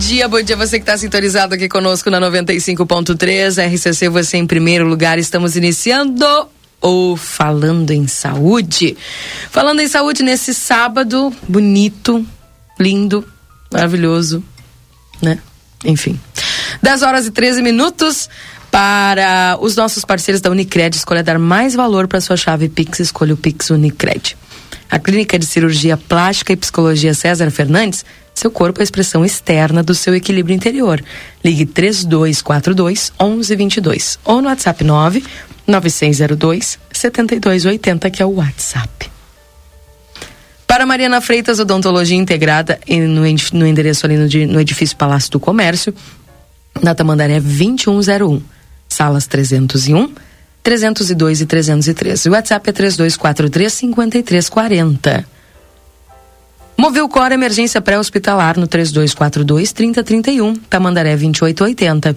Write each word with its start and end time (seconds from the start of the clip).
Dia, 0.00 0.26
bom 0.26 0.40
dia 0.40 0.56
você 0.56 0.78
que 0.78 0.82
está 0.82 0.96
sintonizado 0.96 1.54
aqui 1.54 1.68
conosco 1.68 2.08
na 2.08 2.18
95.3, 2.18 3.70
RCC 3.70 4.08
você 4.08 4.38
em 4.38 4.46
primeiro 4.46 4.88
lugar. 4.88 5.18
Estamos 5.18 5.56
iniciando 5.56 6.24
o 6.80 7.16
Falando 7.18 7.90
em 7.90 8.06
Saúde. 8.06 8.96
Falando 9.50 9.80
em 9.80 9.88
Saúde 9.88 10.22
nesse 10.22 10.54
sábado 10.54 11.30
bonito, 11.46 12.26
lindo, 12.78 13.28
maravilhoso, 13.70 14.42
né? 15.20 15.38
Enfim. 15.84 16.18
10 16.82 17.02
horas 17.02 17.26
e 17.26 17.30
13 17.30 17.60
minutos 17.60 18.30
para 18.70 19.58
os 19.60 19.76
nossos 19.76 20.04
parceiros 20.04 20.40
da 20.40 20.50
Unicred. 20.50 20.96
Escolha 20.96 21.22
dar 21.22 21.38
mais 21.38 21.74
valor 21.74 22.06
para 22.06 22.20
sua 22.20 22.36
chave 22.36 22.68
Pix, 22.68 23.00
escolha 23.00 23.34
o 23.34 23.36
Pix 23.36 23.70
Unicred. 23.70 24.36
A 24.90 24.98
Clínica 24.98 25.38
de 25.38 25.46
Cirurgia 25.46 25.96
Plástica 25.96 26.52
e 26.52 26.56
Psicologia 26.56 27.14
César 27.14 27.50
Fernandes 27.50 28.04
seu 28.34 28.50
corpo 28.50 28.80
é 28.80 28.82
a 28.82 28.84
expressão 28.84 29.24
externa 29.24 29.82
do 29.82 29.94
seu 29.94 30.14
equilíbrio 30.14 30.54
interior. 30.54 31.02
Ligue 31.44 31.66
3242 31.66 33.12
1122 33.20 34.18
ou 34.24 34.40
no 34.40 34.48
WhatsApp 34.48 34.82
9 34.82 35.22
9602 35.66 36.78
7280, 36.90 38.10
que 38.10 38.22
é 38.22 38.26
o 38.26 38.36
WhatsApp. 38.36 39.10
Para 40.66 40.86
Mariana 40.86 41.20
Freitas, 41.20 41.58
odontologia 41.58 42.16
integrada 42.16 42.80
no, 42.88 43.66
endereço 43.66 44.06
ali 44.06 44.46
no 44.46 44.60
edifício 44.60 44.96
Palácio 44.96 45.30
do 45.32 45.40
Comércio, 45.40 45.92
na 46.80 46.94
Tamandaré 46.94 47.40
2101, 47.40 48.40
salas 48.90 49.26
301, 49.26 50.12
302 50.62 51.40
e 51.40 51.46
313. 51.46 52.28
O 52.28 52.32
WhatsApp 52.32 52.68
é 52.68 52.72
3243 52.72 53.72
5340. 53.72 55.24
Moveu 56.76 57.08
Cor 57.08 57.30
Emergência 57.30 57.80
Pré-Hospitalar 57.80 58.58
no 58.58 58.66
3242 58.66 59.72
3031, 59.72 60.54
Tamandaré 60.56 61.16
2880. 61.16 62.16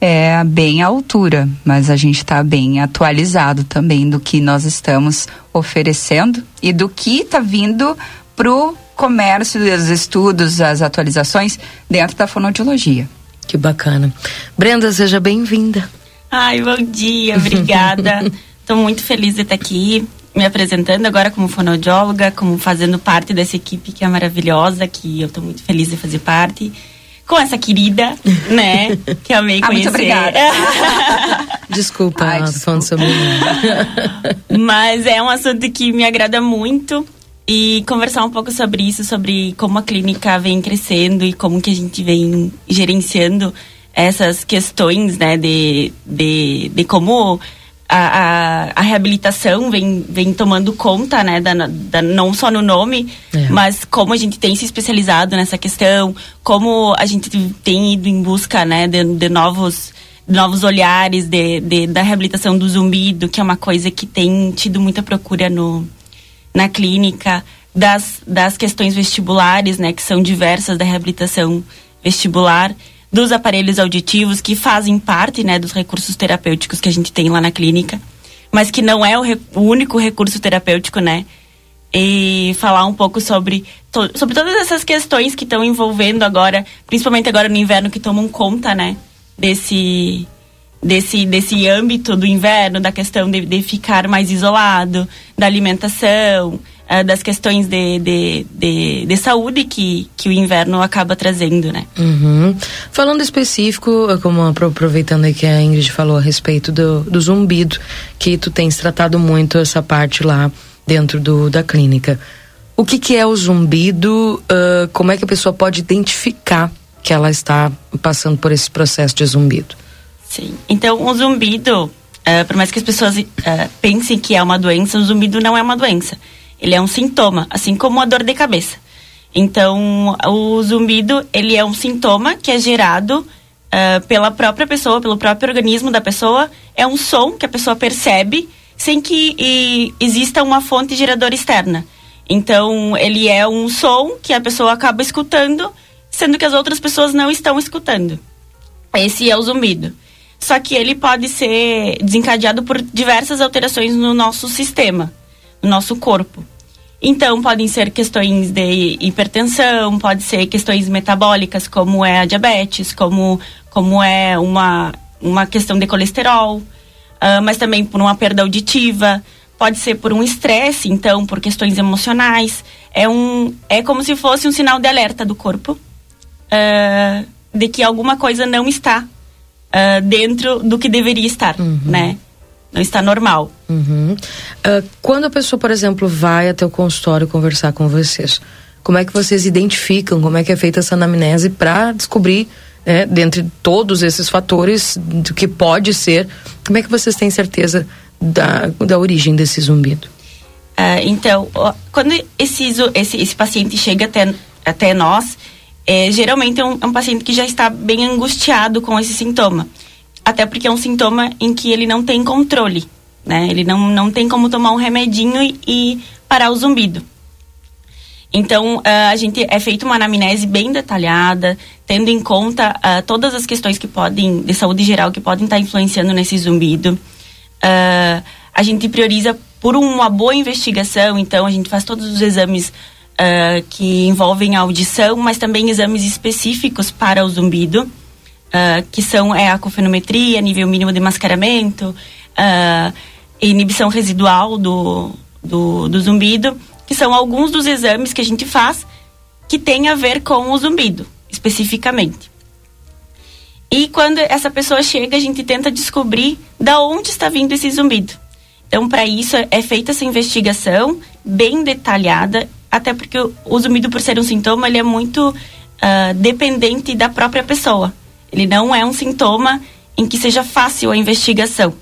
é 0.00 0.44
bem 0.44 0.82
à 0.82 0.86
altura. 0.86 1.48
Mas 1.64 1.90
a 1.90 1.96
gente 1.96 2.18
está 2.18 2.44
bem 2.44 2.80
atualizado 2.80 3.64
também 3.64 4.08
do 4.08 4.20
que 4.20 4.40
nós 4.40 4.64
estamos 4.64 5.26
oferecendo 5.52 6.40
e 6.62 6.72
do 6.72 6.88
que 6.88 7.22
está 7.22 7.40
vindo 7.40 7.96
para 8.36 8.52
o 8.52 8.76
comércio, 8.94 9.60
os 9.60 9.88
estudos, 9.88 10.60
as 10.60 10.80
atualizações 10.80 11.58
dentro 11.90 12.16
da 12.16 12.28
fonoaudiologia. 12.28 13.08
Que 13.48 13.56
bacana. 13.56 14.12
Brenda, 14.56 14.92
seja 14.92 15.18
bem-vinda. 15.18 15.88
Ai, 16.36 16.60
bom 16.62 16.74
dia, 16.90 17.36
obrigada. 17.36 18.24
Estou 18.60 18.76
muito 18.76 19.00
feliz 19.04 19.36
de 19.36 19.42
estar 19.42 19.54
aqui, 19.54 20.04
me 20.34 20.44
apresentando 20.44 21.06
agora 21.06 21.30
como 21.30 21.46
fonoaudióloga, 21.46 22.32
como 22.32 22.58
fazendo 22.58 22.98
parte 22.98 23.32
dessa 23.32 23.54
equipe 23.54 23.92
que 23.92 24.04
é 24.04 24.08
maravilhosa, 24.08 24.84
que 24.88 25.20
eu 25.20 25.28
estou 25.28 25.44
muito 25.44 25.62
feliz 25.62 25.90
de 25.90 25.96
fazer 25.96 26.18
parte. 26.18 26.72
Com 27.24 27.38
essa 27.38 27.56
querida, 27.56 28.14
né? 28.50 28.96
Que 29.22 29.32
eu 29.32 29.38
amei 29.38 29.60
Ah, 29.62 29.66
conhecer. 29.68 29.84
muito 29.84 29.88
obrigada. 29.90 30.38
Desculpa, 31.70 32.24
Ai, 32.24 32.42
desculpa. 32.42 32.60
falando 32.64 32.82
sobre 32.82 33.06
Mas 34.58 35.06
é 35.06 35.22
um 35.22 35.28
assunto 35.28 35.70
que 35.70 35.92
me 35.92 36.04
agrada 36.04 36.40
muito 36.40 37.06
e 37.46 37.84
conversar 37.86 38.24
um 38.24 38.30
pouco 38.30 38.50
sobre 38.50 38.82
isso, 38.82 39.04
sobre 39.04 39.52
como 39.56 39.78
a 39.78 39.82
clínica 39.82 40.36
vem 40.38 40.60
crescendo 40.60 41.24
e 41.24 41.32
como 41.32 41.60
que 41.62 41.70
a 41.70 41.74
gente 41.74 42.02
vem 42.02 42.52
gerenciando 42.68 43.54
essas 43.94 44.44
questões, 44.44 45.16
né, 45.18 45.36
de, 45.36 45.92
de, 46.04 46.70
de 46.74 46.84
como 46.84 47.40
a, 47.88 47.98
a, 47.98 48.72
a 48.74 48.80
reabilitação 48.80 49.70
vem, 49.70 50.04
vem 50.08 50.32
tomando 50.32 50.72
conta, 50.72 51.22
né, 51.22 51.40
da, 51.40 51.52
da, 51.68 52.02
não 52.02 52.34
só 52.34 52.50
no 52.50 52.60
nome, 52.62 53.12
É. 53.32 53.48
mas 53.50 53.84
como 53.84 54.12
a 54.12 54.16
gente 54.16 54.38
tem 54.38 54.56
se 54.56 54.64
especializado 54.64 55.36
nessa 55.36 55.56
questão, 55.56 56.14
como 56.42 56.94
a 56.98 57.06
gente 57.06 57.30
tem 57.62 57.92
ido 57.92 58.08
em 58.08 58.22
busca, 58.22 58.64
né, 58.64 58.88
de, 58.88 59.04
de 59.04 59.28
novos 59.28 59.92
novos 60.26 60.64
olhares 60.64 61.26
de, 61.26 61.60
de, 61.60 61.86
da 61.86 62.00
reabilitação 62.00 62.56
do 62.56 62.66
zumbido, 62.66 63.28
que 63.28 63.40
é 63.40 63.42
uma 63.42 63.58
coisa 63.58 63.90
que 63.90 64.06
tem 64.06 64.50
tido 64.52 64.80
muita 64.80 65.02
procura 65.02 65.50
no, 65.50 65.86
na 66.54 66.66
clínica, 66.66 67.44
das, 67.74 68.22
das 68.26 68.56
questões 68.56 68.94
vestibulares, 68.94 69.78
né, 69.78 69.92
que 69.92 70.02
são 70.02 70.22
diversas 70.22 70.78
da 70.78 70.84
reabilitação 70.84 71.62
vestibular, 72.02 72.74
dos 73.14 73.30
aparelhos 73.30 73.78
auditivos, 73.78 74.40
que 74.40 74.56
fazem 74.56 74.98
parte, 74.98 75.44
né, 75.44 75.56
dos 75.56 75.70
recursos 75.70 76.16
terapêuticos 76.16 76.80
que 76.80 76.88
a 76.88 76.92
gente 76.92 77.12
tem 77.12 77.28
lá 77.30 77.40
na 77.40 77.52
clínica, 77.52 78.00
mas 78.50 78.72
que 78.72 78.82
não 78.82 79.06
é 79.06 79.16
o, 79.16 79.22
re- 79.22 79.40
o 79.54 79.60
único 79.60 79.96
recurso 80.00 80.40
terapêutico, 80.40 80.98
né, 80.98 81.24
e 81.94 82.56
falar 82.58 82.84
um 82.86 82.92
pouco 82.92 83.20
sobre, 83.20 83.64
to- 83.92 84.10
sobre 84.18 84.34
todas 84.34 84.52
essas 84.56 84.82
questões 84.82 85.36
que 85.36 85.44
estão 85.44 85.62
envolvendo 85.62 86.24
agora, 86.24 86.66
principalmente 86.88 87.28
agora 87.28 87.48
no 87.48 87.56
inverno, 87.56 87.88
que 87.88 88.00
tomam 88.00 88.26
conta, 88.26 88.74
né, 88.74 88.96
desse, 89.38 90.26
desse, 90.82 91.24
desse 91.24 91.68
âmbito 91.68 92.16
do 92.16 92.26
inverno, 92.26 92.80
da 92.80 92.90
questão 92.90 93.30
de, 93.30 93.42
de 93.42 93.62
ficar 93.62 94.08
mais 94.08 94.28
isolado, 94.28 95.08
da 95.38 95.46
alimentação, 95.46 96.58
eh, 96.88 97.02
das 97.04 97.22
questões 97.22 97.66
de, 97.66 97.98
de, 97.98 98.46
de, 98.50 99.06
de 99.06 99.16
saúde 99.16 99.64
que, 99.64 100.08
que 100.16 100.28
o 100.28 100.32
inverno 100.32 100.82
acaba 100.82 101.14
trazendo, 101.16 101.72
né. 101.72 101.86
Uhum. 101.98 102.54
Falando 102.92 103.22
específico, 103.22 104.06
como 104.22 104.42
apro- 104.42 104.68
aproveitando 104.68 105.24
aí 105.24 105.34
que 105.34 105.46
a 105.46 105.60
Ingrid 105.62 105.90
falou 105.90 106.16
a 106.16 106.20
respeito 106.20 106.70
do, 106.72 107.00
do 107.00 107.20
zumbido, 107.20 107.78
que 108.18 108.36
tu 108.36 108.50
tens 108.50 108.76
tratado 108.76 109.18
muito 109.18 109.58
essa 109.58 109.82
parte 109.82 110.22
lá 110.22 110.50
dentro 110.86 111.18
do, 111.20 111.48
da 111.50 111.62
clínica. 111.62 112.18
O 112.76 112.84
que, 112.84 112.98
que 112.98 113.16
é 113.16 113.24
o 113.24 113.34
zumbido? 113.36 114.42
ah, 114.48 114.88
como 114.92 115.12
é 115.12 115.16
que 115.16 115.24
a 115.24 115.28
pessoa 115.28 115.52
pode 115.52 115.80
identificar 115.80 116.70
que 117.02 117.12
ela 117.12 117.30
está 117.30 117.70
passando 118.02 118.36
por 118.38 118.50
esse 118.52 118.70
processo 118.70 119.14
de 119.14 119.24
zumbido? 119.26 119.74
Sim. 120.28 120.54
Então, 120.68 121.06
o 121.06 121.14
zumbido, 121.14 121.90
eh, 122.24 122.42
por 122.44 122.56
mais 122.56 122.70
que 122.70 122.78
as 122.78 122.84
pessoas 122.84 123.16
eh, 123.16 123.68
pensem 123.80 124.18
que 124.18 124.34
é 124.34 124.42
uma 124.42 124.58
doença, 124.58 124.98
o 124.98 125.04
zumbido 125.04 125.38
não 125.40 125.56
é 125.56 125.62
uma 125.62 125.76
doença. 125.76 126.16
Ele 126.60 126.74
é 126.74 126.80
um 126.80 126.86
sintoma, 126.86 127.46
assim 127.50 127.76
como 127.76 128.00
a 128.00 128.04
dor 128.04 128.22
de 128.22 128.34
cabeça. 128.34 128.76
Então, 129.34 130.16
o 130.26 130.62
zumbido, 130.62 131.26
ele 131.32 131.56
é 131.56 131.64
um 131.64 131.74
sintoma 131.74 132.36
que 132.36 132.50
é 132.50 132.58
gerado 132.58 133.26
eh, 133.70 133.98
pela 134.00 134.30
própria 134.30 134.66
pessoa, 134.66 135.00
pelo 135.00 135.16
próprio 135.16 135.48
organismo 135.48 135.90
da 135.90 136.00
pessoa. 136.00 136.48
É 136.76 136.86
um 136.86 136.96
som 136.96 137.32
que 137.32 137.44
a 137.44 137.48
pessoa 137.48 137.74
percebe 137.74 138.48
sem 138.76 139.00
que 139.00 139.34
e, 139.38 139.94
exista 139.98 140.42
uma 140.42 140.60
fonte 140.60 140.94
geradora 140.94 141.34
externa. 141.34 141.84
Então, 142.28 142.96
ele 142.96 143.28
é 143.28 143.46
um 143.46 143.68
som 143.68 144.16
que 144.22 144.32
a 144.32 144.40
pessoa 144.40 144.72
acaba 144.72 145.02
escutando, 145.02 145.72
sendo 146.10 146.38
que 146.38 146.44
as 146.44 146.54
outras 146.54 146.78
pessoas 146.78 147.12
não 147.12 147.30
estão 147.30 147.58
escutando. 147.58 148.18
Esse 148.94 149.28
é 149.28 149.36
o 149.36 149.42
zumbido. 149.42 149.92
Só 150.38 150.60
que 150.60 150.74
ele 150.74 150.94
pode 150.94 151.28
ser 151.28 151.98
desencadeado 152.02 152.62
por 152.62 152.80
diversas 152.80 153.40
alterações 153.40 153.94
no 153.94 154.14
nosso 154.14 154.48
sistema, 154.48 155.12
nosso 155.66 155.96
corpo. 155.96 156.44
Então, 157.00 157.42
podem 157.42 157.68
ser 157.68 157.90
questões 157.90 158.50
de 158.50 158.96
hipertensão, 158.98 159.98
pode 159.98 160.22
ser 160.22 160.46
questões 160.46 160.88
metabólicas, 160.88 161.68
como 161.68 162.02
é 162.02 162.20
a 162.20 162.24
diabetes, 162.24 162.94
como, 162.94 163.38
como 163.68 164.02
é 164.02 164.38
uma, 164.38 164.90
uma 165.20 165.44
questão 165.44 165.78
de 165.78 165.86
colesterol, 165.86 166.62
ah, 167.20 167.42
mas 167.42 167.58
também 167.58 167.84
por 167.84 168.00
uma 168.00 168.14
perda 168.14 168.42
auditiva, 168.42 169.22
pode 169.58 169.78
ser 169.78 169.96
por 169.96 170.12
um 170.12 170.22
estresse, 170.22 170.88
então, 170.88 171.26
por 171.26 171.40
questões 171.40 171.76
emocionais. 171.76 172.64
É, 172.92 173.08
um, 173.08 173.54
é 173.68 173.82
como 173.82 174.02
se 174.02 174.16
fosse 174.16 174.48
um 174.48 174.52
sinal 174.52 174.78
de 174.78 174.88
alerta 174.88 175.24
do 175.24 175.34
corpo 175.34 175.78
ah, 176.50 177.22
de 177.52 177.68
que 177.68 177.82
alguma 177.82 178.16
coisa 178.16 178.46
não 178.46 178.66
está 178.66 179.06
ah, 179.72 180.00
dentro 180.00 180.60
do 180.60 180.78
que 180.78 180.88
deveria 180.88 181.26
estar, 181.26 181.56
né? 181.84 182.16
Não 182.74 182.82
está 182.82 183.00
normal. 183.00 183.50
Uhum. 183.68 184.16
Ah, 184.64 184.82
quando 185.00 185.24
a 185.24 185.30
pessoa, 185.30 185.58
por 185.58 185.70
exemplo, 185.70 186.08
vai 186.08 186.48
até 186.48 186.66
o 186.66 186.70
consultório 186.70 187.26
conversar 187.28 187.72
com 187.72 187.88
vocês, 187.88 188.40
Como 188.82 188.98
é 188.98 189.04
que 189.04 189.14
vocês 189.14 189.46
identificam? 189.46 190.20
Como 190.20 190.36
é 190.36 190.44
que 190.44 190.52
é 190.52 190.56
feita 190.56 190.80
essa 190.80 190.94
anamnese 190.94 191.48
para 191.48 191.92
descobrir, 191.92 192.46
né, 192.84 193.06
dentre 193.06 193.42
todos 193.62 194.02
esses 194.02 194.28
fatores, 194.28 194.98
do 195.00 195.32
que 195.32 195.48
pode 195.48 195.94
ser, 195.94 196.28
como 196.66 196.76
é 196.76 196.82
que 196.82 196.90
vocês 196.90 197.16
têm 197.16 197.30
certeza 197.30 197.86
da, 198.20 198.66
da 198.78 198.98
origem 198.98 199.34
desse 199.34 199.58
zumbido? 199.62 200.06
Uh, 200.76 201.00
então, 201.02 201.48
quando 201.90 202.12
esse, 202.38 202.74
esse, 202.94 203.16
esse 203.16 203.34
paciente 203.34 203.78
chega 203.78 204.04
até, 204.04 204.34
até 204.66 204.92
nós, 204.92 205.38
é, 205.86 206.10
geralmente 206.12 206.60
é 206.60 206.64
um, 206.64 206.78
é 206.78 206.86
um 206.86 206.92
paciente 206.92 207.24
que 207.24 207.32
já 207.32 207.46
está 207.46 207.70
bem 207.70 208.04
angustiado 208.06 208.82
com 208.82 209.00
esse 209.00 209.14
sintoma. 209.14 209.66
Até 210.24 210.46
porque 210.46 210.66
é 210.66 210.70
um 210.70 210.76
sintoma 210.76 211.30
em 211.38 211.52
que 211.52 211.70
ele 211.70 211.86
não 211.86 212.02
tem 212.02 212.24
controle, 212.24 212.84
né? 213.24 213.46
Ele 213.50 213.62
não, 213.64 213.90
não 213.90 214.10
tem 214.10 214.28
como 214.28 214.48
tomar 214.48 214.72
um 214.72 214.76
remedinho 214.76 215.42
e, 215.42 215.60
e 215.66 216.04
parar 216.28 216.50
o 216.50 216.56
zumbido. 216.56 217.02
Então, 218.36 218.78
uh, 218.78 218.82
a 219.12 219.14
gente 219.14 219.46
é 219.48 219.60
feita 219.60 219.86
uma 219.86 219.94
anamnese 219.94 220.44
bem 220.44 220.72
detalhada, 220.72 221.56
tendo 221.86 222.08
em 222.08 222.20
conta 222.20 222.70
uh, 222.70 223.00
todas 223.06 223.32
as 223.32 223.46
questões 223.46 223.78
que 223.78 223.86
podem, 223.86 224.42
de 224.42 224.52
saúde 224.52 224.82
geral, 224.82 225.12
que 225.12 225.20
podem 225.20 225.44
estar 225.44 225.60
influenciando 225.60 226.12
nesse 226.12 226.36
zumbido. 226.36 226.98
Uh, 227.62 228.24
a 228.52 228.62
gente 228.64 228.88
prioriza 228.88 229.38
por 229.60 229.76
uma 229.76 230.10
boa 230.10 230.34
investigação, 230.34 231.16
então 231.16 231.46
a 231.46 231.50
gente 231.50 231.68
faz 231.68 231.84
todos 231.84 232.12
os 232.12 232.20
exames 232.20 232.72
que 233.70 234.08
envolvem 234.08 234.56
a 234.56 234.60
audição, 234.60 235.16
mas 235.16 235.38
também 235.38 235.70
exames 235.70 236.02
específicos 236.02 236.90
para 236.90 237.24
o 237.24 237.28
zumbido, 237.28 237.88
que 238.90 239.02
são 239.02 239.34
é, 239.34 239.50
a 239.50 239.58
cofenometria, 239.58 240.40
nível 240.40 240.66
mínimo 240.66 240.92
de 240.92 241.00
mascaramento, 241.00 241.94
inibição 243.40 243.88
residual 243.88 244.56
do, 244.56 245.10
do, 245.42 245.88
do 245.88 246.00
zumbido 246.00 246.56
que 246.86 246.94
são 246.94 247.12
alguns 247.12 247.50
dos 247.50 247.66
exames 247.66 248.12
que 248.12 248.20
a 248.20 248.24
gente 248.24 248.44
faz 248.44 248.86
que 249.48 249.58
tem 249.58 249.88
a 249.88 249.94
ver 249.94 250.22
com 250.22 250.50
o 250.50 250.58
zumbido, 250.58 251.06
especificamente. 251.30 252.30
E 253.70 253.88
quando 253.88 254.18
essa 254.18 254.50
pessoa 254.50 254.82
chega, 254.82 255.16
a 255.16 255.20
gente 255.20 255.42
tenta 255.42 255.70
descobrir 255.70 256.38
da 256.58 256.80
onde 256.80 257.10
está 257.10 257.28
vindo 257.28 257.52
esse 257.52 257.70
zumbido. 257.70 258.12
Então, 258.68 258.88
para 258.88 259.04
isso, 259.06 259.36
é 259.50 259.62
feita 259.62 259.90
essa 259.92 260.04
investigação 260.04 261.00
bem 261.24 261.62
detalhada, 261.62 262.48
até 262.70 262.94
porque 262.94 263.18
o, 263.18 263.58
zumbido, 263.58 263.90
por 263.90 264.00
ser 264.00 264.18
um 264.18 264.22
sintoma, 264.22 264.68
ele 264.68 264.78
é 264.78 264.82
muito 264.82 265.28
uh, 265.30 266.14
dependente 266.14 266.94
da 266.94 267.08
própria 267.08 267.42
pessoa. 267.42 267.92
Ele 268.34 268.46
não 268.46 268.74
é 268.74 268.84
um 268.84 268.92
sintoma 268.92 269.60
em 269.96 270.06
que 270.06 270.18
seja 270.18 270.42
fácil 270.42 270.90
a 270.90 270.96
investigação. 270.96 271.72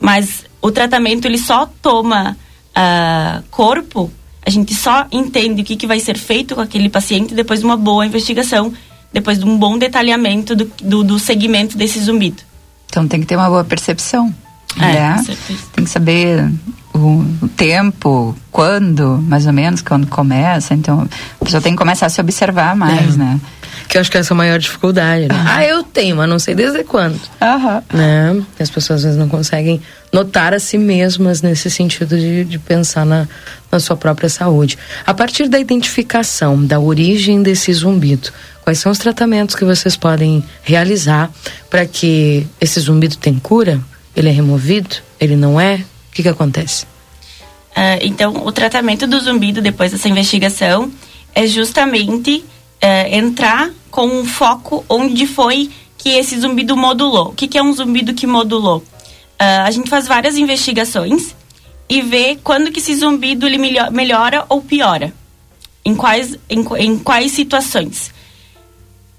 Mas 0.00 0.44
o 0.60 0.70
tratamento, 0.70 1.26
ele 1.26 1.38
só 1.38 1.66
toma 1.80 2.36
uh, 2.76 3.42
corpo 3.50 4.10
a 4.48 4.50
gente 4.50 4.74
só 4.74 5.06
entende 5.12 5.60
o 5.60 5.64
que, 5.64 5.76
que 5.76 5.86
vai 5.86 6.00
ser 6.00 6.16
feito 6.16 6.54
com 6.54 6.62
aquele 6.62 6.88
paciente 6.88 7.34
depois 7.34 7.60
de 7.60 7.66
uma 7.66 7.76
boa 7.76 8.06
investigação, 8.06 8.72
depois 9.12 9.38
de 9.38 9.44
um 9.44 9.58
bom 9.58 9.76
detalhamento 9.76 10.56
do, 10.56 10.64
do, 10.82 11.04
do 11.04 11.18
segmento 11.18 11.76
desse 11.76 12.00
zumbido. 12.00 12.42
Então 12.86 13.06
tem 13.06 13.20
que 13.20 13.26
ter 13.26 13.36
uma 13.36 13.50
boa 13.50 13.62
percepção. 13.62 14.34
É, 14.80 14.80
né? 14.80 15.24
Tem 15.74 15.84
que 15.84 15.90
saber 15.90 16.50
o, 16.94 17.22
o, 17.42 17.48
tempo, 17.48 18.34
quando, 18.50 19.18
mais 19.22 19.46
ou 19.46 19.52
menos, 19.52 19.82
quando 19.82 20.06
começa. 20.06 20.72
Então, 20.72 21.06
a 21.38 21.44
pessoa 21.44 21.60
tem 21.60 21.72
que 21.72 21.78
começar 21.78 22.06
a 22.06 22.08
se 22.08 22.18
observar 22.18 22.74
mais, 22.74 23.16
é. 23.16 23.18
né? 23.18 23.40
Que 23.88 23.96
eu 23.96 24.02
acho 24.02 24.10
que 24.10 24.18
essa 24.18 24.32
é 24.32 24.34
a 24.34 24.36
maior 24.36 24.58
dificuldade, 24.58 25.28
né? 25.28 25.44
Ah, 25.46 25.64
eu 25.64 25.82
tenho, 25.82 26.14
mas 26.16 26.28
não 26.28 26.38
sei 26.38 26.54
desde 26.54 26.84
quando. 26.84 27.18
Aham. 27.40 27.82
Né? 27.92 28.42
As 28.60 28.68
pessoas 28.68 28.98
às 28.98 29.04
vezes 29.04 29.18
não 29.18 29.28
conseguem 29.28 29.80
notar 30.12 30.52
a 30.52 30.58
si 30.58 30.76
mesmas 30.76 31.40
nesse 31.40 31.70
sentido 31.70 32.18
de, 32.18 32.44
de 32.44 32.58
pensar 32.58 33.06
na, 33.06 33.26
na 33.72 33.80
sua 33.80 33.96
própria 33.96 34.28
saúde. 34.28 34.76
A 35.06 35.14
partir 35.14 35.48
da 35.48 35.58
identificação 35.58 36.62
da 36.62 36.78
origem 36.78 37.42
desse 37.42 37.72
zumbido, 37.72 38.30
quais 38.62 38.78
são 38.78 38.92
os 38.92 38.98
tratamentos 38.98 39.54
que 39.54 39.64
vocês 39.64 39.96
podem 39.96 40.44
realizar 40.62 41.30
para 41.70 41.86
que 41.86 42.46
esse 42.60 42.78
zumbido 42.80 43.16
tenha 43.16 43.40
cura? 43.40 43.80
Ele 44.14 44.28
é 44.28 44.32
removido? 44.32 44.96
Ele 45.18 45.34
não 45.36 45.58
é? 45.58 45.76
O 45.76 46.14
que, 46.14 46.22
que 46.22 46.28
acontece? 46.28 46.84
Uh, 47.70 48.02
então, 48.02 48.44
o 48.44 48.52
tratamento 48.52 49.06
do 49.06 49.20
zumbido 49.20 49.62
depois 49.62 49.92
dessa 49.92 50.08
investigação 50.08 50.90
é 51.34 51.46
justamente 51.46 52.44
uh, 52.82 53.14
entrar 53.14 53.70
com 53.90 54.06
um 54.06 54.24
foco 54.24 54.84
onde 54.88 55.26
foi 55.26 55.70
que 55.96 56.10
esse 56.10 56.38
zumbido 56.38 56.76
modulou. 56.76 57.28
O 57.28 57.32
que, 57.32 57.48
que 57.48 57.58
é 57.58 57.62
um 57.62 57.72
zumbido 57.72 58.14
que 58.14 58.26
modulou? 58.26 58.78
Uh, 58.78 59.64
a 59.64 59.70
gente 59.70 59.90
faz 59.90 60.06
várias 60.06 60.36
investigações 60.36 61.34
e 61.88 62.02
vê 62.02 62.38
quando 62.42 62.70
que 62.70 62.80
esse 62.80 62.94
zumbido 62.94 63.46
ele 63.46 63.58
melhora 63.90 64.44
ou 64.48 64.60
piora. 64.60 65.12
Em 65.84 65.94
quais, 65.94 66.36
em, 66.50 66.64
em 66.78 66.98
quais 66.98 67.32
situações. 67.32 68.12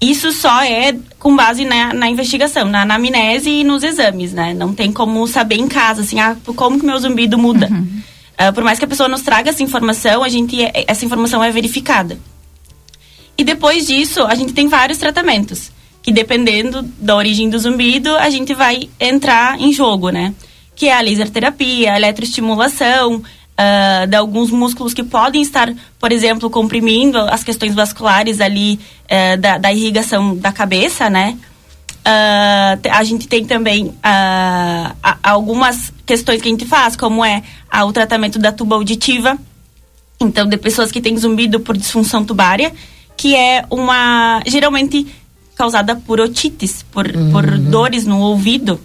Isso 0.00 0.32
só 0.32 0.62
é 0.62 0.96
com 1.18 1.36
base 1.36 1.64
na, 1.64 1.92
na, 1.92 2.08
investigação, 2.08 2.66
na 2.66 2.82
anamnese 2.82 3.50
e 3.50 3.64
nos 3.64 3.82
exames, 3.82 4.32
né? 4.32 4.54
Não 4.54 4.72
tem 4.72 4.92
como 4.92 5.26
saber 5.26 5.56
em 5.56 5.68
casa, 5.68 6.02
assim, 6.02 6.18
ah, 6.20 6.36
como 6.56 6.78
que 6.78 6.86
meu 6.86 6.98
zumbido 6.98 7.36
muda. 7.36 7.68
Uhum. 7.70 8.00
Uh, 8.40 8.52
por 8.54 8.64
mais 8.64 8.78
que 8.78 8.84
a 8.86 8.88
pessoa 8.88 9.08
nos 9.08 9.20
traga 9.20 9.50
essa 9.50 9.62
informação, 9.62 10.22
a 10.22 10.28
gente, 10.28 10.56
essa 10.86 11.04
informação 11.04 11.44
é 11.44 11.50
verificada. 11.50 12.18
E 13.40 13.44
depois 13.44 13.86
disso, 13.86 14.22
a 14.24 14.34
gente 14.34 14.52
tem 14.52 14.68
vários 14.68 14.98
tratamentos. 14.98 15.72
Que 16.02 16.12
dependendo 16.12 16.82
da 16.98 17.16
origem 17.16 17.48
do 17.48 17.58
zumbido, 17.58 18.14
a 18.16 18.28
gente 18.28 18.52
vai 18.52 18.90
entrar 19.00 19.58
em 19.58 19.72
jogo, 19.72 20.10
né? 20.10 20.34
Que 20.76 20.88
é 20.88 20.94
a 20.94 21.00
laser 21.00 21.30
terapia, 21.30 21.94
a 21.94 21.96
eletroestimulação, 21.96 23.14
uh, 23.16 24.06
de 24.06 24.14
alguns 24.14 24.50
músculos 24.50 24.92
que 24.92 25.02
podem 25.02 25.40
estar, 25.40 25.72
por 25.98 26.12
exemplo, 26.12 26.50
comprimindo 26.50 27.16
as 27.16 27.42
questões 27.42 27.74
vasculares 27.74 28.42
ali 28.42 28.78
uh, 29.06 29.40
da, 29.40 29.56
da, 29.56 29.72
irrigação 29.72 30.36
da 30.36 30.52
cabeça, 30.52 31.08
né? 31.08 31.38
Uh, 32.00 32.90
a 32.92 33.02
gente 33.04 33.26
tem 33.26 33.46
também 33.46 33.94
algumas 35.22 35.90
questões 36.04 36.42
que 36.42 36.48
a 36.48 36.50
gente 36.50 36.66
faz, 36.66 36.94
como 36.94 37.24
é 37.24 37.42
o 37.86 37.90
tratamento 37.90 38.38
da 38.38 38.52
tuba 38.52 38.76
auditiva. 38.76 39.38
Então, 40.20 40.46
de 40.46 40.58
pessoas 40.58 40.92
que 40.92 41.00
têm 41.00 41.16
zumbido 41.16 41.58
por 41.60 41.74
disfunção 41.74 42.22
tubária 42.22 42.70
que 43.20 43.36
é 43.36 43.66
uma 43.68 44.42
geralmente 44.46 45.06
causada 45.54 45.94
por 45.94 46.18
otites, 46.18 46.82
por, 46.90 47.06
uhum. 47.06 47.30
por 47.30 47.58
dores 47.58 48.06
no 48.06 48.18
ouvido. 48.18 48.80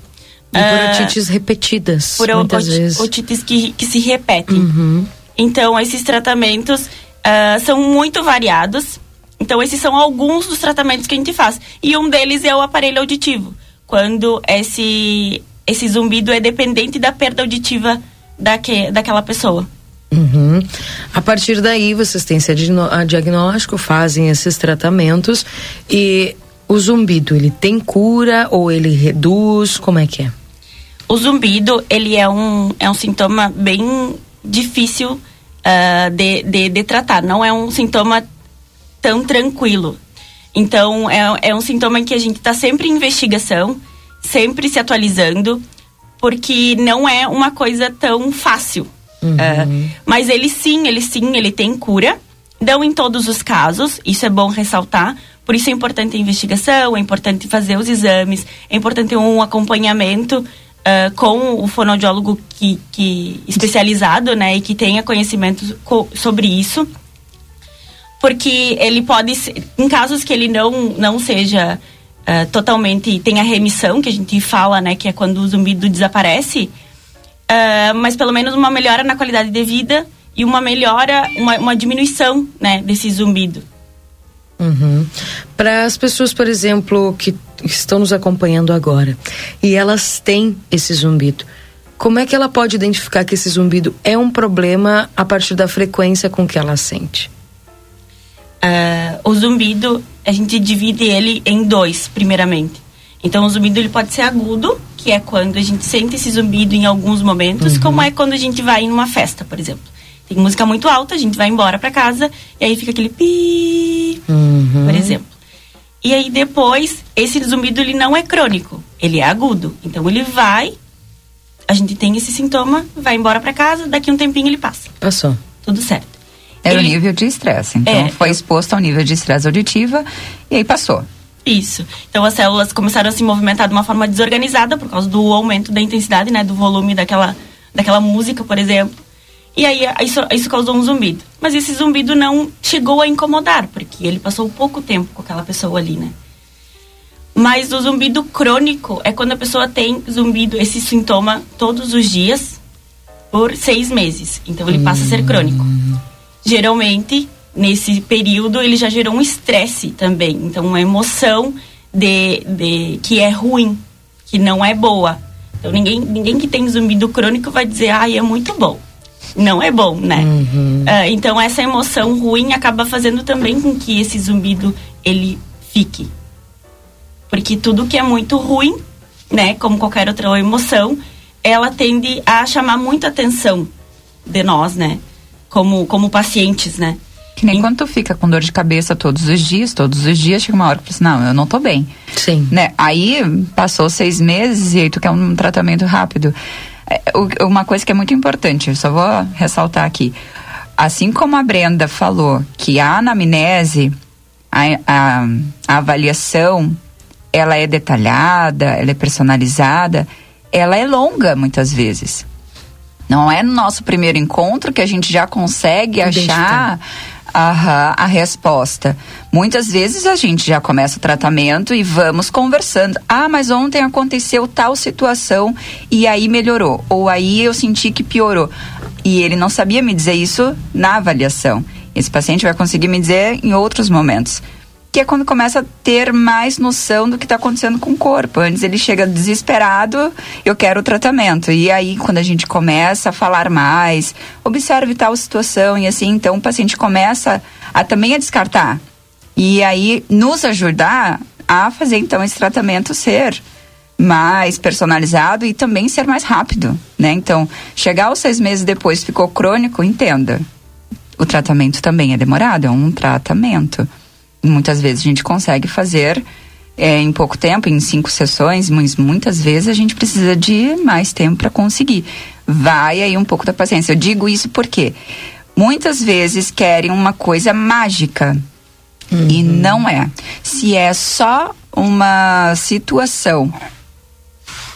E 0.52 0.58
por 0.58 0.62
uh, 0.62 0.92
otites 0.92 1.30
repetidas, 1.30 2.18
por 2.18 2.28
muitas 2.36 2.68
ot 2.68 2.78
vezes. 2.78 3.00
otites 3.00 3.42
que, 3.42 3.72
que 3.72 3.86
se 3.86 4.00
repetem. 4.00 4.58
Uhum. 4.58 5.06
Então, 5.38 5.80
esses 5.80 6.04
tratamentos 6.04 6.82
uh, 6.82 7.66
são 7.66 7.82
muito 7.82 8.26
variados. 8.26 9.00
Então, 9.40 9.64
esses 9.64 9.80
são 9.80 9.96
alguns 9.96 10.48
dos 10.48 10.60
tratamentos 10.60 11.08
que 11.08 11.16
a 11.16 11.18
gente 11.18 11.32
faz. 11.32 11.58
E 11.82 11.96
um 11.96 12.10
deles 12.10 12.44
é 12.44 12.54
o 12.54 12.60
aparelho 12.60 13.00
auditivo. 13.00 13.54
Quando 13.88 14.42
esse, 14.50 15.42
esse 15.66 15.88
zumbido 15.88 16.34
é 16.34 16.42
dependente 16.42 17.00
da 17.00 17.14
perda 17.14 17.42
auditiva 17.42 18.02
daque, 18.38 18.92
daquela 18.92 19.22
pessoa. 19.22 19.66
Uhum. 20.12 20.62
A 21.14 21.22
partir 21.22 21.62
daí, 21.62 21.94
vocês 21.94 22.24
têm 22.24 22.38
esse 22.38 22.54
diagnóstico, 23.08 23.78
fazem 23.78 24.30
esses 24.30 24.58
tratamentos 24.58 25.46
e 25.90 26.36
o 26.68 26.80
zumbido, 26.80 27.36
ele 27.36 27.52
tem 27.52 27.80
cura 27.80 28.48
ou 28.50 28.72
ele 28.72 28.90
reduz? 28.90 29.78
Como 29.78 30.00
é 30.00 30.08
que 30.08 30.24
é? 30.24 30.32
O 31.08 31.18
zumbido, 31.18 31.84
ele 31.90 32.16
é 32.16 32.28
um, 32.28 32.72
é 32.80 32.90
um 32.90 32.94
sintoma 32.94 33.54
bem 33.56 34.16
difícil 34.44 35.12
uh, 35.12 36.10
de, 36.12 36.44
de, 36.44 36.70
de, 36.70 36.84
tratar. 36.84 37.22
Não 37.22 37.46
é 37.46 37.54
um 37.54 37.70
sintoma 37.70 38.28
tão 39.02 39.24
tranquilo. 39.24 40.00
Então, 40.56 41.10
é, 41.10 41.50
é 41.50 41.56
um 41.56 41.62
sintoma 41.62 42.00
em 42.00 42.06
que 42.06 42.14
a 42.14 42.18
gente 42.18 42.38
está 42.38 42.54
sempre 42.54 42.88
em 42.88 42.96
investigação, 42.96 43.80
sempre 44.22 44.68
se 44.68 44.80
atualizando, 44.80 45.62
porque 46.20 46.76
não 46.80 47.08
é 47.08 47.28
uma 47.28 47.52
coisa 47.52 47.92
tão 47.92 48.32
fácil. 48.32 48.88
Uhum. 49.26 49.86
Uh, 49.86 49.90
mas 50.06 50.30
ele 50.30 50.50
sim, 50.50 50.88
ele 50.88 51.02
sim, 51.02 51.36
ele 51.36 51.52
tem 51.52 51.78
cura. 51.78 52.20
Não 52.60 52.84
em 52.84 52.94
todos 52.94 53.28
os 53.28 53.42
casos, 53.42 54.00
isso 54.06 54.26
é 54.26 54.30
bom 54.30 54.48
ressaltar. 54.48 55.16
Por 55.46 55.54
isso 55.54 55.70
é 55.70 55.74
importante 55.74 56.18
a 56.18 56.20
investigação, 56.20 56.98
é 56.98 57.00
importante 57.00 57.48
fazer 57.48 57.78
os 57.78 57.88
exames, 57.88 58.46
é 58.70 58.76
importante 58.76 59.16
um 59.16 59.42
acompanhamento 59.42 60.40
uh, 60.40 61.16
com 61.16 61.64
o 61.64 61.68
fonoaudiólogo 61.68 62.40
que, 62.50 62.80
que 62.92 63.42
especializado, 63.48 64.36
né, 64.36 64.58
e 64.58 64.62
que 64.62 64.74
tenha 64.74 65.04
conhecimento 65.04 65.78
sobre 66.16 66.48
isso. 66.48 66.88
Porque 68.20 68.76
ele 68.80 69.04
pode, 69.04 69.34
em 69.78 69.88
casos 69.88 70.24
que 70.24 70.34
ele 70.34 70.48
não, 70.48 70.72
não 70.98 71.20
seja 71.20 71.80
uh, 72.22 72.50
totalmente, 72.52 73.20
tenha 73.20 73.44
remissão, 73.44 74.02
que 74.02 74.10
a 74.10 74.12
gente 74.12 74.40
fala, 74.42 74.82
né, 74.82 74.96
que 74.96 75.08
é 75.08 75.14
quando 75.14 75.38
o 75.38 75.48
zumbido 75.48 75.88
desaparece, 75.88 76.72
uh, 77.52 77.96
mas 77.96 78.16
pelo 78.16 78.32
menos 78.32 78.54
uma 78.54 78.70
melhora 78.70 79.04
na 79.04 79.16
qualidade 79.16 79.50
de 79.50 79.64
vida 79.64 80.06
e 80.36 80.44
uma 80.44 80.62
melhora, 80.62 81.30
uma, 81.38 81.58
uma 81.58 81.76
diminuição, 81.76 82.48
né, 82.60 82.82
desse 82.82 83.10
zumbido. 83.10 83.64
Uhum. 84.60 85.06
Para 85.58 85.84
as 85.84 85.98
pessoas, 85.98 86.34
por 86.34 86.48
exemplo, 86.48 87.16
que 87.18 87.36
estão 87.64 88.00
nos 88.00 88.14
acompanhando 88.14 88.72
agora 88.72 89.18
e 89.62 89.76
elas 89.76 90.20
têm 90.20 90.58
esse 90.72 90.94
zumbido, 90.94 91.46
como 91.98 92.20
é 92.20 92.26
que 92.26 92.36
ela 92.36 92.50
pode 92.50 92.76
identificar 92.76 93.24
que 93.24 93.36
esse 93.36 93.50
zumbido 93.50 93.96
é 94.04 94.18
um 94.18 94.30
problema 94.30 95.10
a 95.16 95.24
partir 95.24 95.56
da 95.56 95.68
frequência 95.68 96.30
com 96.30 96.48
que 96.48 96.58
ela 96.58 96.76
sente? 96.76 97.30
uh, 98.66 99.30
o 99.30 99.34
zumbido, 99.34 100.04
a 100.26 100.32
gente 100.32 100.60
divide 100.60 101.06
ele 101.06 101.42
em 101.46 101.64
dois, 101.64 102.08
primeiramente. 102.08 102.82
Então, 103.24 103.46
o 103.46 103.50
zumbido 103.50 103.80
ele 103.80 103.90
pode 103.90 104.14
ser 104.14 104.22
agudo, 104.22 104.80
que 105.06 105.12
é 105.12 105.20
quando 105.20 105.56
a 105.56 105.62
gente 105.62 105.86
sente 105.86 106.16
esse 106.16 106.32
zumbido 106.32 106.74
em 106.74 106.88
alguns 106.88 107.22
momentos, 107.22 107.76
uhum. 107.76 107.80
como 107.80 108.02
é 108.02 108.10
quando 108.10 108.34
a 108.34 108.38
gente 108.38 108.64
vai 108.64 108.82
em 108.82 108.92
uma 108.92 109.06
festa, 109.06 109.46
por 109.46 109.60
exemplo. 109.60 109.84
Tem 110.28 110.36
música 110.36 110.66
muito 110.66 110.90
alta, 110.90 111.14
a 111.14 111.18
gente 111.18 111.38
vai 111.38 111.48
embora 111.48 111.78
para 111.78 111.92
casa 111.92 112.32
e 112.60 112.66
aí 112.66 112.76
fica 112.76 112.90
aquele 112.90 113.10
pi, 113.10 114.20
uhum. 114.28 114.86
por 114.88 114.96
exemplo. 114.96 115.28
E 116.04 116.12
aí 116.12 116.32
depois, 116.32 117.04
esse 117.16 117.40
zumbido 117.44 117.80
ele 117.80 117.94
não 117.94 118.18
é 118.18 118.24
crônico, 118.24 118.84
ele 119.00 119.20
é 119.20 119.24
agudo. 119.24 119.78
Então 119.84 120.10
ele 120.10 120.24
vai, 120.24 120.74
a 121.68 121.74
gente 121.76 121.94
tem 121.94 122.18
esse 122.18 122.32
sintoma, 122.32 122.84
vai 122.98 123.16
embora 123.16 123.40
para 123.40 123.54
casa, 123.54 123.86
daqui 123.86 124.10
um 124.10 124.18
tempinho 124.18 124.48
ele 124.48 124.58
passa. 124.58 124.90
Passou. 125.00 125.38
Tudo 125.64 125.84
certo. 125.84 126.18
Era 126.64 126.80
ele... 126.80 126.88
o 126.88 126.92
nível 126.94 127.14
de 127.14 127.26
estresse. 127.26 127.78
Então 127.78 127.94
é, 127.94 128.10
foi 128.10 128.32
exposto 128.32 128.74
ao 128.74 128.80
nível 128.80 129.04
de 129.04 129.14
estresse 129.14 129.46
auditiva 129.46 130.04
e 130.50 130.56
aí 130.56 130.64
passou. 130.64 131.06
Isso. 131.46 131.86
Então 132.10 132.24
as 132.24 132.34
células 132.34 132.74
começaram 132.74 133.10
a 133.10 133.12
se 133.12 133.24
movimentar 133.24 133.68
de 133.68 133.74
uma 133.74 133.84
forma 133.84 134.08
desorganizada 134.08 134.78
por 134.78 134.90
causa 134.90 135.08
do 135.08 135.22
aumento 135.32 135.72
da 135.72 135.80
intensidade, 135.80 136.32
né, 136.32 136.44
do 136.44 136.56
volume 136.56 136.96
daquela 136.96 137.36
daquela 137.74 138.00
música, 138.00 138.44
por 138.44 138.58
exemplo. 138.58 138.96
E 139.56 139.66
aí 139.66 139.82
isso, 140.02 140.20
isso 140.32 140.50
causou 140.50 140.76
um 140.76 140.82
zumbido. 140.82 141.24
Mas 141.40 141.54
esse 141.54 141.74
zumbido 141.74 142.16
não 142.16 142.52
chegou 142.62 143.02
a 143.02 143.08
incomodar, 143.08 143.68
porque 143.68 144.06
ele 144.06 144.20
passou 144.20 144.50
pouco 144.50 144.82
tempo 144.82 145.10
com 145.14 145.22
aquela 145.22 145.44
pessoa 145.44 145.80
ali, 145.80 145.96
né? 145.96 146.12
Mas 147.34 147.72
o 147.74 147.82
zumbido 147.82 148.24
crônico 148.24 149.02
é 149.04 149.12
quando 149.12 149.34
a 149.34 149.38
pessoa 149.38 149.68
tem 149.68 150.02
zumbido, 150.10 150.58
esse 150.58 150.80
sintoma, 150.80 151.44
todos 151.58 151.94
os 151.94 152.10
dias, 152.10 152.60
por 153.30 153.56
seis 153.56 153.92
meses. 153.92 154.42
Então 154.48 154.68
ele 154.70 154.80
passa 154.80 155.04
a 155.04 155.08
ser 155.08 155.26
crônico. 155.26 155.66
Geralmente, 156.46 157.28
nesse 157.56 158.02
período, 158.02 158.62
ele 158.62 158.76
já 158.76 158.90
gerou 158.90 159.14
um 159.14 159.22
estresse 159.22 159.92
também. 159.92 160.36
Então, 160.36 160.66
uma 160.66 160.82
emoção 160.82 161.54
de, 161.94 162.42
de 162.48 163.00
que 163.02 163.20
é 163.20 163.30
ruim, 163.30 163.78
que 164.26 164.38
não 164.38 164.64
é 164.64 164.74
boa. 164.74 165.20
Então, 165.60 165.72
ninguém, 165.72 166.00
ninguém 166.00 166.38
que 166.38 166.48
tem 166.48 166.68
zumbido 166.68 167.10
crônico 167.10 167.50
vai 167.50 167.66
dizer, 167.66 167.90
ai, 167.90 168.18
é 168.18 168.22
muito 168.22 168.54
bom 168.54 168.80
não 169.36 169.62
é 169.62 169.72
bom, 169.72 169.96
né? 169.96 170.20
Uhum. 170.24 170.84
Uh, 170.84 171.10
então 171.10 171.40
essa 171.40 171.62
emoção 171.62 172.18
ruim 172.20 172.54
acaba 172.54 172.86
fazendo 172.86 173.24
também 173.24 173.60
com 173.60 173.76
que 173.76 174.00
esse 174.00 174.18
zumbido 174.20 174.74
ele 175.04 175.38
fique, 175.72 176.08
porque 177.30 177.58
tudo 177.58 177.86
que 177.86 177.98
é 177.98 178.04
muito 178.04 178.38
ruim, 178.38 178.78
né, 179.30 179.56
como 179.56 179.78
qualquer 179.78 180.08
outra 180.08 180.40
emoção, 180.40 180.98
ela 181.44 181.70
tende 181.70 182.22
a 182.26 182.46
chamar 182.46 182.78
muita 182.78 183.08
atenção 183.08 183.68
de 184.26 184.44
nós, 184.44 184.76
né? 184.76 185.00
Como 185.50 185.86
como 185.86 186.10
pacientes, 186.10 186.78
né? 186.78 186.98
Que 187.36 187.46
nem 187.46 187.60
quando 187.60 187.78
tu 187.78 187.88
fica 187.88 188.16
com 188.16 188.30
dor 188.30 188.40
de 188.40 188.52
cabeça 188.52 188.96
todos 188.96 189.28
os 189.28 189.42
dias, 189.42 189.74
todos 189.74 190.06
os 190.06 190.18
dias, 190.18 190.42
chega 190.42 190.56
uma 190.56 190.68
hora 190.68 190.78
que 190.78 190.86
tu 190.86 190.92
assim, 190.92 191.04
não, 191.04 191.22
eu 191.28 191.34
não 191.34 191.46
tô 191.46 191.60
bem. 191.60 191.86
Sim. 192.16 192.48
Né? 192.50 192.72
Aí 192.78 193.22
passou 193.54 193.90
seis 193.90 194.22
meses 194.22 194.74
e 194.74 194.80
aí 194.80 194.90
tu 194.90 195.02
quer 195.02 195.12
um 195.12 195.36
tratamento 195.36 195.86
rápido. 195.86 196.34
É, 196.90 197.02
uma 197.44 197.66
coisa 197.66 197.86
que 197.86 197.92
é 197.92 197.96
muito 197.96 198.14
importante, 198.14 198.70
eu 198.70 198.76
só 198.76 198.90
vou 198.90 199.28
ressaltar 199.34 199.86
aqui. 199.86 200.14
Assim 200.78 201.12
como 201.12 201.36
a 201.36 201.44
Brenda 201.44 201.88
falou 201.88 202.44
que 202.58 202.80
a 202.80 202.98
anamnese, 202.98 203.92
a, 204.52 204.64
a, 204.88 205.28
a 205.68 205.78
avaliação, 205.78 206.76
ela 207.34 207.56
é 207.58 207.68
detalhada, 207.68 208.66
ela 208.66 208.92
é 208.92 208.94
personalizada, 208.94 210.08
ela 210.52 210.78
é 210.78 210.88
longa 210.88 211.36
muitas 211.36 211.74
vezes. 211.74 212.26
Não 213.08 213.32
é 213.32 213.44
no 213.44 213.54
nosso 213.54 213.84
primeiro 213.84 214.18
encontro 214.18 214.74
que 214.74 214.82
a 214.82 214.86
gente 214.86 215.12
já 215.12 215.28
consegue 215.28 216.02
achar 216.02 216.80
a, 217.34 218.04
a 218.04 218.06
resposta. 218.06 218.98
Muitas 219.32 219.68
vezes 219.68 220.06
a 220.06 220.16
gente 220.16 220.48
já 220.48 220.62
começa 220.62 220.98
o 220.98 221.02
tratamento 221.02 221.74
e 221.74 221.84
vamos 221.84 222.30
conversando. 222.30 223.00
Ah, 223.08 223.28
mas 223.28 223.52
ontem 223.52 223.84
aconteceu 223.84 224.48
tal 224.48 224.76
situação 224.76 225.54
e 225.92 226.08
aí 226.08 226.28
melhorou. 226.28 226.84
Ou 226.90 227.10
aí 227.10 227.44
eu 227.44 227.54
senti 227.54 227.92
que 227.92 228.04
piorou. 228.04 228.50
E 229.04 229.22
ele 229.22 229.36
não 229.36 229.50
sabia 229.50 229.82
me 229.82 229.94
dizer 229.94 230.14
isso 230.14 230.56
na 230.74 230.96
avaliação. 230.96 231.64
Esse 231.94 232.10
paciente 232.10 232.44
vai 232.44 232.54
conseguir 232.54 232.88
me 232.88 233.00
dizer 233.00 233.40
em 233.44 233.54
outros 233.54 233.90
momentos 233.90 234.42
que 234.96 235.02
é 235.02 235.04
quando 235.04 235.26
começa 235.26 235.60
a 235.60 235.66
ter 235.84 236.14
mais 236.14 236.58
noção 236.58 237.10
do 237.10 237.18
que 237.18 237.26
está 237.26 237.36
acontecendo 237.36 237.78
com 237.78 237.90
o 237.90 237.98
corpo. 237.98 238.40
Antes 238.40 238.64
ele 238.64 238.78
chega 238.78 239.06
desesperado, 239.06 240.10
eu 240.46 240.56
quero 240.56 240.80
o 240.80 240.84
tratamento. 240.84 241.52
E 241.52 241.70
aí, 241.70 241.98
quando 241.98 242.18
a 242.18 242.24
gente 242.24 242.48
começa 242.48 243.10
a 243.10 243.12
falar 243.12 243.50
mais, 243.50 244.16
observe 244.42 244.96
tal 244.96 245.14
situação 245.18 245.78
e 245.78 245.86
assim, 245.86 246.12
então 246.12 246.38
o 246.38 246.42
paciente 246.42 246.78
começa 246.78 247.44
a 247.74 247.84
também 247.84 248.16
a 248.16 248.18
descartar. 248.18 248.80
E 249.36 249.62
aí 249.62 250.02
nos 250.10 250.46
ajudar 250.46 251.20
a 251.46 251.70
fazer 251.70 251.98
então 251.98 252.24
esse 252.24 252.38
tratamento 252.38 252.94
ser 252.94 253.44
mais 253.98 254.58
personalizado 254.58 255.46
e 255.46 255.54
também 255.54 255.90
ser 255.90 256.08
mais 256.08 256.24
rápido, 256.24 256.80
né? 256.98 257.12
Então, 257.12 257.50
chegar 257.76 258.06
aos 258.06 258.20
seis 258.20 258.40
meses 258.40 258.64
depois 258.64 259.04
ficou 259.04 259.28
crônico, 259.28 259.84
entenda. 259.84 260.40
O 261.18 261.26
tratamento 261.26 261.82
também 261.82 262.14
é 262.14 262.18
demorado, 262.18 262.66
é 262.66 262.72
um 262.72 262.94
tratamento 262.94 263.86
muitas 264.46 264.82
vezes 264.82 265.02
a 265.02 265.04
gente 265.04 265.24
consegue 265.24 265.68
fazer 265.68 266.24
é, 266.78 267.00
em 267.00 267.12
pouco 267.12 267.38
tempo, 267.38 267.70
em 267.70 267.80
cinco 267.80 268.10
sessões, 268.10 268.70
mas 268.70 268.96
muitas 268.96 269.42
vezes 269.42 269.70
a 269.70 269.74
gente 269.74 269.96
precisa 269.96 270.36
de 270.36 270.76
mais 270.84 271.14
tempo 271.14 271.38
para 271.38 271.50
conseguir. 271.50 272.06
Vai 272.46 273.02
aí 273.02 273.18
um 273.18 273.24
pouco 273.24 273.46
da 273.46 273.54
paciência. 273.54 273.94
Eu 273.94 273.96
digo 273.96 274.28
isso 274.28 274.50
porque 274.50 274.94
muitas 275.56 276.02
vezes 276.02 276.52
querem 276.52 276.92
uma 276.92 277.14
coisa 277.14 277.54
mágica 277.54 278.38
uhum. 279.12 279.28
e 279.30 279.42
não 279.42 279.88
é. 279.88 280.10
Se 280.44 280.76
é 280.76 280.94
só 280.94 281.56
uma 281.72 282.54
situação 282.56 283.54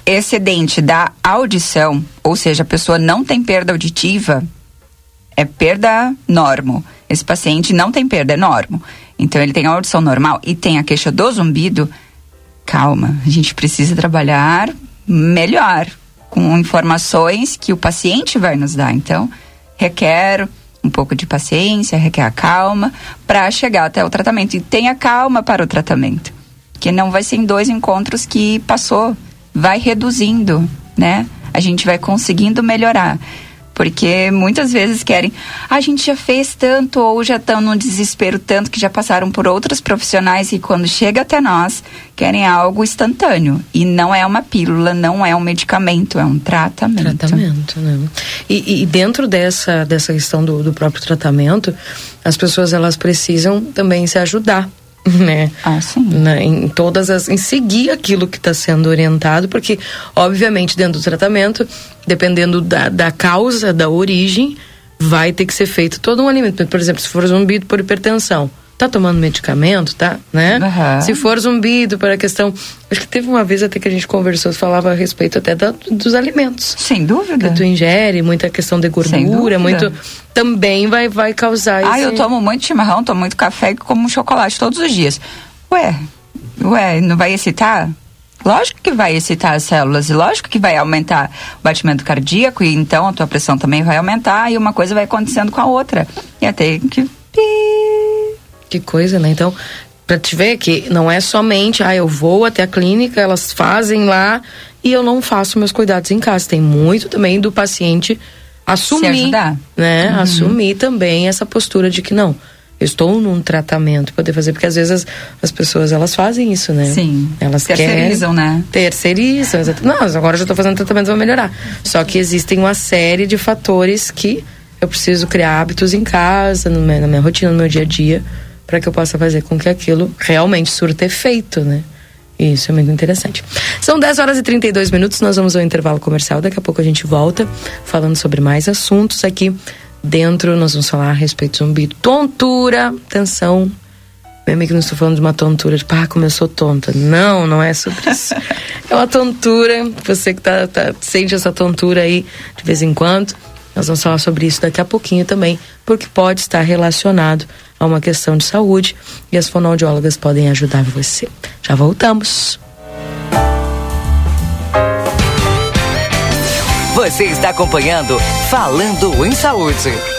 excedente 0.06 0.82
da 0.82 1.12
audição, 1.24 2.04
ou 2.24 2.36
seja, 2.36 2.64
a 2.64 2.66
pessoa 2.66 2.98
não 2.98 3.24
tem 3.24 3.44
perda 3.44 3.74
auditiva, 3.74 4.44
é 5.36 5.46
perda 5.46 6.14
normo. 6.28 6.84
Esse 7.08 7.24
paciente 7.24 7.74
não 7.74 7.92
tem 7.92 8.08
perda, 8.08 8.34
é 8.34 8.38
normo. 8.38 8.82
Então 9.20 9.42
ele 9.42 9.52
tem 9.52 9.68
a 9.68 9.72
audição 9.72 10.00
normal 10.00 10.40
e 10.42 10.56
tem 10.56 10.80
a 10.80 10.84
queixa 10.84 11.12
do 11.12 11.30
zumbido. 11.30 11.90
Calma, 12.66 13.18
a 13.26 13.30
gente 13.30 13.54
precisa 13.54 13.96
trabalhar 13.96 14.74
melhor 15.06 15.88
com 16.30 16.58
informações 16.58 17.58
que 17.58 17.74
o 17.74 17.78
paciente 17.78 18.40
vai 18.40 18.56
nos 18.56 18.76
dar. 18.76 18.94
Então, 18.94 19.30
requer 19.76 20.48
um 20.84 20.90
pouco 20.90 21.16
de 21.16 21.26
paciência, 21.26 21.98
requer 21.98 22.22
a 22.22 22.32
calma 22.32 22.94
para 23.28 23.50
chegar 23.52 23.86
até 23.86 24.06
o 24.06 24.10
tratamento. 24.10 24.56
E 24.56 24.62
tenha 24.62 24.96
calma 24.96 25.44
para 25.44 25.64
o 25.64 25.68
tratamento, 25.68 26.32
que 26.80 26.92
não 26.92 27.12
vai 27.12 27.24
ser 27.24 27.36
em 27.36 27.46
dois 27.46 27.68
encontros 27.68 28.26
que 28.26 28.60
passou, 28.60 29.18
vai 29.54 29.80
reduzindo, 29.80 30.70
né? 30.96 31.26
A 31.54 31.60
gente 31.60 31.86
vai 31.86 31.98
conseguindo 31.98 32.64
melhorar 32.64 33.20
porque 33.80 34.30
muitas 34.30 34.74
vezes 34.74 35.04
querem, 35.04 35.32
ah, 35.70 35.78
a 35.78 35.80
gente 35.80 36.06
já 36.06 36.14
fez 36.14 36.54
tanto 36.54 37.00
ou 37.00 37.24
já 37.24 37.38
estão 37.38 37.62
no 37.62 37.78
desespero 37.78 38.38
tanto 38.38 38.70
que 38.70 38.78
já 38.78 38.90
passaram 38.90 39.32
por 39.32 39.48
outros 39.48 39.80
profissionais 39.80 40.52
e 40.52 40.60
quando 40.60 40.86
chega 40.86 41.22
até 41.22 41.40
nós 41.40 41.82
querem 42.14 42.46
algo 42.46 42.84
instantâneo 42.84 43.64
e 43.74 43.86
não 43.86 44.14
é 44.14 44.26
uma 44.26 44.42
pílula, 44.42 44.94
não 44.94 45.26
é 45.26 45.34
um 45.34 45.40
medicamento, 45.40 46.20
é 46.20 46.26
um 46.26 46.38
tratamento. 46.38 47.20
Tratamento, 47.20 47.80
né? 47.80 47.98
E, 48.50 48.82
e 48.82 48.86
dentro 48.86 49.26
dessa 49.30 49.86
dessa 49.86 50.12
questão 50.12 50.44
do, 50.44 50.62
do 50.62 50.74
próprio 50.74 51.02
tratamento, 51.02 51.74
as 52.22 52.36
pessoas 52.36 52.74
elas 52.74 52.98
precisam 52.98 53.62
também 53.62 54.06
se 54.08 54.20
ajudar 54.20 54.70
né? 55.20 55.52
Ah, 55.64 55.80
sim. 55.82 56.02
Na, 56.02 56.42
em 56.42 56.68
todas 56.68 57.10
as. 57.10 57.30
em 57.30 57.38
seguir 57.38 57.90
aquilo 57.90 58.28
que 58.28 58.38
está 58.38 58.54
sendo 58.54 58.90
orientado, 58.90 59.48
porque, 59.48 59.80
obviamente, 60.16 60.76
dentro 60.76 61.00
do 61.00 61.04
tratamento, 61.04 61.68
dependendo 62.06 62.62
da, 62.62 62.90
da 62.90 63.12
causa, 63.12 63.74
da 63.74 63.90
origem, 63.90 64.58
vai 65.00 65.32
ter 65.32 65.46
que 65.46 65.54
ser 65.54 65.66
feito 65.66 66.00
todo 66.00 66.22
um 66.22 66.28
alimento. 66.28 66.66
Por 66.68 66.80
exemplo, 66.80 67.02
se 67.02 67.08
for 67.08 67.26
zumbido 67.26 67.66
por 67.66 67.80
hipertensão, 67.80 68.50
tá 68.80 68.88
tomando 68.88 69.20
medicamento, 69.20 69.94
tá? 69.94 70.18
Né? 70.32 70.58
Uhum. 70.58 71.02
Se 71.02 71.14
for 71.14 71.38
zumbido 71.38 72.00
para 72.00 72.14
a 72.14 72.18
questão. 72.18 72.54
Acho 72.90 73.02
que 73.02 73.08
teve 73.10 73.28
uma 73.28 73.44
vez 73.44 73.62
até 73.62 73.78
que 73.78 73.90
a 73.90 73.92
gente 73.92 74.08
conversou, 74.08 74.54
falava 74.54 74.92
a 74.92 74.94
respeito 74.94 75.38
até 75.38 75.54
da, 75.54 75.74
dos 75.92 76.16
alimentos. 76.16 76.76
Sem 76.80 77.06
dúvida. 77.06 77.50
Que 77.50 77.56
tu 77.56 77.64
ingere, 77.64 78.22
muita 78.22 78.50
questão 78.50 78.80
de 78.80 78.88
gordura, 78.88 79.60
muito. 79.60 79.92
Também 80.34 80.88
vai, 80.88 81.10
vai 81.10 81.34
causar 81.34 81.84
Ah, 81.84 82.00
esse... 82.00 82.08
eu 82.08 82.16
tomo 82.16 82.40
muito 82.40 82.66
chimarrão, 82.66 83.04
tomo 83.04 83.20
muito 83.20 83.36
café 83.36 83.72
e 83.72 83.76
como 83.76 84.10
chocolate 84.10 84.58
todos 84.58 84.80
os 84.80 84.92
dias. 84.94 85.20
Ué, 85.70 85.94
ué, 86.64 87.02
não 87.02 87.18
vai 87.18 87.34
excitar? 87.34 87.90
Lógico 88.46 88.80
que 88.82 88.94
vai 88.94 89.14
excitar 89.14 89.56
as 89.56 89.64
células 89.64 90.10
e 90.10 90.14
lógico 90.14 90.48
que 90.48 90.58
vai 90.58 90.78
aumentar 90.78 91.30
o 91.60 91.64
batimento 91.64 92.06
cardíaco 92.06 92.64
e 92.64 92.74
então 92.74 93.06
a 93.06 93.12
tua 93.12 93.28
pressão 93.28 93.58
também 93.58 93.84
vai 93.84 93.98
aumentar 93.98 94.50
e 94.50 94.58
uma 94.58 94.72
coisa 94.72 94.96
vai 94.96 95.04
acontecendo 95.04 95.52
com 95.52 95.60
a 95.60 95.66
outra. 95.66 96.08
E 96.42 96.48
até 96.48 96.80
que 96.80 97.06
que 98.70 98.80
coisa, 98.80 99.20
né? 99.20 99.30
Então, 99.30 99.54
para 100.06 100.18
te 100.18 100.36
ver 100.36 100.58
que 100.58 100.90
não 100.90 101.10
é 101.10 101.20
somente, 101.20 101.84
ah, 101.84 101.96
eu 101.96 102.08
vou 102.08 102.46
até 102.46 102.64
a 102.64 102.68
clínica, 102.68 103.20
elas 103.20 103.52
fazem 103.54 104.06
lá 104.06 104.42
e 104.84 104.92
eu 104.92 105.04
não 105.04 105.22
faço 105.22 105.60
meus 105.60 105.72
cuidados 105.72 106.12
em 106.12 106.20
casa. 106.20 106.50
Tem 106.50 106.62
muito 106.62 107.10
também 107.10 107.40
do 107.40 107.52
paciente 107.52 108.20
assumir, 108.66 109.32
né? 109.76 110.12
Uhum. 110.12 110.20
Assumir 110.20 110.76
também 110.76 111.28
essa 111.28 111.46
postura 111.46 111.90
de 111.90 112.02
que 112.02 112.14
não, 112.14 112.36
eu 112.80 112.86
estou 112.86 113.20
num 113.20 113.42
tratamento, 113.42 114.14
poder 114.14 114.32
fazer, 114.32 114.54
porque 114.54 114.66
às 114.66 114.76
vezes 114.76 114.92
as, 114.92 115.08
as 115.42 115.52
pessoas 115.52 115.92
elas 115.92 116.16
fazem 116.16 116.52
isso, 116.54 116.72
né? 116.72 116.86
Sim. 116.86 117.30
Elas 117.40 117.66
terceirizam, 117.66 118.34
querem, 118.34 118.52
né? 118.52 118.64
Terceirizam, 118.72 119.60
exato. 119.60 119.86
Não, 119.86 120.02
agora 120.02 120.36
eu 120.36 120.38
já 120.38 120.44
estou 120.44 120.56
fazendo 120.56 120.78
tratamento, 120.78 121.08
vai 121.08 121.18
melhorar. 121.18 121.52
Só 121.84 122.04
que 122.04 122.18
existem 122.18 122.58
uma 122.58 122.74
série 122.74 123.28
de 123.28 123.38
fatores 123.38 124.10
que 124.10 124.44
eu 124.80 124.88
preciso 124.88 125.28
criar 125.28 125.60
hábitos 125.60 125.94
em 125.94 126.04
casa, 126.04 126.70
no 126.70 126.80
na 126.80 127.06
minha 127.06 127.22
rotina, 127.22 127.52
no 127.52 127.58
meu 127.58 127.68
dia 127.68 127.82
a 127.82 127.86
dia, 127.86 128.24
para 128.70 128.80
que 128.80 128.88
eu 128.88 128.94
possa 128.94 129.18
fazer 129.18 129.42
com 129.42 129.58
que 129.58 129.68
aquilo 129.68 130.14
realmente 130.20 130.70
surta 130.70 131.04
efeito, 131.04 131.62
né? 131.62 131.84
Isso 132.38 132.72
é 132.72 132.74
muito 132.74 132.92
interessante. 132.92 133.44
São 133.82 134.00
10 134.00 134.20
horas 134.20 134.38
e 134.38 134.44
32 134.44 134.92
minutos, 134.92 135.20
nós 135.22 135.38
vamos 135.38 135.56
ao 135.56 135.62
intervalo 135.64 136.00
comercial. 136.00 136.40
Daqui 136.40 136.60
a 136.60 136.62
pouco 136.62 136.80
a 136.80 136.84
gente 136.84 137.08
volta 137.08 137.48
falando 137.84 138.16
sobre 138.16 138.40
mais 138.40 138.70
assuntos 138.70 139.24
aqui 139.24 139.52
dentro. 140.04 140.56
Nós 140.56 140.74
vamos 140.74 140.88
falar 140.88 141.10
a 141.10 141.14
respeito 141.14 141.54
de 141.54 141.58
zumbi. 141.58 141.88
Tontura, 141.88 142.94
atenção. 143.08 143.72
Meu 144.46 144.54
amigo, 144.54 144.74
não 144.74 144.80
estou 144.80 144.96
falando 144.96 145.16
de 145.16 145.22
uma 145.22 145.34
tontura, 145.34 145.76
de 145.76 145.86
ah, 145.90 146.06
como 146.06 146.26
eu 146.26 146.30
sou 146.30 146.48
tonta. 146.48 146.92
Não, 146.94 147.48
não 147.48 147.64
é 147.64 147.74
sobre 147.74 148.12
isso. 148.12 148.36
é 148.88 148.96
uma 148.96 149.08
tontura, 149.08 149.90
você 150.06 150.32
que 150.32 150.42
tá, 150.42 150.68
tá, 150.68 150.94
sente 151.02 151.34
essa 151.34 151.52
tontura 151.52 152.02
aí 152.02 152.24
de 152.56 152.64
vez 152.64 152.84
em 152.84 152.94
quando. 152.94 153.34
Nós 153.76 153.88
vamos 153.88 154.04
falar 154.04 154.20
sobre 154.20 154.46
isso 154.46 154.62
daqui 154.62 154.80
a 154.80 154.86
pouquinho 154.86 155.26
também, 155.26 155.60
porque 155.86 156.06
pode 156.14 156.42
estar 156.42 156.62
relacionado 156.62 157.46
a 157.80 157.86
uma 157.86 158.02
questão 158.02 158.36
de 158.38 158.44
saúde 158.44 158.96
e 159.32 159.38
as 159.38 159.48
fonoaudiólogas 159.48 160.18
podem 160.18 160.50
ajudar 160.50 160.84
você. 160.84 161.28
Já 161.62 161.76
voltamos. 161.76 162.60
Você 166.96 167.24
está 167.26 167.50
acompanhando 167.50 168.20
Falando 168.50 169.26
em 169.26 169.32
Saúde. 169.32 170.19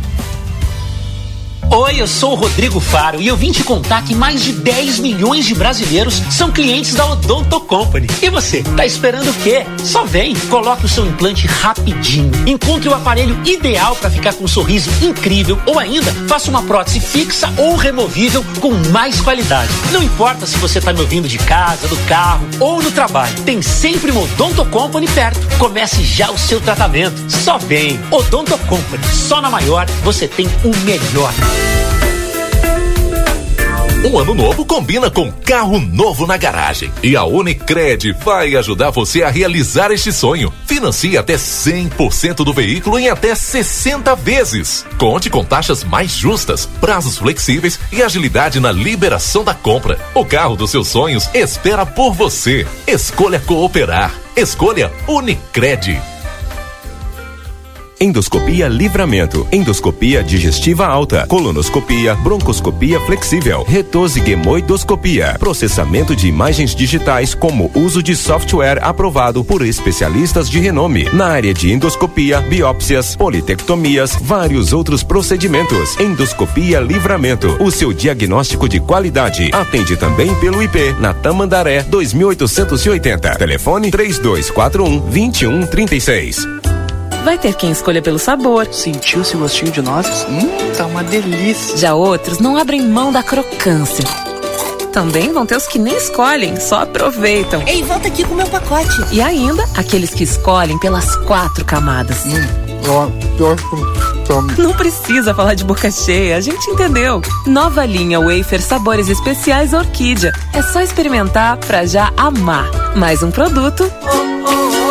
Oi, 1.73 2.01
eu 2.01 2.07
sou 2.07 2.33
o 2.33 2.35
Rodrigo 2.35 2.81
Faro 2.81 3.21
e 3.21 3.27
eu 3.29 3.37
vim 3.37 3.49
te 3.49 3.63
contar 3.63 4.03
que 4.03 4.13
mais 4.13 4.43
de 4.43 4.51
10 4.51 4.99
milhões 4.99 5.45
de 5.45 5.55
brasileiros 5.55 6.21
são 6.29 6.51
clientes 6.51 6.93
da 6.95 7.09
Odonto 7.09 7.61
Company. 7.61 8.07
E 8.21 8.29
você, 8.29 8.61
tá 8.75 8.85
esperando 8.85 9.29
o 9.29 9.33
quê? 9.35 9.65
Só 9.81 10.03
vem, 10.03 10.35
coloque 10.49 10.83
o 10.83 10.89
seu 10.89 11.05
implante 11.05 11.47
rapidinho. 11.47 12.29
Encontre 12.45 12.89
o 12.89 12.93
aparelho 12.93 13.39
ideal 13.45 13.95
para 13.95 14.09
ficar 14.09 14.33
com 14.33 14.43
um 14.43 14.49
sorriso 14.49 14.89
incrível 15.01 15.57
ou 15.65 15.79
ainda 15.79 16.11
faça 16.27 16.49
uma 16.49 16.61
prótese 16.61 16.99
fixa 16.99 17.49
ou 17.55 17.77
removível 17.77 18.43
com 18.59 18.73
mais 18.91 19.21
qualidade. 19.21 19.71
Não 19.93 20.03
importa 20.03 20.45
se 20.45 20.57
você 20.57 20.81
tá 20.81 20.91
me 20.91 20.99
ouvindo 20.99 21.29
de 21.29 21.37
casa, 21.37 21.87
do 21.87 21.95
carro 22.05 22.45
ou 22.59 22.83
no 22.83 22.91
trabalho, 22.91 23.33
tem 23.45 23.61
sempre 23.61 24.11
uma 24.11 24.23
Odonto 24.23 24.65
Company 24.65 25.07
perto. 25.07 25.39
Comece 25.57 26.03
já 26.03 26.29
o 26.31 26.37
seu 26.37 26.59
tratamento. 26.59 27.31
Só 27.31 27.57
vem. 27.57 27.97
Odonto 28.11 28.57
Company, 28.67 29.03
só 29.13 29.39
na 29.39 29.49
maior 29.49 29.85
você 30.03 30.27
tem 30.27 30.47
o 30.65 30.75
melhor. 30.83 31.31
Um 34.03 34.17
ano 34.17 34.33
novo 34.33 34.65
combina 34.65 35.11
com 35.11 35.31
carro 35.31 35.79
novo 35.79 36.25
na 36.25 36.35
garagem. 36.35 36.91
E 37.03 37.15
a 37.15 37.23
Unicred 37.23 38.13
vai 38.23 38.55
ajudar 38.55 38.89
você 38.89 39.21
a 39.21 39.29
realizar 39.29 39.91
este 39.91 40.11
sonho. 40.11 40.51
Financie 40.65 41.19
até 41.19 41.35
100% 41.35 42.37
do 42.37 42.51
veículo 42.51 42.97
em 42.97 43.09
até 43.09 43.35
60 43.35 44.15
vezes. 44.15 44.83
Conte 44.97 45.29
com 45.29 45.45
taxas 45.45 45.83
mais 45.83 46.09
justas, 46.09 46.65
prazos 46.65 47.19
flexíveis 47.19 47.79
e 47.91 48.01
agilidade 48.01 48.59
na 48.59 48.71
liberação 48.71 49.43
da 49.43 49.53
compra. 49.53 49.99
O 50.15 50.25
carro 50.25 50.55
dos 50.55 50.71
seus 50.71 50.87
sonhos 50.87 51.29
espera 51.35 51.85
por 51.85 52.11
você. 52.13 52.65
Escolha 52.87 53.39
cooperar. 53.39 54.11
Escolha 54.35 54.91
Unicred. 55.07 56.01
Endoscopia 58.01 58.67
Livramento, 58.67 59.47
endoscopia 59.51 60.23
digestiva 60.23 60.87
alta, 60.87 61.27
colonoscopia, 61.27 62.15
broncoscopia 62.15 62.99
flexível, 63.01 63.61
retosiguemoidoscopia, 63.61 65.35
processamento 65.37 66.15
de 66.15 66.27
imagens 66.27 66.73
digitais 66.73 67.35
como 67.35 67.69
uso 67.75 68.01
de 68.01 68.15
software 68.15 68.79
aprovado 68.81 69.43
por 69.43 69.63
especialistas 69.63 70.49
de 70.49 70.59
renome 70.59 71.07
na 71.13 71.27
área 71.27 71.53
de 71.53 71.71
endoscopia, 71.71 72.41
biópsias, 72.41 73.15
politectomias, 73.15 74.17
vários 74.19 74.73
outros 74.73 75.03
procedimentos. 75.03 75.95
Endoscopia 75.99 76.79
Livramento, 76.79 77.55
o 77.63 77.69
seu 77.69 77.93
diagnóstico 77.93 78.67
de 78.67 78.79
qualidade. 78.79 79.51
Atende 79.53 79.95
também 79.95 80.33
pelo 80.39 80.63
IP 80.63 80.95
na 80.99 81.13
Tamandaré 81.13 81.83
2880. 81.83 83.35
Telefone 83.35 83.91
3241 83.91 84.99
2136. 85.01 86.70
Vai 87.23 87.37
ter 87.37 87.53
quem 87.53 87.71
escolha 87.71 88.01
pelo 88.01 88.17
sabor. 88.17 88.67
Sentiu 88.71 89.21
esse 89.21 89.37
gostinho 89.37 89.71
de 89.71 89.81
nozes? 89.81 90.25
Hum, 90.27 90.49
tá 90.75 90.85
uma 90.85 91.03
delícia. 91.03 91.77
Já 91.77 91.93
outros 91.93 92.39
não 92.39 92.57
abrem 92.57 92.81
mão 92.87 93.11
da 93.11 93.21
crocância. 93.21 94.05
Também 94.91 95.31
vão 95.31 95.45
ter 95.45 95.55
os 95.55 95.67
que 95.67 95.79
nem 95.79 95.95
escolhem, 95.95 96.59
só 96.59 96.81
aproveitam. 96.81 97.63
Ei, 97.65 97.81
volta 97.83 98.07
aqui 98.07 98.25
com 98.25 98.33
o 98.33 98.37
meu 98.37 98.47
pacote. 98.47 99.05
E 99.11 99.21
ainda, 99.21 99.63
aqueles 99.77 100.13
que 100.13 100.23
escolhem 100.23 100.77
pelas 100.79 101.15
quatro 101.27 101.63
camadas. 101.63 102.25
Hum, 102.25 102.71
não 104.57 104.73
precisa 104.73 105.33
falar 105.33 105.53
de 105.53 105.63
boca 105.63 105.89
cheia, 105.91 106.35
a 106.35 106.41
gente 106.41 106.69
entendeu. 106.69 107.21
Nova 107.45 107.85
linha 107.85 108.19
Wafer 108.19 108.61
Sabores 108.61 109.07
Especiais 109.07 109.73
Orquídea. 109.73 110.33
É 110.53 110.61
só 110.61 110.81
experimentar 110.81 111.57
pra 111.57 111.85
já 111.85 112.11
amar. 112.17 112.69
Mais 112.95 113.23
um 113.23 113.31
produto. 113.31 113.89
Oh, 114.03 114.07
oh, 114.07 114.87
oh, 114.87 114.90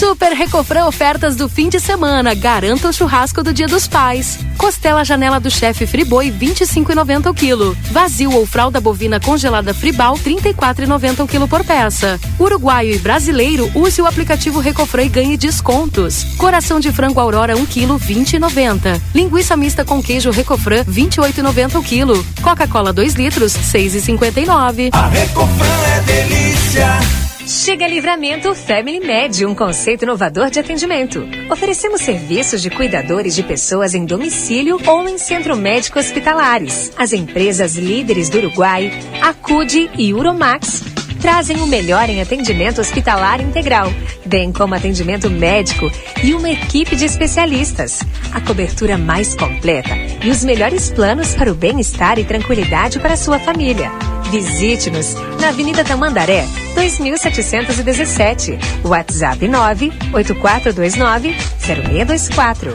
Super 0.00 0.32
Recofran 0.32 0.86
ofertas 0.86 1.36
do 1.36 1.46
fim 1.46 1.68
de 1.68 1.78
semana. 1.78 2.32
Garanta 2.32 2.88
o 2.88 2.92
churrasco 2.92 3.42
do 3.42 3.52
Dia 3.52 3.66
dos 3.66 3.86
Pais. 3.86 4.38
Costela 4.56 5.04
janela 5.04 5.38
do 5.38 5.50
chefe 5.50 5.86
Friboi 5.86 6.32
25,90 6.32 7.30
o 7.30 7.34
quilo. 7.34 7.76
Vazio 7.90 8.32
ou 8.32 8.46
fralda 8.46 8.80
bovina 8.80 9.20
congelada 9.20 9.74
Fribal 9.74 10.14
34,90 10.14 11.22
o 11.22 11.28
quilo 11.28 11.46
por 11.46 11.62
peça. 11.62 12.18
Uruguaio 12.38 12.94
e 12.94 12.98
brasileiro 12.98 13.70
use 13.74 14.00
o 14.00 14.06
aplicativo 14.06 14.58
Recofran 14.58 15.02
e 15.02 15.08
ganhe 15.10 15.36
descontos. 15.36 16.24
Coração 16.38 16.80
de 16.80 16.90
frango 16.90 17.20
Aurora 17.20 17.54
1 17.54 17.66
quilo 17.66 18.00
20,90. 18.00 18.98
Linguiça 19.14 19.54
mista 19.54 19.84
com 19.84 20.02
queijo 20.02 20.30
Recofran 20.30 20.82
28,90 20.86 21.78
o 21.78 21.82
quilo. 21.82 22.26
Coca-Cola 22.40 22.90
2 22.90 23.16
litros 23.16 23.52
6,59. 23.52 24.88
A 24.94 25.08
Recofran 25.08 25.66
é 25.94 26.00
delícia. 26.00 27.29
Chega 27.50 27.88
Livramento 27.88 28.54
Family 28.54 29.00
Med, 29.00 29.44
um 29.44 29.56
conceito 29.56 30.04
inovador 30.04 30.50
de 30.50 30.60
atendimento. 30.60 31.28
Oferecemos 31.50 32.00
serviços 32.00 32.62
de 32.62 32.70
cuidadores 32.70 33.34
de 33.34 33.42
pessoas 33.42 33.92
em 33.92 34.06
domicílio 34.06 34.80
ou 34.86 35.08
em 35.08 35.18
centro 35.18 35.56
médico 35.56 35.98
hospitalares. 35.98 36.92
As 36.96 37.12
empresas 37.12 37.74
líderes 37.74 38.28
do 38.28 38.38
Uruguai, 38.38 38.92
Acude 39.20 39.90
e 39.98 40.14
Uromax 40.14 40.84
trazem 41.20 41.56
o 41.56 41.66
melhor 41.66 42.08
em 42.08 42.22
atendimento 42.22 42.80
hospitalar 42.80 43.40
integral, 43.40 43.92
bem 44.24 44.52
como 44.52 44.76
atendimento 44.76 45.28
médico 45.28 45.90
e 46.22 46.32
uma 46.34 46.50
equipe 46.50 46.94
de 46.94 47.04
especialistas. 47.04 47.98
A 48.32 48.40
cobertura 48.40 48.96
mais 48.96 49.34
completa 49.34 49.96
e 50.24 50.30
os 50.30 50.44
melhores 50.44 50.88
planos 50.88 51.34
para 51.34 51.50
o 51.50 51.54
bem-estar 51.56 52.16
e 52.16 52.24
tranquilidade 52.24 53.00
para 53.00 53.14
a 53.14 53.18
sua 53.18 53.40
família. 53.40 53.90
Visite-nos 54.30 55.14
na 55.40 55.48
Avenida 55.48 55.82
Tamandaré, 55.84 56.44
2717. 56.74 58.58
WhatsApp 58.84 59.48
98429 59.48 61.34
0624. 61.58 62.74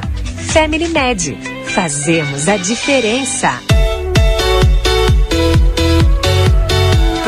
Family 0.52 0.88
Med. 0.90 1.38
Fazemos 1.68 2.48
a 2.50 2.58
diferença. 2.58 3.75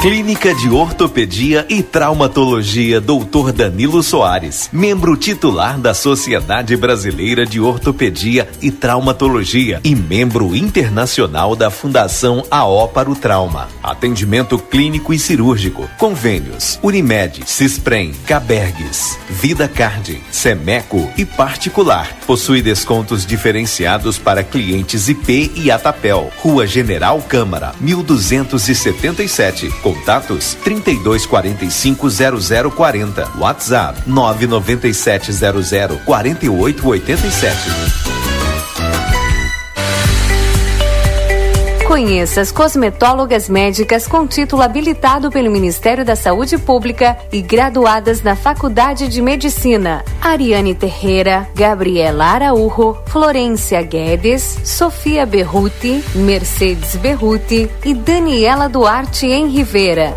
Clínica 0.00 0.54
de 0.54 0.70
Ortopedia 0.70 1.66
e 1.68 1.82
Traumatologia 1.82 3.02
Dr. 3.02 3.52
Danilo 3.54 4.02
Soares, 4.02 4.70
membro 4.72 5.14
titular 5.14 5.78
da 5.78 5.92
Sociedade 5.92 6.74
Brasileira 6.74 7.44
de 7.44 7.60
Ortopedia 7.60 8.48
e 8.62 8.70
Traumatologia 8.70 9.78
e 9.84 9.94
membro 9.94 10.56
internacional 10.56 11.54
da 11.54 11.70
Fundação 11.70 12.42
AO 12.50 12.88
para 12.88 13.10
o 13.10 13.14
Trauma. 13.14 13.68
Atendimento 13.82 14.58
clínico 14.58 15.12
e 15.12 15.18
cirúrgico. 15.18 15.86
Convênios: 15.98 16.78
Unimed, 16.82 17.42
Cisprem, 17.44 18.14
Cabergues, 18.26 19.18
Vida 19.28 19.68
Card, 19.68 20.18
Semeco 20.30 21.10
e 21.18 21.26
particular. 21.26 22.10
Possui 22.26 22.62
descontos 22.62 23.26
diferenciados 23.26 24.16
para 24.16 24.42
clientes 24.42 25.10
IP 25.10 25.52
e 25.56 25.70
Atapel. 25.70 26.30
Rua 26.38 26.66
General 26.66 27.20
Câmara, 27.20 27.74
1277. 27.78 29.89
Contatos 29.90 30.56
3245 30.62 32.10
0040. 32.70 33.28
WhatsApp 33.38 34.06
997 34.06 35.32
Conheça 41.90 42.40
as 42.40 42.52
cosmetólogas 42.52 43.48
médicas 43.48 44.06
com 44.06 44.24
título 44.24 44.62
habilitado 44.62 45.28
pelo 45.28 45.50
Ministério 45.50 46.04
da 46.04 46.14
Saúde 46.14 46.56
Pública 46.56 47.18
e 47.32 47.42
graduadas 47.42 48.22
na 48.22 48.36
Faculdade 48.36 49.08
de 49.08 49.20
Medicina. 49.20 50.04
Ariane 50.22 50.72
Terreira, 50.72 51.48
Gabriela 51.52 52.26
Araújo, 52.26 52.96
Florência 53.06 53.82
Guedes, 53.82 54.60
Sofia 54.62 55.26
Berruti, 55.26 56.04
Mercedes 56.14 56.94
Berruti 56.94 57.68
e 57.84 57.92
Daniela 57.92 58.68
Duarte 58.68 59.26
em 59.26 59.48
Rivera. 59.48 60.14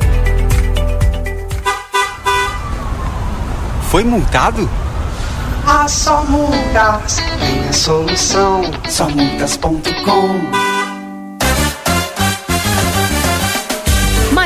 Foi 3.90 4.04
multado? 4.04 4.70
Ah, 5.66 5.88
só 5.88 6.24
multas 6.26 7.18
tem 7.40 7.68
a 7.68 7.74
solução. 7.74 8.62
Somultas.com 8.88 10.83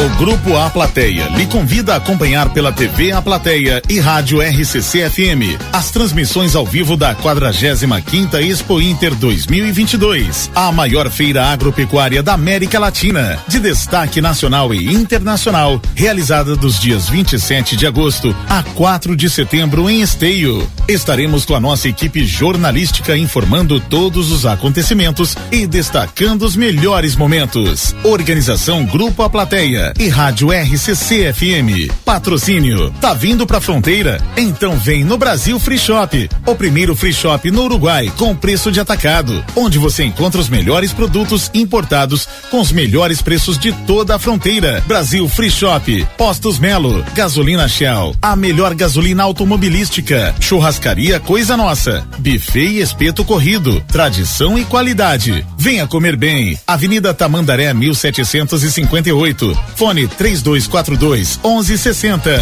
O 0.00 0.08
Grupo 0.16 0.56
A 0.56 0.70
Plateia 0.70 1.28
lhe 1.36 1.44
convida 1.44 1.92
a 1.92 1.96
acompanhar 1.98 2.48
pela 2.54 2.72
TV 2.72 3.12
A 3.12 3.20
Plateia 3.20 3.82
e 3.86 4.00
Rádio 4.00 4.40
RCC 4.40 5.10
FM 5.10 5.60
as 5.70 5.90
transmissões 5.90 6.56
ao 6.56 6.64
vivo 6.64 6.96
da 6.96 7.14
45 7.14 8.38
Expo 8.38 8.80
Inter 8.80 9.14
2022, 9.14 10.50
a 10.54 10.72
maior 10.72 11.10
feira 11.10 11.44
agropecuária 11.48 12.22
da 12.22 12.32
América 12.32 12.78
Latina, 12.78 13.38
de 13.46 13.60
destaque 13.60 14.22
nacional 14.22 14.72
e 14.72 14.90
internacional, 14.90 15.78
realizada 15.94 16.56
dos 16.56 16.78
dias 16.78 17.06
27 17.10 17.76
de 17.76 17.86
agosto 17.86 18.34
a 18.48 18.62
4 18.62 19.14
de 19.14 19.28
setembro 19.28 19.90
em 19.90 20.00
Esteio. 20.00 20.66
Estaremos 20.88 21.44
com 21.44 21.54
a 21.54 21.60
nossa 21.60 21.88
equipe 21.88 22.24
jornalística 22.24 23.14
informando 23.18 23.78
todos 23.78 24.30
os 24.30 24.46
acontecimentos 24.46 25.36
e 25.52 25.66
destacando 25.66 26.42
os 26.42 26.56
melhores 26.56 27.14
momentos. 27.14 27.94
Organização 28.02 28.86
Grupo 28.86 29.22
A 29.22 29.28
Plateia 29.28 29.89
e 29.98 30.08
Rádio 30.08 30.48
RCC 30.52 31.32
FM. 31.32 31.92
Patrocínio. 32.04 32.90
Tá 33.00 33.14
vindo 33.14 33.46
pra 33.46 33.60
fronteira? 33.60 34.20
Então 34.36 34.78
vem 34.78 35.04
no 35.04 35.16
Brasil 35.16 35.58
Free 35.58 35.78
Shop, 35.78 36.28
o 36.46 36.54
primeiro 36.54 36.94
free 36.94 37.12
shop 37.12 37.50
no 37.50 37.64
Uruguai 37.64 38.12
com 38.16 38.34
preço 38.34 38.70
de 38.70 38.80
atacado, 38.80 39.44
onde 39.56 39.78
você 39.78 40.04
encontra 40.04 40.40
os 40.40 40.48
melhores 40.48 40.92
produtos 40.92 41.50
importados 41.54 42.28
com 42.50 42.60
os 42.60 42.72
melhores 42.72 43.22
preços 43.22 43.58
de 43.58 43.72
toda 43.86 44.16
a 44.16 44.18
fronteira. 44.18 44.82
Brasil 44.86 45.28
Free 45.28 45.50
Shop, 45.50 46.06
Postos 46.16 46.58
Melo, 46.58 47.04
Gasolina 47.14 47.68
Shell, 47.68 48.14
a 48.20 48.36
melhor 48.36 48.74
gasolina 48.74 49.22
automobilística, 49.22 50.34
churrascaria 50.40 51.20
Coisa 51.20 51.56
Nossa, 51.56 52.06
buffet 52.18 52.66
e 52.66 52.80
espeto 52.80 53.24
corrido, 53.24 53.80
tradição 53.88 54.58
e 54.58 54.64
qualidade. 54.64 55.46
Venha 55.56 55.86
comer 55.86 56.16
bem. 56.16 56.58
Avenida 56.66 57.12
Tamandaré 57.14 57.72
1758. 57.74 59.58
Fone 59.80 60.06
3242 60.06 61.40
1160. 61.42 62.38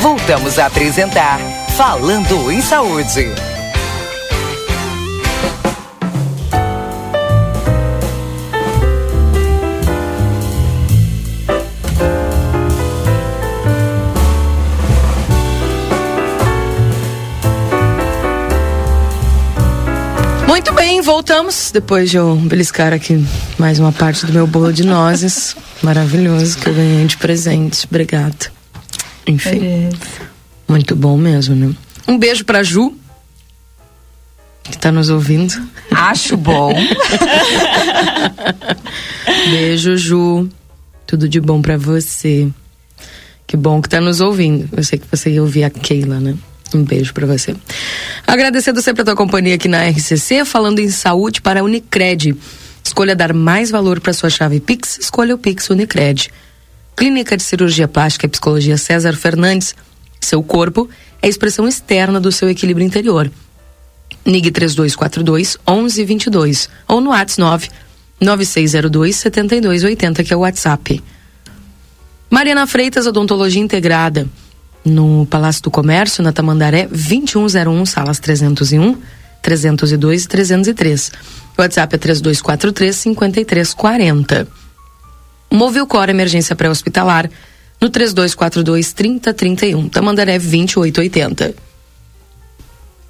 Voltamos 0.00 0.58
a 0.58 0.66
apresentar 0.66 1.38
Falando 1.76 2.50
em 2.50 2.60
Saúde. 2.60 3.47
Muito 20.58 20.72
bem, 20.72 21.00
voltamos. 21.00 21.70
Depois 21.70 22.10
de 22.10 22.16
eu 22.16 22.34
beliscar 22.34 22.92
aqui 22.92 23.24
mais 23.56 23.78
uma 23.78 23.92
parte 23.92 24.26
do 24.26 24.32
meu 24.32 24.44
bolo 24.44 24.72
de 24.72 24.84
nozes. 24.84 25.56
Maravilhoso 25.80 26.58
que 26.58 26.68
eu 26.68 26.74
ganhei 26.74 27.06
de 27.06 27.16
presente. 27.16 27.86
Obrigada. 27.88 28.50
Enfim. 29.24 29.88
Muito 30.66 30.96
bom 30.96 31.16
mesmo, 31.16 31.54
né? 31.54 31.72
Um 32.08 32.18
beijo 32.18 32.44
pra 32.44 32.64
Ju, 32.64 32.92
que 34.64 34.76
tá 34.76 34.90
nos 34.90 35.10
ouvindo. 35.10 35.54
Acho 35.92 36.36
bom. 36.36 36.74
Beijo, 39.50 39.96
Ju. 39.96 40.48
Tudo 41.06 41.28
de 41.28 41.40
bom 41.40 41.62
pra 41.62 41.76
você. 41.76 42.48
Que 43.46 43.56
bom 43.56 43.80
que 43.80 43.88
tá 43.88 44.00
nos 44.00 44.20
ouvindo. 44.20 44.68
Eu 44.76 44.82
sei 44.82 44.98
que 44.98 45.06
você 45.08 45.30
ia 45.30 45.40
ouvir 45.40 45.62
a 45.62 45.70
Keila, 45.70 46.18
né? 46.18 46.34
Um 46.74 46.82
beijo 46.82 47.14
pra 47.14 47.26
você. 47.26 47.56
Agradecendo 48.26 48.82
sempre 48.82 49.02
a 49.02 49.04
tua 49.04 49.16
companhia 49.16 49.54
aqui 49.54 49.68
na 49.68 49.88
RCC, 49.88 50.44
falando 50.44 50.80
em 50.80 50.90
saúde 50.90 51.40
para 51.40 51.60
a 51.60 51.62
Unicred. 51.62 52.36
Escolha 52.84 53.16
dar 53.16 53.32
mais 53.32 53.70
valor 53.70 54.00
para 54.00 54.12
sua 54.12 54.30
chave 54.30 54.60
Pix, 54.60 54.98
escolha 54.98 55.34
o 55.34 55.38
Pix 55.38 55.70
Unicred. 55.70 56.30
Clínica 56.96 57.36
de 57.36 57.42
Cirurgia 57.42 57.86
Plástica 57.86 58.26
e 58.26 58.28
Psicologia 58.28 58.76
César 58.76 59.14
Fernandes. 59.14 59.74
Seu 60.20 60.42
corpo 60.42 60.88
é 61.22 61.26
a 61.26 61.30
expressão 61.30 61.66
externa 61.68 62.20
do 62.20 62.32
seu 62.32 62.48
equilíbrio 62.48 62.84
interior. 62.84 63.30
NIG 64.24 64.50
3242 64.50 65.56
1122 65.66 66.68
ou 66.86 67.00
no 67.00 67.10
WhatsApp 67.10 67.70
9602 68.20 69.16
7280, 69.16 70.24
que 70.24 70.32
é 70.32 70.36
o 70.36 70.40
WhatsApp. 70.40 71.02
Mariana 72.30 72.66
Freitas, 72.66 73.06
Odontologia 73.06 73.62
Integrada, 73.62 74.28
no 74.88 75.26
Palácio 75.26 75.62
do 75.62 75.70
Comércio, 75.70 76.22
na 76.22 76.32
Tamandaré, 76.32 76.86
2101, 76.86 77.86
salas 77.86 78.18
301, 78.18 78.96
302 79.42 80.24
e 80.24 80.28
303. 80.28 81.12
O 81.56 81.60
WhatsApp 81.62 81.94
é 81.94 81.98
3243 81.98 82.96
5340. 82.96 84.48
Movilcor 85.50 86.08
Emergência 86.08 86.54
Pré-Hospitalar, 86.54 87.30
no 87.80 87.88
3242 87.88 88.92
3031, 88.92 89.88
Tamandaré 89.88 90.38
2880. 90.38 91.54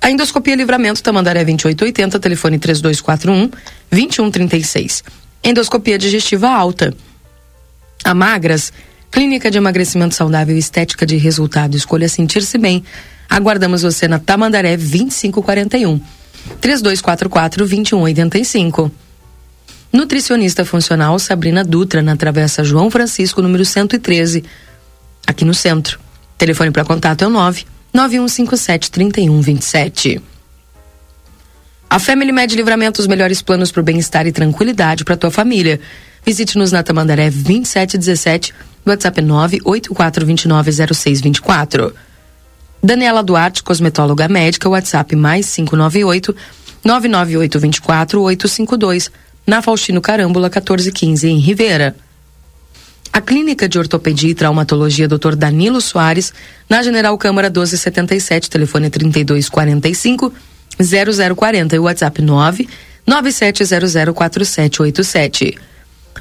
A 0.00 0.10
endoscopia 0.10 0.54
Livramento 0.54 1.02
Tamandaré 1.02 1.44
2880, 1.44 2.18
telefone 2.20 2.58
3241 2.58 3.50
2136. 3.90 5.04
Endoscopia 5.42 5.98
digestiva 5.98 6.50
alta. 6.50 6.94
A 8.04 8.14
Magras, 8.14 8.72
Clínica 9.10 9.50
de 9.50 9.58
Emagrecimento 9.58 10.14
Saudável 10.14 10.54
e 10.56 10.58
Estética 10.58 11.06
de 11.06 11.16
Resultado. 11.16 11.76
Escolha 11.76 12.08
sentir-se 12.08 12.58
bem. 12.58 12.84
Aguardamos 13.28 13.82
você 13.82 14.06
na 14.06 14.18
Tamandaré 14.18 14.76
2541. 14.76 16.00
3244 16.60 17.66
2185. 17.66 18.90
Nutricionista 19.92 20.64
funcional 20.64 21.18
Sabrina 21.18 21.64
Dutra, 21.64 22.02
na 22.02 22.16
Travessa 22.16 22.62
João 22.62 22.90
Francisco, 22.90 23.40
número 23.40 23.64
113, 23.64 24.44
aqui 25.26 25.44
no 25.44 25.54
centro. 25.54 25.98
Telefone 26.36 26.70
para 26.70 26.84
contato 26.84 27.22
é 27.22 27.26
o 27.26 27.30
9 27.30 27.64
9157 27.92 28.90
3127. 28.90 30.20
A 31.90 31.98
Family 31.98 32.32
Med 32.32 32.54
Livramento, 32.54 33.00
os 33.00 33.06
melhores 33.06 33.40
planos 33.40 33.72
para 33.72 33.80
o 33.80 33.84
bem-estar 33.84 34.26
e 34.26 34.32
tranquilidade 34.32 35.04
para 35.04 35.16
tua 35.16 35.30
família. 35.30 35.80
Visite-nos 36.24 36.70
na 36.70 36.82
Tamandaré 36.82 37.30
2717, 37.30 38.52
WhatsApp 38.86 39.20
984290624. 39.22 41.92
Daniela 42.82 43.22
Duarte, 43.22 43.62
cosmetóloga 43.62 44.26
médica, 44.28 44.68
WhatsApp 44.68 45.16
mais 45.16 45.54
598 45.54 46.36
99824 46.84 48.22
852, 48.22 49.10
na 49.46 49.60
Faustino 49.60 50.00
Carâmbula 50.00 50.48
1415, 50.48 51.28
em 51.28 51.38
Rivera. 51.38 51.94
A 53.12 53.20
Clínica 53.20 53.68
de 53.68 53.78
Ortopedia 53.78 54.30
e 54.30 54.34
Traumatologia 54.34 55.06
Dr. 55.08 55.34
Danilo 55.34 55.80
Soares, 55.80 56.32
na 56.68 56.82
General 56.82 57.16
Câmara 57.18 57.48
1277, 57.48 58.50
telefone 58.50 58.90
3245 58.90 60.32
0040 60.78 61.74
e 61.74 61.78
WhatsApp 61.78 62.22
9 62.22 62.68
97004787. 63.08 65.56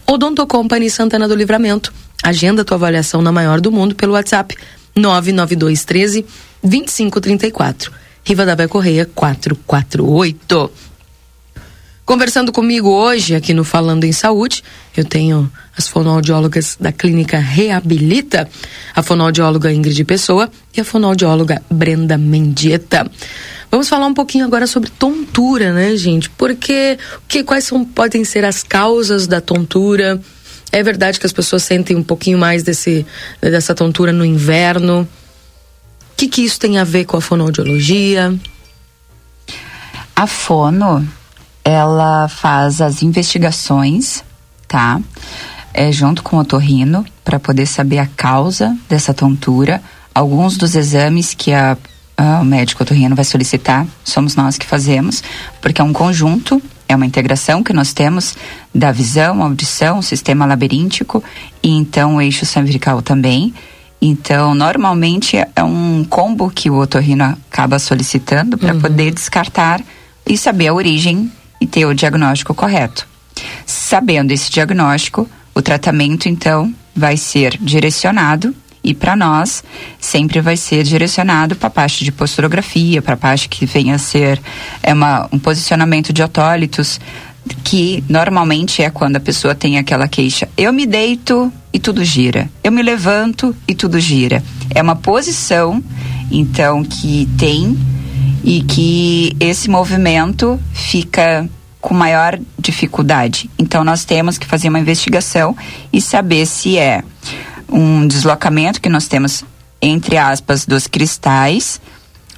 Odonto 0.06 0.46
Company 0.48 0.90
Santana 0.90 1.28
do 1.28 1.36
Livramento. 1.36 1.94
Agenda 2.24 2.66
tua 2.66 2.76
avaliação 2.76 3.22
na 3.22 3.32
maior 3.32 3.62
do 3.62 3.72
mundo 3.72 3.96
pelo 3.96 4.14
WhatsApp 4.14 4.56
99213 4.96 6.26
2534. 6.64 7.92
Riva 8.24 8.46
da 8.46 8.56
Bé 8.56 8.68
Correia 8.68 9.10
448. 9.14 10.72
Conversando 12.08 12.54
comigo 12.54 12.90
hoje 12.90 13.36
aqui 13.36 13.54
no 13.54 13.66
Falando 13.66 14.06
em 14.06 14.14
Saúde, 14.14 14.64
eu 14.96 15.04
tenho 15.04 15.52
as 15.78 15.90
fonoaudiólogas 15.90 16.78
da 16.80 16.92
clínica 16.92 17.38
Reabilita, 17.38 18.50
a 18.96 19.04
fonoaudióloga 19.04 19.74
Ingrid 19.74 20.06
Pessoa 20.06 20.50
e 20.76 20.80
a 20.80 20.86
fonoaudióloga 20.86 21.62
Brenda 21.70 22.18
Mendieta. 22.18 23.10
Vamos 23.70 23.90
falar 23.90 24.08
um 24.08 24.14
pouquinho 24.14 24.46
agora 24.46 24.66
sobre 24.66 24.90
tontura, 24.90 25.74
né, 25.74 25.98
gente? 25.98 26.30
Porque 26.30 26.98
que, 27.28 27.44
quais 27.44 27.66
são, 27.66 27.84
podem 27.84 28.24
ser 28.24 28.46
as 28.46 28.64
causas 28.64 29.28
da 29.28 29.42
tontura? 29.42 30.22
É 30.72 30.84
verdade 30.84 31.20
que 31.20 31.26
as 31.26 31.34
pessoas 31.34 31.64
sentem 31.64 31.96
um 31.96 32.04
pouquinho 32.04 32.38
mais 32.38 32.64
desse, 32.64 33.06
dessa 33.42 33.74
tontura 33.74 34.12
no 34.12 34.26
inverno. 34.26 35.02
O 35.02 36.16
que, 36.18 36.28
que 36.28 36.42
isso 36.42 36.60
tem 36.60 36.78
a 36.78 36.84
ver 36.84 37.06
com 37.06 37.18
a 37.18 37.22
fonoaudiologia? 37.22 38.38
A 40.16 40.28
fono 40.28 41.08
ela 41.64 42.28
faz 42.30 42.80
as 42.82 43.04
investigações, 43.04 44.24
tá? 44.68 45.02
É, 45.74 45.92
junto 45.92 46.24
com 46.24 46.38
o 46.38 46.40
otorrino, 46.40 47.06
para 47.26 47.40
poder 47.40 47.66
saber 47.66 48.00
a 48.00 48.08
causa 48.08 48.76
dessa 48.88 49.14
tontura. 49.14 49.82
Alguns 50.16 50.58
dos 50.58 50.76
exames 50.76 51.34
que 51.34 51.52
a, 51.52 51.78
a, 52.16 52.40
o 52.40 52.46
médico 52.46 52.84
otorrino 52.84 53.16
vai 53.16 53.26
solicitar, 53.26 53.86
somos 54.04 54.36
nós 54.36 54.58
que 54.58 54.66
fazemos, 54.66 55.22
porque 55.62 55.82
é 55.82 55.84
um 55.84 55.92
conjunto, 55.92 56.62
é 56.88 56.96
uma 56.96 57.06
integração 57.06 57.64
que 57.64 57.74
nós 57.74 57.94
temos 57.94 58.36
da 58.74 58.92
visão, 58.92 59.44
audição, 59.44 60.02
sistema 60.02 60.46
labiríntico 60.46 61.24
e 61.62 61.70
então 61.70 62.16
o 62.16 62.22
eixo 62.22 62.46
cervical 62.46 63.02
também. 63.02 63.54
Então, 64.02 64.54
normalmente 64.54 65.38
é 65.38 65.64
um 65.64 66.06
combo 66.08 66.52
que 66.52 66.70
o 66.70 66.78
otorrino 66.80 67.24
acaba 67.24 67.80
solicitando 67.80 68.58
para 68.58 68.74
uhum. 68.74 68.82
poder 68.82 69.12
descartar 69.12 69.82
e 70.26 70.38
saber 70.38 70.68
a 70.68 70.74
origem 70.74 71.32
e 71.60 71.66
ter 71.66 71.86
o 71.86 71.96
diagnóstico 71.96 72.54
correto. 72.54 73.08
Sabendo 73.66 74.32
esse 74.32 74.52
diagnóstico, 74.52 75.28
o 75.54 75.62
tratamento 75.62 76.30
então 76.30 76.74
vai 76.96 77.18
ser 77.18 77.58
direcionado 77.60 78.56
e 78.88 78.94
para 78.94 79.18
nós 79.18 79.66
sempre 80.00 80.40
vai 80.40 80.56
ser 80.56 80.82
direcionado 80.84 81.58
para 81.58 81.68
a 81.68 81.70
parte 81.70 82.06
de 82.06 82.12
posturografia, 82.12 83.02
para 83.02 83.16
a 83.16 83.18
parte 83.18 83.50
que 83.50 83.66
venha 83.66 83.96
a 83.96 83.98
ser 83.98 84.42
é 84.82 84.94
uma, 84.94 85.28
um 85.30 85.38
posicionamento 85.38 86.14
de 86.14 86.24
otólitos, 86.24 86.98
que 87.66 88.02
normalmente 88.08 88.82
é 88.82 88.90
quando 88.90 89.18
a 89.18 89.20
pessoa 89.20 89.54
tem 89.54 89.78
aquela 89.78 90.08
queixa. 90.08 90.48
Eu 90.56 90.72
me 90.72 90.86
deito 90.86 91.52
e 91.74 91.80
tudo 91.80 92.02
gira. 92.06 92.50
Eu 92.64 92.72
me 92.72 92.82
levanto 92.82 93.54
e 93.68 93.76
tudo 93.76 94.00
gira. 94.00 94.42
É 94.74 94.82
uma 94.82 94.96
posição, 94.96 95.84
então, 96.32 96.82
que 96.82 97.28
tem 97.38 97.78
e 98.42 98.62
que 98.62 99.36
esse 99.38 99.70
movimento 99.70 100.58
fica 100.74 101.50
com 101.82 101.94
maior 101.94 102.40
dificuldade. 102.58 103.50
Então 103.60 103.84
nós 103.84 104.06
temos 104.06 104.38
que 104.38 104.46
fazer 104.46 104.70
uma 104.70 104.80
investigação 104.80 105.56
e 105.92 106.00
saber 106.02 106.46
se 106.46 106.78
é 106.78 107.04
um 107.70 108.08
deslocamento 108.08 108.82
que 108.82 108.90
nós 108.90 109.08
temos 109.08 109.44
entre 109.82 110.18
aspas 110.18 110.66
dos 110.66 110.88
cristais 110.88 111.80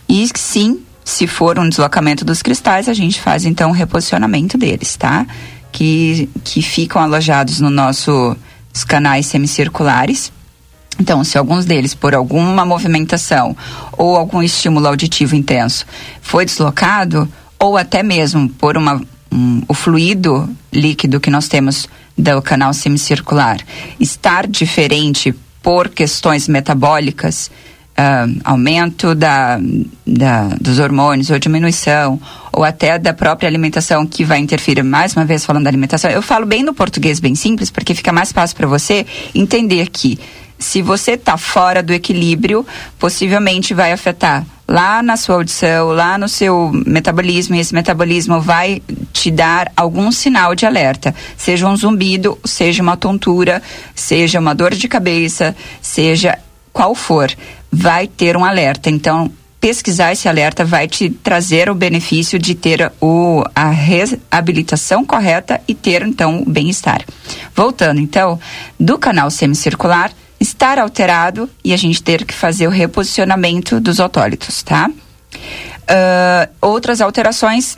e 0.07 0.27
sim, 0.35 0.81
se 1.05 1.27
for 1.27 1.57
um 1.57 1.69
deslocamento 1.69 2.25
dos 2.25 2.41
cristais, 2.41 2.89
a 2.89 2.93
gente 2.93 3.21
faz 3.21 3.45
então 3.45 3.69
o 3.69 3.73
reposicionamento 3.73 4.57
deles, 4.57 4.95
tá? 4.95 5.25
Que 5.71 6.29
que 6.43 6.61
ficam 6.61 7.01
alojados 7.01 7.59
no 7.59 7.69
nosso 7.69 8.35
os 8.73 8.83
canais 8.83 9.25
semicirculares 9.25 10.31
então, 10.99 11.23
se 11.23 11.37
alguns 11.37 11.63
deles, 11.63 11.95
por 11.95 12.13
alguma 12.13 12.65
movimentação 12.65 13.55
ou 13.93 14.17
algum 14.17 14.43
estímulo 14.43 14.85
auditivo 14.85 15.33
intenso, 15.33 15.85
foi 16.21 16.45
deslocado, 16.45 17.27
ou 17.57 17.77
até 17.77 18.03
mesmo 18.03 18.49
por 18.49 18.77
uma, 18.77 19.01
um, 19.31 19.61
o 19.67 19.73
fluido 19.73 20.49
líquido 20.71 21.19
que 21.19 21.31
nós 21.31 21.47
temos 21.47 21.87
do 22.19 22.41
canal 22.41 22.73
semicircular. 22.73 23.57
Estar 23.99 24.45
diferente 24.45 25.33
por 25.61 25.89
questões 25.89 26.47
metabólicas, 26.47 27.49
uh, 27.97 28.39
aumento 28.43 29.15
da, 29.15 29.59
da, 30.05 30.49
dos 30.59 30.79
hormônios 30.79 31.29
ou 31.29 31.39
diminuição, 31.39 32.19
ou 32.51 32.63
até 32.63 32.99
da 32.99 33.13
própria 33.13 33.47
alimentação 33.47 34.05
que 34.05 34.23
vai 34.23 34.39
interferir, 34.39 34.83
mais 34.83 35.15
uma 35.15 35.25
vez 35.25 35.45
falando 35.45 35.63
da 35.63 35.69
alimentação, 35.69 36.11
eu 36.11 36.21
falo 36.21 36.45
bem 36.45 36.63
no 36.63 36.73
português 36.73 37.19
bem 37.19 37.35
simples, 37.35 37.69
porque 37.69 37.95
fica 37.95 38.11
mais 38.11 38.31
fácil 38.31 38.55
para 38.57 38.67
você 38.67 39.05
entender 39.33 39.87
que 39.89 40.19
se 40.59 40.81
você 40.81 41.13
está 41.13 41.37
fora 41.37 41.81
do 41.81 41.93
equilíbrio, 41.93 42.67
possivelmente 42.99 43.73
vai 43.73 43.93
afetar 43.93 44.45
lá 44.67 45.01
na 45.01 45.17
sua 45.17 45.35
audição, 45.35 45.87
lá 45.87 46.15
no 46.17 46.29
seu 46.29 46.71
metabolismo, 46.85 47.55
e 47.55 47.59
esse 47.59 47.73
metabolismo 47.73 48.39
vai 48.39 48.83
te 49.11 49.31
dar 49.31 49.71
algum 49.75 50.11
sinal 50.11 50.53
de 50.53 50.65
alerta, 50.65 51.15
seja 51.35 51.67
um 51.67 51.75
zumbido, 51.75 52.37
seja 52.45 52.83
uma 52.83 52.95
tontura, 52.95 53.63
seja 53.95 54.39
uma 54.39 54.53
dor 54.53 54.75
de 54.75 54.87
cabeça, 54.87 55.55
seja 55.81 56.37
qual 56.71 56.93
for, 56.93 57.31
vai 57.71 58.05
ter 58.05 58.37
um 58.37 58.45
alerta. 58.45 58.91
Então, 58.91 59.31
pesquisar 59.59 60.11
esse 60.11 60.29
alerta 60.29 60.63
vai 60.63 60.87
te 60.87 61.09
trazer 61.09 61.69
o 61.69 61.75
benefício 61.75 62.37
de 62.37 62.53
ter 62.53 62.91
o, 63.01 63.43
a 63.55 63.69
reabilitação 63.69 65.03
correta 65.03 65.59
e 65.67 65.73
ter 65.73 66.03
então 66.03 66.43
o 66.43 66.49
bem-estar. 66.49 67.03
Voltando 67.55 67.99
então 67.99 68.39
do 68.79 68.99
canal 68.99 69.31
semicircular, 69.31 70.11
estar 70.39 70.79
alterado 70.79 71.49
e 71.63 71.73
a 71.73 71.77
gente 71.77 72.01
ter 72.01 72.25
que 72.25 72.33
fazer 72.33 72.67
o 72.67 72.71
reposicionamento 72.71 73.79
dos 73.79 73.99
otólitos, 73.99 74.63
tá? 74.63 74.89
Uh, 74.89 76.49
outras 76.61 77.01
alterações 77.01 77.77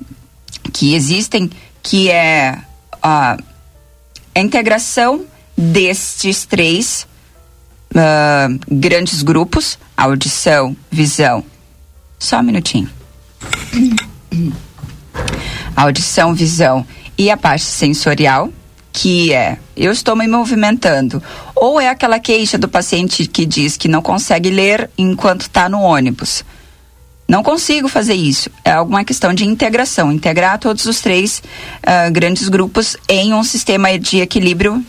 que 0.73 0.93
existem, 0.93 1.49
que 1.81 2.09
é 2.09 2.57
a 3.01 3.37
integração 4.35 5.25
destes 5.57 6.45
três 6.45 7.07
uh, 7.95 8.59
grandes 8.69 9.21
grupos, 9.21 9.77
audição, 9.95 10.75
visão. 10.89 11.43
Só 12.19 12.39
um 12.39 12.43
minutinho. 12.43 12.89
Audição, 15.75 16.33
visão 16.33 16.85
e 17.17 17.29
a 17.31 17.37
parte 17.37 17.63
sensorial, 17.63 18.49
que 18.91 19.33
é 19.33 19.57
eu 19.75 19.91
estou 19.91 20.15
me 20.15 20.27
movimentando, 20.27 21.23
ou 21.61 21.79
é 21.79 21.89
aquela 21.89 22.17
queixa 22.17 22.57
do 22.57 22.67
paciente 22.67 23.27
que 23.27 23.45
diz 23.45 23.77
que 23.77 23.87
não 23.87 24.01
consegue 24.01 24.49
ler 24.49 24.89
enquanto 24.97 25.41
está 25.41 25.69
no 25.69 25.79
ônibus. 25.79 26.43
Não 27.27 27.43
consigo 27.43 27.87
fazer 27.87 28.15
isso. 28.15 28.49
É 28.65 28.71
alguma 28.71 29.05
questão 29.05 29.31
de 29.31 29.45
integração, 29.45 30.11
integrar 30.11 30.57
todos 30.57 30.87
os 30.87 30.99
três 31.01 31.43
uh, 31.85 32.11
grandes 32.11 32.49
grupos 32.49 32.97
em 33.07 33.31
um 33.31 33.43
sistema 33.43 33.97
de 33.99 34.21
equilíbrio 34.21 34.83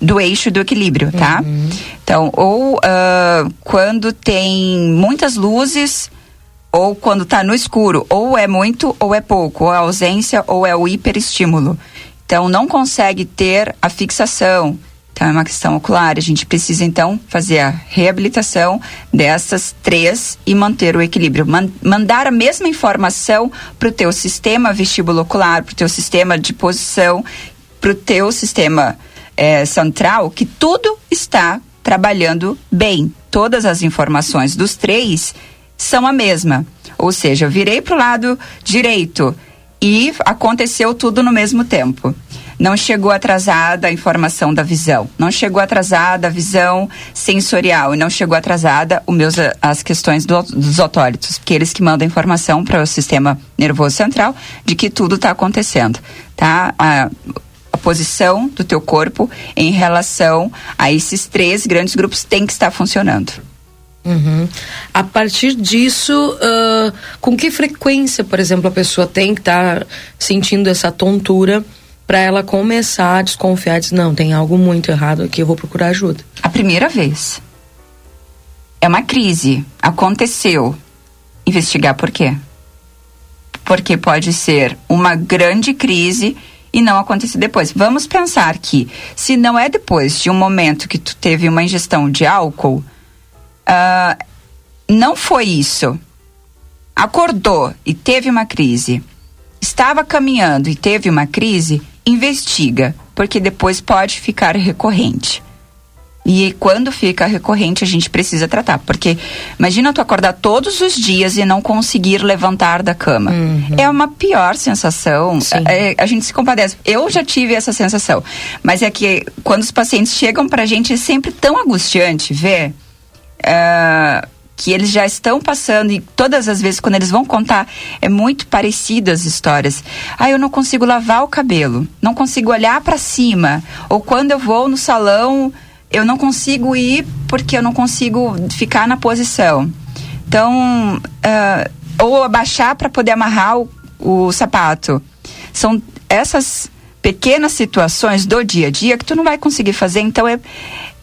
do 0.00 0.18
eixo 0.18 0.50
do 0.50 0.60
equilíbrio, 0.60 1.12
tá? 1.12 1.42
Uhum. 1.44 1.68
Então, 2.02 2.30
ou 2.32 2.76
uh, 2.76 3.52
quando 3.60 4.10
tem 4.10 4.90
muitas 4.90 5.36
luzes, 5.36 6.10
ou 6.72 6.94
quando 6.94 7.24
está 7.24 7.44
no 7.44 7.54
escuro, 7.54 8.06
ou 8.08 8.36
é 8.36 8.46
muito 8.46 8.96
ou 8.98 9.14
é 9.14 9.20
pouco, 9.20 9.64
ou 9.66 9.74
é 9.74 9.76
ausência 9.76 10.42
ou 10.46 10.66
é 10.66 10.74
o 10.74 10.88
hiperestímulo. 10.88 11.78
Então, 12.24 12.48
não 12.48 12.66
consegue 12.66 13.26
ter 13.26 13.76
a 13.80 13.90
fixação, 13.90 14.78
então 15.18 15.26
é 15.26 15.32
uma 15.32 15.44
questão 15.44 15.74
ocular. 15.74 16.16
A 16.16 16.20
gente 16.20 16.46
precisa 16.46 16.84
então 16.84 17.18
fazer 17.26 17.58
a 17.58 17.70
reabilitação 17.88 18.80
dessas 19.12 19.74
três 19.82 20.38
e 20.46 20.54
manter 20.54 20.94
o 20.94 21.02
equilíbrio. 21.02 21.44
Man 21.44 21.68
mandar 21.82 22.28
a 22.28 22.30
mesma 22.30 22.68
informação 22.68 23.50
para 23.80 23.88
o 23.88 23.92
teu 23.92 24.12
sistema 24.12 24.72
vestibulocular, 24.72 25.64
para 25.64 25.72
o 25.72 25.74
teu 25.74 25.88
sistema 25.88 26.38
de 26.38 26.52
posição, 26.52 27.24
para 27.80 27.90
o 27.90 27.96
teu 27.96 28.30
sistema 28.30 28.96
é, 29.36 29.64
central, 29.64 30.30
que 30.30 30.46
tudo 30.46 30.96
está 31.10 31.60
trabalhando 31.82 32.56
bem. 32.70 33.12
Todas 33.28 33.64
as 33.64 33.82
informações 33.82 34.54
dos 34.54 34.76
três 34.76 35.34
são 35.76 36.06
a 36.06 36.12
mesma. 36.12 36.64
Ou 36.96 37.10
seja, 37.10 37.46
eu 37.46 37.50
virei 37.50 37.82
para 37.82 37.96
o 37.96 37.98
lado 37.98 38.38
direito 38.62 39.34
e 39.82 40.14
aconteceu 40.20 40.94
tudo 40.94 41.24
no 41.24 41.32
mesmo 41.32 41.64
tempo. 41.64 42.14
Não 42.58 42.76
chegou 42.76 43.10
atrasada 43.10 43.86
a 43.86 43.92
informação 43.92 44.52
da 44.52 44.64
visão, 44.64 45.08
não 45.16 45.30
chegou 45.30 45.62
atrasada 45.62 46.26
a 46.26 46.30
visão 46.30 46.88
sensorial 47.14 47.94
e 47.94 47.96
não 47.96 48.10
chegou 48.10 48.36
atrasada 48.36 49.00
o 49.06 49.12
meus, 49.12 49.36
as 49.62 49.82
questões 49.82 50.26
do, 50.26 50.42
dos 50.42 50.80
autólitos, 50.80 51.38
porque 51.38 51.54
eles 51.54 51.72
que 51.72 51.82
mandam 51.82 52.06
informação 52.06 52.64
para 52.64 52.82
o 52.82 52.86
sistema 52.86 53.38
nervoso 53.56 53.94
central 53.94 54.34
de 54.64 54.74
que 54.74 54.90
tudo 54.90 55.14
está 55.14 55.30
acontecendo, 55.30 56.00
tá? 56.34 56.74
A, 56.76 57.08
a 57.72 57.78
posição 57.78 58.48
do 58.48 58.64
teu 58.64 58.80
corpo 58.80 59.30
em 59.54 59.70
relação 59.70 60.50
a 60.76 60.90
esses 60.90 61.26
três 61.26 61.64
grandes 61.64 61.94
grupos 61.94 62.24
tem 62.24 62.44
que 62.44 62.52
estar 62.52 62.72
funcionando. 62.72 63.32
Uhum. 64.04 64.48
A 64.94 65.04
partir 65.04 65.54
disso, 65.54 66.12
uh, 66.36 66.92
com 67.20 67.36
que 67.36 67.50
frequência, 67.50 68.24
por 68.24 68.40
exemplo, 68.40 68.68
a 68.68 68.70
pessoa 68.70 69.06
tem 69.06 69.34
que 69.34 69.40
estar 69.40 69.80
tá 69.80 69.86
sentindo 70.18 70.68
essa 70.68 70.90
tontura 70.90 71.64
para 72.08 72.20
ela 72.20 72.42
começar 72.42 73.18
a 73.18 73.22
desconfiar, 73.22 73.78
dizer, 73.78 73.94
não, 73.94 74.14
tem 74.14 74.32
algo 74.32 74.56
muito 74.56 74.90
errado 74.90 75.22
aqui, 75.22 75.42
eu 75.42 75.46
vou 75.46 75.54
procurar 75.54 75.88
ajuda. 75.88 76.24
A 76.42 76.48
primeira 76.48 76.88
vez. 76.88 77.42
É 78.80 78.88
uma 78.88 79.02
crise. 79.02 79.62
Aconteceu. 79.82 80.74
Investigar 81.46 81.94
por 81.94 82.10
quê? 82.10 82.34
Porque 83.62 83.98
pode 83.98 84.32
ser 84.32 84.78
uma 84.88 85.14
grande 85.14 85.74
crise 85.74 86.34
e 86.72 86.80
não 86.80 86.98
acontecer 86.98 87.36
depois. 87.36 87.72
Vamos 87.72 88.06
pensar 88.06 88.56
que, 88.56 88.88
se 89.14 89.36
não 89.36 89.58
é 89.58 89.68
depois 89.68 90.18
de 90.18 90.30
um 90.30 90.34
momento 90.34 90.88
que 90.88 90.96
tu 90.96 91.14
teve 91.14 91.46
uma 91.46 91.62
ingestão 91.62 92.10
de 92.10 92.24
álcool, 92.24 92.82
uh, 93.68 94.24
não 94.88 95.14
foi 95.14 95.44
isso. 95.44 96.00
Acordou 96.96 97.74
e 97.84 97.92
teve 97.92 98.30
uma 98.30 98.46
crise. 98.46 99.04
Estava 99.60 100.02
caminhando 100.02 100.70
e 100.70 100.74
teve 100.74 101.10
uma 101.10 101.26
crise, 101.26 101.82
investiga, 102.08 102.94
porque 103.14 103.38
depois 103.40 103.80
pode 103.80 104.20
ficar 104.20 104.56
recorrente. 104.56 105.42
E 106.28 106.54
quando 106.60 106.92
fica 106.92 107.24
recorrente, 107.24 107.82
a 107.82 107.86
gente 107.86 108.10
precisa 108.10 108.46
tratar. 108.46 108.78
Porque 108.80 109.16
imagina 109.58 109.94
tu 109.94 110.00
acordar 110.02 110.34
todos 110.34 110.78
os 110.82 110.94
dias 110.94 111.38
e 111.38 111.44
não 111.46 111.62
conseguir 111.62 112.18
levantar 112.18 112.82
da 112.82 112.94
cama. 112.94 113.30
Uhum. 113.30 113.76
É 113.78 113.88
uma 113.88 114.08
pior 114.08 114.54
sensação. 114.54 115.38
É, 115.66 115.94
a 115.96 116.04
gente 116.04 116.26
se 116.26 116.34
compadece. 116.34 116.76
Eu 116.84 117.08
já 117.08 117.24
tive 117.24 117.54
essa 117.54 117.72
sensação. 117.72 118.22
Mas 118.62 118.82
é 118.82 118.90
que 118.90 119.24
quando 119.42 119.62
os 119.62 119.70
pacientes 119.70 120.12
chegam 120.12 120.46
pra 120.46 120.66
gente, 120.66 120.92
é 120.92 120.98
sempre 120.98 121.32
tão 121.32 121.58
angustiante 121.58 122.34
ver. 122.34 122.74
Uh, 123.38 124.28
que 124.58 124.72
eles 124.72 124.90
já 124.90 125.06
estão 125.06 125.40
passando 125.40 125.92
e 125.92 126.00
todas 126.00 126.48
as 126.48 126.60
vezes 126.60 126.80
quando 126.80 126.96
eles 126.96 127.10
vão 127.10 127.24
contar 127.24 127.68
é 128.02 128.08
muito 128.08 128.48
parecido 128.48 129.12
as 129.12 129.24
histórias. 129.24 129.84
Ah, 130.18 130.28
eu 130.28 130.36
não 130.36 130.50
consigo 130.50 130.84
lavar 130.84 131.22
o 131.22 131.28
cabelo, 131.28 131.86
não 132.02 132.12
consigo 132.12 132.50
olhar 132.50 132.80
para 132.80 132.98
cima, 132.98 133.62
ou 133.88 134.00
quando 134.00 134.32
eu 134.32 134.38
vou 134.38 134.68
no 134.68 134.76
salão, 134.76 135.52
eu 135.92 136.04
não 136.04 136.18
consigo 136.18 136.74
ir 136.74 137.06
porque 137.28 137.56
eu 137.56 137.62
não 137.62 137.72
consigo 137.72 138.34
ficar 138.50 138.88
na 138.88 138.96
posição. 138.96 139.72
Então, 140.26 140.96
uh, 140.96 142.04
ou 142.04 142.24
abaixar 142.24 142.74
para 142.74 142.90
poder 142.90 143.12
amarrar 143.12 143.58
o, 143.58 143.70
o 144.00 144.32
sapato. 144.32 145.00
São 145.52 145.80
essas 146.08 146.68
pequenas 147.00 147.52
situações 147.52 148.26
do 148.26 148.42
dia 148.42 148.66
a 148.66 148.70
dia 148.70 148.98
que 148.98 149.04
tu 149.04 149.14
não 149.14 149.22
vai 149.22 149.38
conseguir 149.38 149.72
fazer, 149.72 150.00
então 150.00 150.26
é, 150.26 150.40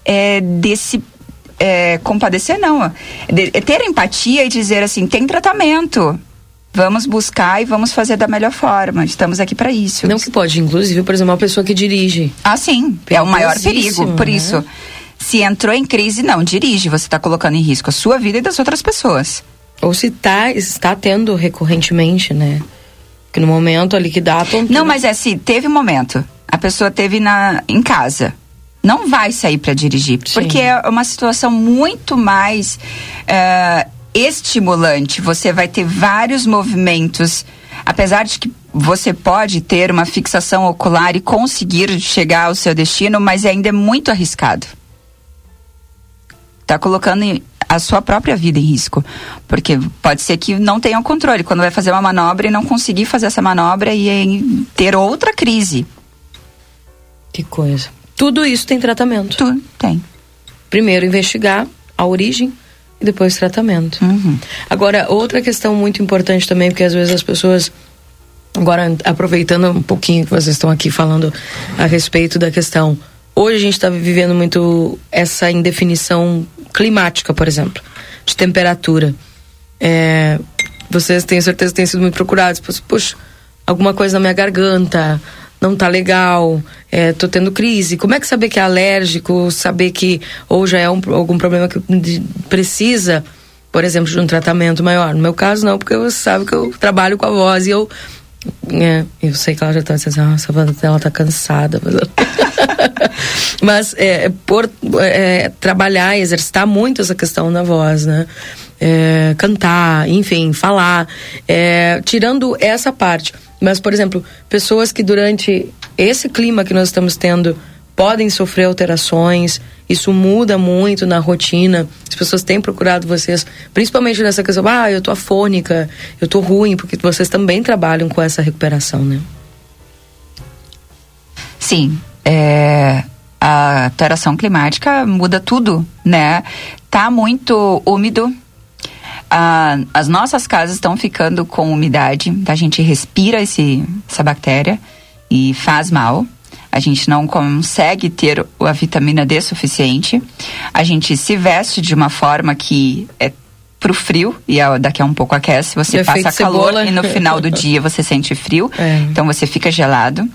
é 0.03 0.41
desse 0.41 1.01
é, 1.59 1.97
compadecer, 1.99 2.59
não. 2.59 2.83
É, 2.83 2.91
é 3.53 3.61
ter 3.61 3.81
empatia 3.81 4.45
e 4.45 4.49
dizer 4.49 4.83
assim: 4.83 5.07
tem 5.07 5.25
tratamento. 5.25 6.19
Vamos 6.73 7.05
buscar 7.05 7.61
e 7.61 7.65
vamos 7.65 7.93
fazer 7.93 8.17
da 8.17 8.27
melhor 8.27 8.51
forma. 8.51 9.05
Estamos 9.05 9.39
aqui 9.39 9.55
para 9.55 9.71
isso. 9.71 10.05
Não 10.07 10.19
que 10.19 10.29
pode, 10.29 10.59
inclusive, 10.59 11.03
por 11.03 11.15
exemplo, 11.15 11.31
uma 11.31 11.37
pessoa 11.37 11.63
que 11.63 11.73
dirige. 11.73 12.33
Ah, 12.43 12.57
sim. 12.57 12.99
É 13.09 13.21
o 13.21 13.25
maior 13.25 13.57
perigo. 13.57 14.11
Por 14.11 14.25
né? 14.25 14.33
isso, 14.33 14.61
se 15.17 15.41
entrou 15.41 15.73
em 15.73 15.85
crise, 15.85 16.21
não 16.21 16.43
dirige. 16.43 16.89
Você 16.89 17.05
está 17.05 17.17
colocando 17.17 17.55
em 17.55 17.61
risco 17.61 17.89
a 17.89 17.93
sua 17.93 18.17
vida 18.17 18.39
e 18.39 18.41
das 18.41 18.59
outras 18.59 18.81
pessoas. 18.81 19.41
Ou 19.81 19.93
se 19.93 20.11
tá, 20.11 20.51
está 20.51 20.93
tendo 20.97 21.33
recorrentemente, 21.35 22.33
né? 22.33 22.61
Que 23.31 23.39
no 23.39 23.47
momento 23.47 23.95
ali 23.95 24.09
que 24.09 24.19
dá 24.19 24.41
a 24.41 24.45
tontura. 24.45 24.77
Não, 24.77 24.85
mas 24.85 25.05
é 25.05 25.09
assim, 25.09 25.37
teve 25.37 25.67
um 25.67 25.71
momento. 25.71 26.25
A 26.45 26.57
pessoa 26.57 26.91
teve 26.91 27.21
na, 27.21 27.63
em 27.69 27.81
casa 27.81 28.33
não 28.85 29.09
vai 29.09 29.31
sair 29.31 29.57
para 29.57 29.73
dirigir, 29.73 30.19
Sim. 30.25 30.33
porque 30.33 30.59
é 30.59 30.79
uma 30.87 31.03
situação 31.03 31.49
muito 31.49 32.15
mais 32.15 32.77
uh, 33.23 33.89
estimulante. 34.13 35.21
Você 35.21 35.51
vai 35.51 35.67
ter 35.67 35.83
vários 35.83 36.45
movimentos, 36.45 37.43
apesar 37.83 38.25
de 38.25 38.37
que 38.37 38.53
você 38.71 39.11
pode 39.11 39.61
ter 39.61 39.89
uma 39.89 40.05
fixação 40.05 40.65
ocular 40.67 41.15
e 41.15 41.19
conseguir 41.19 41.99
chegar 41.99 42.45
ao 42.45 42.55
seu 42.55 42.75
destino, 42.75 43.19
mas 43.19 43.43
ainda 43.43 43.69
é 43.69 43.71
muito 43.71 44.11
arriscado. 44.11 44.67
Está 46.61 46.77
colocando 46.77 47.41
a 47.67 47.79
sua 47.79 48.03
própria 48.03 48.35
vida 48.35 48.59
em 48.59 48.63
risco, 48.63 49.03
porque 49.47 49.79
pode 49.99 50.21
ser 50.21 50.37
que 50.37 50.59
não 50.59 50.79
tenha 50.79 50.99
o 50.99 51.03
controle 51.03 51.43
quando 51.43 51.61
vai 51.61 51.71
fazer 51.71 51.91
uma 51.91 52.01
manobra 52.03 52.47
e 52.47 52.51
não 52.51 52.63
conseguir 52.63 53.05
fazer 53.05 53.25
essa 53.25 53.41
manobra 53.41 53.95
e 53.95 54.67
ter 54.75 54.95
outra 54.95 55.33
crise. 55.33 55.87
Que 57.33 57.43
coisa. 57.43 57.89
Tudo 58.15 58.45
isso 58.45 58.65
tem 58.65 58.79
tratamento. 58.79 59.37
Tudo 59.37 59.61
tem. 59.77 60.03
Primeiro 60.69 61.05
investigar 61.05 61.67
a 61.97 62.05
origem 62.05 62.53
e 62.99 63.05
depois 63.05 63.35
tratamento. 63.35 64.03
Uhum. 64.03 64.37
Agora, 64.69 65.07
outra 65.09 65.41
questão 65.41 65.75
muito 65.75 66.01
importante 66.01 66.47
também, 66.47 66.69
porque 66.69 66.83
às 66.83 66.93
vezes 66.93 67.13
as 67.13 67.23
pessoas 67.23 67.71
agora 68.55 68.95
aproveitando 69.03 69.69
um 69.69 69.81
pouquinho 69.81 70.23
que 70.23 70.31
vocês 70.31 70.55
estão 70.55 70.69
aqui 70.69 70.89
falando 70.89 71.33
a 71.77 71.85
respeito 71.85 72.39
da 72.39 72.49
questão. 72.49 72.97
Hoje 73.35 73.57
a 73.57 73.59
gente 73.59 73.73
está 73.73 73.89
vivendo 73.89 74.33
muito 74.33 74.97
essa 75.11 75.51
indefinição 75.51 76.47
climática, 76.73 77.33
por 77.33 77.47
exemplo, 77.47 77.83
de 78.25 78.35
temperatura. 78.35 79.13
É, 79.79 80.39
vocês 80.89 81.25
têm 81.25 81.41
certeza 81.41 81.71
que 81.71 81.75
têm 81.75 81.85
sido 81.85 81.99
muito 81.99 82.13
procurados. 82.13 82.61
Puxa, 82.87 83.17
alguma 83.67 83.93
coisa 83.93 84.15
na 84.15 84.21
minha 84.21 84.33
garganta, 84.33 85.21
não 85.59 85.75
tá 85.75 85.87
legal, 85.87 86.61
é, 86.91 87.13
tô 87.13 87.27
tendo 87.27 87.51
crise. 87.51 87.97
Como 87.97 88.13
é 88.13 88.19
que 88.19 88.27
saber 88.27 88.49
que 88.49 88.59
é 88.59 88.63
alérgico, 88.63 89.49
saber 89.51 89.91
que 89.91 90.21
ou 90.47 90.67
já 90.67 90.79
é 90.79 90.89
um, 90.89 91.01
algum 91.13 91.37
problema 91.37 91.67
que 91.67 91.79
precisa, 92.49 93.23
por 93.71 93.83
exemplo, 93.83 94.11
de 94.11 94.19
um 94.19 94.27
tratamento 94.27 94.83
maior? 94.83 95.13
No 95.13 95.21
meu 95.21 95.33
caso, 95.33 95.65
não, 95.65 95.77
porque 95.77 95.95
você 95.95 96.17
sabe 96.17 96.45
que 96.45 96.53
eu 96.53 96.73
trabalho 96.79 97.17
com 97.17 97.25
a 97.25 97.31
voz 97.31 97.67
e 97.67 97.71
eu. 97.71 97.89
É, 98.69 99.03
eu 99.23 99.33
sei 99.33 99.55
que 99.55 99.63
ela 99.63 99.73
já 99.73 99.81
tá 99.81 99.95
assim, 99.95 100.09
nossa, 100.19 100.53
ela 100.83 100.99
tá 100.99 101.09
cansada. 101.09 101.81
Mas, 101.83 101.95
mas 103.61 103.95
é, 103.97 104.31
por 104.45 104.69
é, 104.99 105.51
trabalhar, 105.59 106.17
exercitar 106.17 106.67
muito 106.67 107.01
essa 107.01 107.15
questão 107.15 107.51
da 107.51 107.63
voz, 107.63 108.05
né? 108.05 108.27
É, 108.79 109.33
cantar, 109.37 110.07
enfim, 110.07 110.53
falar. 110.53 111.07
É, 111.47 112.01
tirando 112.05 112.55
essa 112.59 112.91
parte 112.91 113.33
mas, 113.59 113.79
por 113.79 113.93
exemplo, 113.93 114.23
pessoas 114.49 114.91
que 114.91 115.03
durante 115.03 115.67
esse 115.97 116.29
clima 116.29 116.63
que 116.63 116.73
nós 116.73 116.89
estamos 116.89 117.15
tendo 117.15 117.57
podem 117.95 118.29
sofrer 118.29 118.65
alterações, 118.65 119.61
isso 119.87 120.11
muda 120.11 120.57
muito 120.57 121.05
na 121.05 121.19
rotina. 121.19 121.87
As 122.07 122.15
pessoas 122.15 122.43
têm 122.43 122.59
procurado 122.59 123.07
vocês, 123.07 123.45
principalmente 123.73 124.21
nessa 124.21 124.43
questão, 124.43 124.67
ah, 124.67 124.91
eu 124.91 125.01
tô 125.01 125.11
afônica, 125.11 125.89
eu 126.19 126.27
tô 126.27 126.39
ruim, 126.39 126.75
porque 126.75 126.97
vocês 126.97 127.29
também 127.29 127.63
trabalham 127.63 128.09
com 128.09 128.21
essa 128.21 128.41
recuperação, 128.41 129.03
né? 129.03 129.19
Sim. 131.59 131.97
é, 132.23 133.03
a 133.39 133.85
alteração 133.85 134.35
climática 134.35 135.05
muda 135.05 135.39
tudo, 135.39 135.85
né? 136.03 136.43
Tá 136.89 137.11
muito 137.11 137.81
úmido. 137.85 138.33
Ah, 139.29 139.77
as 139.93 140.07
nossas 140.07 140.47
casas 140.47 140.75
estão 140.75 140.95
ficando 140.95 141.45
com 141.45 141.71
umidade, 141.71 142.33
a 142.47 142.55
gente 142.55 142.81
respira 142.81 143.41
esse, 143.41 143.83
essa 144.09 144.23
bactéria 144.23 144.79
e 145.29 145.53
faz 145.53 145.91
mal. 145.91 146.25
A 146.71 146.79
gente 146.79 147.09
não 147.09 147.25
consegue 147.25 148.09
ter 148.09 148.45
a 148.59 148.71
vitamina 148.73 149.25
D 149.25 149.39
suficiente. 149.39 150.21
A 150.73 150.83
gente 150.83 151.15
se 151.15 151.37
veste 151.37 151.79
de 151.79 151.95
uma 151.95 152.09
forma 152.09 152.53
que 152.53 153.07
é 153.17 153.31
pro 153.79 153.93
frio 153.93 154.35
e 154.47 154.57
daqui 154.79 155.01
a 155.01 155.05
um 155.05 155.13
pouco 155.13 155.35
aquece, 155.35 155.75
você 155.75 156.03
passa 156.03 156.31
calor 156.31 156.69
cebola. 156.69 156.85
e 156.85 156.91
no 156.91 157.03
final 157.03 157.39
do 157.39 157.51
dia 157.51 157.79
você 157.79 158.01
sente 158.01 158.33
frio, 158.33 158.71
é. 158.77 158.97
então 159.11 159.25
você 159.25 159.45
fica 159.45 159.69
gelado. 159.71 160.27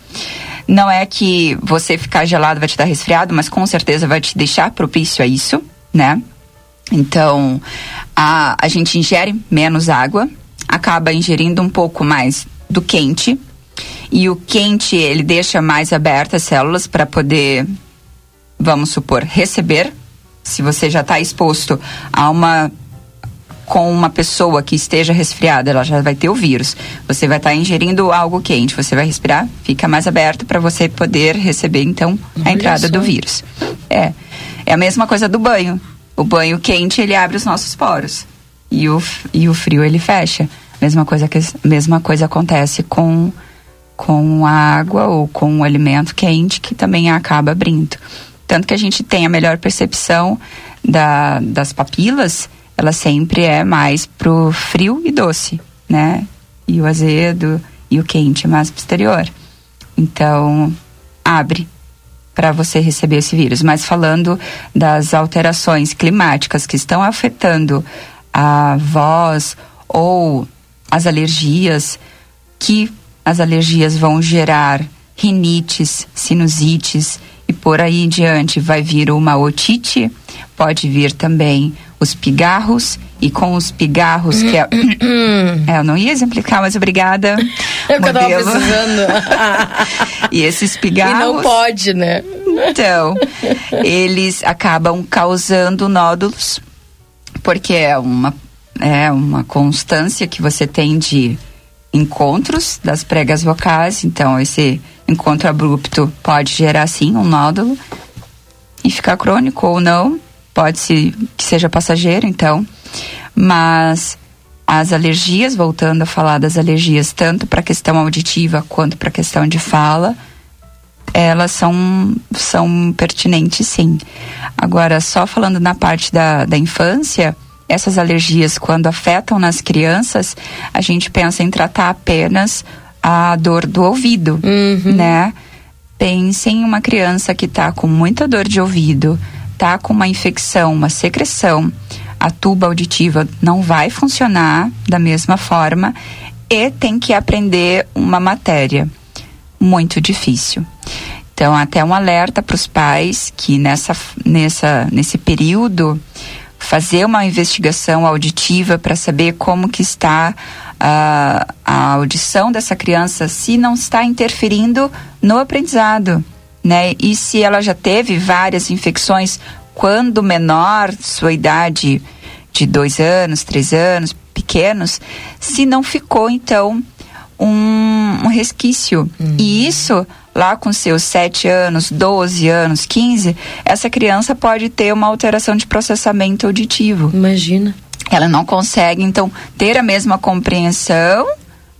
Não 0.68 0.88
é 0.88 1.04
que 1.04 1.58
você 1.60 1.98
ficar 1.98 2.24
gelado 2.24 2.60
vai 2.60 2.68
te 2.68 2.76
dar 2.76 2.84
resfriado, 2.84 3.34
mas 3.34 3.48
com 3.48 3.66
certeza 3.66 4.06
vai 4.06 4.20
te 4.20 4.38
deixar 4.38 4.70
propício 4.70 5.24
a 5.24 5.26
isso, 5.26 5.60
né? 5.92 6.22
Então, 6.90 7.60
a, 8.14 8.56
a 8.60 8.68
gente 8.68 8.98
ingere 8.98 9.34
menos 9.50 9.88
água, 9.88 10.28
acaba 10.66 11.12
ingerindo 11.12 11.62
um 11.62 11.68
pouco 11.68 12.04
mais 12.04 12.46
do 12.68 12.82
quente. 12.82 13.38
E 14.12 14.28
o 14.28 14.36
quente, 14.36 14.96
ele 14.96 15.22
deixa 15.22 15.62
mais 15.62 15.92
abertas 15.92 16.42
as 16.42 16.48
células 16.48 16.86
para 16.86 17.06
poder, 17.06 17.66
vamos 18.58 18.90
supor, 18.90 19.22
receber. 19.22 19.92
Se 20.42 20.62
você 20.62 20.90
já 20.90 21.00
está 21.00 21.20
exposto 21.20 21.78
a 22.12 22.28
uma 22.28 22.70
com 23.70 23.88
uma 23.88 24.10
pessoa 24.10 24.64
que 24.64 24.74
esteja 24.74 25.12
resfriada, 25.12 25.70
ela 25.70 25.84
já 25.84 26.02
vai 26.02 26.16
ter 26.16 26.28
o 26.28 26.34
vírus. 26.34 26.76
Você 27.06 27.28
vai 27.28 27.36
estar 27.36 27.50
tá 27.50 27.54
ingerindo 27.54 28.10
algo 28.10 28.40
quente, 28.40 28.74
você 28.74 28.96
vai 28.96 29.06
respirar, 29.06 29.48
fica 29.62 29.86
mais 29.86 30.08
aberto 30.08 30.44
para 30.44 30.58
você 30.58 30.88
poder 30.88 31.36
receber 31.36 31.84
então 31.84 32.18
a 32.44 32.50
entrada 32.50 32.88
do 32.88 33.00
vírus. 33.00 33.44
É. 33.88 34.12
É 34.66 34.72
a 34.72 34.76
mesma 34.76 35.06
coisa 35.06 35.28
do 35.28 35.38
banho. 35.38 35.80
O 36.20 36.24
banho 36.24 36.60
quente, 36.60 37.00
ele 37.00 37.14
abre 37.14 37.38
os 37.38 37.46
nossos 37.46 37.74
poros. 37.74 38.26
E 38.70 38.90
o, 38.90 39.02
e 39.32 39.48
o 39.48 39.54
frio, 39.54 39.82
ele 39.82 39.98
fecha. 39.98 40.46
Mesma 40.78 41.04
coisa, 41.06 41.26
que, 41.26 41.38
mesma 41.64 41.98
coisa 41.98 42.26
acontece 42.26 42.82
com, 42.82 43.32
com 43.96 44.44
a 44.44 44.50
água 44.50 45.06
ou 45.06 45.26
com 45.26 45.60
o 45.60 45.64
alimento 45.64 46.14
quente, 46.14 46.60
que 46.60 46.74
também 46.74 47.10
acaba 47.10 47.52
abrindo. 47.52 47.96
Tanto 48.46 48.66
que 48.66 48.74
a 48.74 48.76
gente 48.76 49.02
tem 49.02 49.24
a 49.24 49.30
melhor 49.30 49.56
percepção 49.56 50.38
da, 50.84 51.40
das 51.40 51.72
papilas 51.72 52.50
ela 52.76 52.92
sempre 52.92 53.44
é 53.44 53.64
mais 53.64 54.04
pro 54.04 54.52
frio 54.52 55.02
e 55.04 55.10
doce, 55.10 55.58
né? 55.88 56.26
E 56.68 56.80
o 56.82 56.86
azedo 56.86 57.60
e 57.90 57.98
o 57.98 58.04
quente 58.04 58.46
mais 58.46 58.70
posterior. 58.70 59.26
Então, 59.96 60.70
abre 61.24 61.66
para 62.40 62.52
você 62.52 62.80
receber 62.80 63.18
esse 63.18 63.36
vírus. 63.36 63.60
Mas 63.60 63.84
falando 63.84 64.40
das 64.74 65.12
alterações 65.12 65.92
climáticas 65.92 66.66
que 66.66 66.74
estão 66.74 67.02
afetando 67.02 67.84
a 68.32 68.78
voz 68.78 69.58
ou 69.86 70.48
as 70.90 71.06
alergias, 71.06 71.98
que 72.58 72.90
as 73.22 73.40
alergias 73.40 73.94
vão 73.94 74.22
gerar 74.22 74.82
rinites, 75.14 76.08
sinusites 76.14 77.20
e 77.46 77.52
por 77.52 77.78
aí 77.78 78.04
em 78.04 78.08
diante 78.08 78.58
vai 78.58 78.80
vir 78.80 79.10
uma 79.10 79.36
otite, 79.36 80.10
pode 80.56 80.88
vir 80.88 81.12
também 81.12 81.74
os 82.00 82.14
pigarros 82.14 82.98
e 83.20 83.30
com 83.30 83.52
os 83.54 83.70
pigarros 83.70 84.42
que 84.42 84.56
é, 84.56 84.66
é 85.68 85.78
eu 85.78 85.84
não 85.84 85.96
ia 85.96 86.12
explicar, 86.12 86.62
mas 86.62 86.74
obrigada. 86.74 87.36
É 87.88 87.98
o 87.98 88.02
que 88.02 88.08
eu 88.08 88.14
tava 88.14 88.26
precisando. 88.26 89.06
e 90.32 90.42
esses 90.42 90.76
pigarros. 90.78 91.20
E 91.20 91.34
não 91.34 91.42
pode, 91.42 91.92
né? 91.92 92.24
Então, 92.68 93.14
eles 93.84 94.42
acabam 94.42 95.04
causando 95.04 95.88
nódulos, 95.88 96.58
porque 97.42 97.74
é 97.74 97.98
uma, 97.98 98.34
é 98.80 99.12
uma 99.12 99.44
constância 99.44 100.26
que 100.26 100.40
você 100.40 100.66
tem 100.66 100.98
de 100.98 101.38
encontros 101.92 102.80
das 102.82 103.04
pregas 103.04 103.42
vocais, 103.42 104.04
então 104.04 104.40
esse 104.40 104.80
encontro 105.06 105.48
abrupto 105.48 106.10
pode 106.22 106.54
gerar 106.54 106.86
sim 106.86 107.16
um 107.16 107.24
nódulo 107.24 107.76
e 108.82 108.90
ficar 108.90 109.16
crônico 109.16 109.66
ou 109.66 109.80
não 109.80 110.18
pode 110.54 110.78
ser 110.78 111.14
que 111.36 111.44
seja 111.44 111.68
passageiro, 111.68 112.26
então. 112.26 112.66
Mas 113.34 114.18
as 114.66 114.92
alergias, 114.92 115.56
voltando 115.56 116.02
a 116.02 116.06
falar 116.06 116.38
das 116.38 116.56
alergias, 116.56 117.12
tanto 117.12 117.46
para 117.46 117.60
a 117.60 117.62
questão 117.62 117.98
auditiva 117.98 118.64
quanto 118.68 118.96
para 118.96 119.08
a 119.08 119.12
questão 119.12 119.46
de 119.46 119.58
fala, 119.58 120.16
elas 121.12 121.50
são, 121.50 122.14
são 122.32 122.94
pertinentes 122.96 123.66
sim. 123.66 123.98
Agora, 124.56 125.00
só 125.00 125.26
falando 125.26 125.58
na 125.58 125.74
parte 125.74 126.12
da, 126.12 126.44
da 126.44 126.56
infância, 126.56 127.36
essas 127.68 127.98
alergias, 127.98 128.58
quando 128.58 128.86
afetam 128.86 129.38
nas 129.38 129.60
crianças, 129.60 130.36
a 130.72 130.80
gente 130.80 131.10
pensa 131.10 131.42
em 131.42 131.50
tratar 131.50 131.90
apenas 131.90 132.64
a 133.02 133.36
dor 133.36 133.66
do 133.66 133.82
ouvido, 133.82 134.38
uhum. 134.42 134.92
né? 134.92 135.32
Pense 135.96 136.48
em 136.48 136.64
uma 136.64 136.80
criança 136.80 137.34
que 137.34 137.46
está 137.46 137.72
com 137.72 137.86
muita 137.86 138.26
dor 138.26 138.46
de 138.46 138.60
ouvido, 138.60 139.18
está 139.60 139.76
com 139.76 139.92
uma 139.92 140.08
infecção, 140.08 140.72
uma 140.72 140.88
secreção, 140.88 141.70
a 142.18 142.30
tuba 142.30 142.66
auditiva 142.66 143.28
não 143.42 143.60
vai 143.60 143.90
funcionar 143.90 144.70
da 144.88 144.98
mesma 144.98 145.36
forma 145.36 145.94
e 146.48 146.70
tem 146.70 146.98
que 146.98 147.12
aprender 147.12 147.86
uma 147.94 148.18
matéria 148.18 148.88
muito 149.60 150.00
difícil. 150.00 150.64
Então, 151.34 151.54
até 151.54 151.84
um 151.84 151.92
alerta 151.92 152.42
para 152.42 152.54
os 152.54 152.66
pais 152.66 153.30
que 153.36 153.58
nessa, 153.58 153.94
nessa, 154.24 154.88
nesse 154.90 155.18
período 155.18 156.00
fazer 156.58 157.04
uma 157.04 157.26
investigação 157.26 158.06
auditiva 158.06 158.78
para 158.78 158.96
saber 158.96 159.34
como 159.34 159.68
que 159.68 159.82
está 159.82 160.34
a, 160.78 161.46
a 161.64 161.92
audição 161.92 162.50
dessa 162.50 162.74
criança, 162.74 163.28
se 163.28 163.58
não 163.58 163.74
está 163.74 164.04
interferindo 164.04 164.90
no 165.20 165.38
aprendizado 165.38 166.24
né? 166.62 166.94
E 166.98 167.14
se 167.16 167.42
ela 167.42 167.60
já 167.60 167.74
teve 167.74 168.18
várias 168.18 168.70
infecções 168.70 169.40
quando 169.74 170.22
menor, 170.22 170.92
sua 171.00 171.32
idade 171.32 172.02
de 172.52 172.66
dois 172.66 173.00
anos, 173.00 173.44
três 173.44 173.72
anos, 173.72 174.14
pequenos, 174.34 175.00
se 175.38 175.64
não 175.64 175.82
ficou 175.82 176.28
então 176.28 176.82
um, 177.38 178.18
um 178.24 178.28
resquício. 178.28 179.08
Uhum. 179.18 179.36
E 179.38 179.66
isso 179.66 180.06
lá 180.34 180.56
com 180.56 180.72
seus 180.72 181.02
7 181.02 181.48
anos, 181.48 181.90
12 181.90 182.48
anos, 182.48 182.86
15, 182.86 183.36
essa 183.64 183.90
criança 183.90 184.34
pode 184.34 184.68
ter 184.68 184.92
uma 184.92 185.06
alteração 185.06 185.56
de 185.56 185.66
processamento 185.66 186.46
auditivo. 186.46 187.10
Imagina. 187.12 187.74
Ela 188.10 188.28
não 188.28 188.44
consegue, 188.44 189.02
então, 189.02 189.30
ter 189.56 189.76
a 189.76 189.82
mesma 189.82 190.18
compreensão 190.18 191.26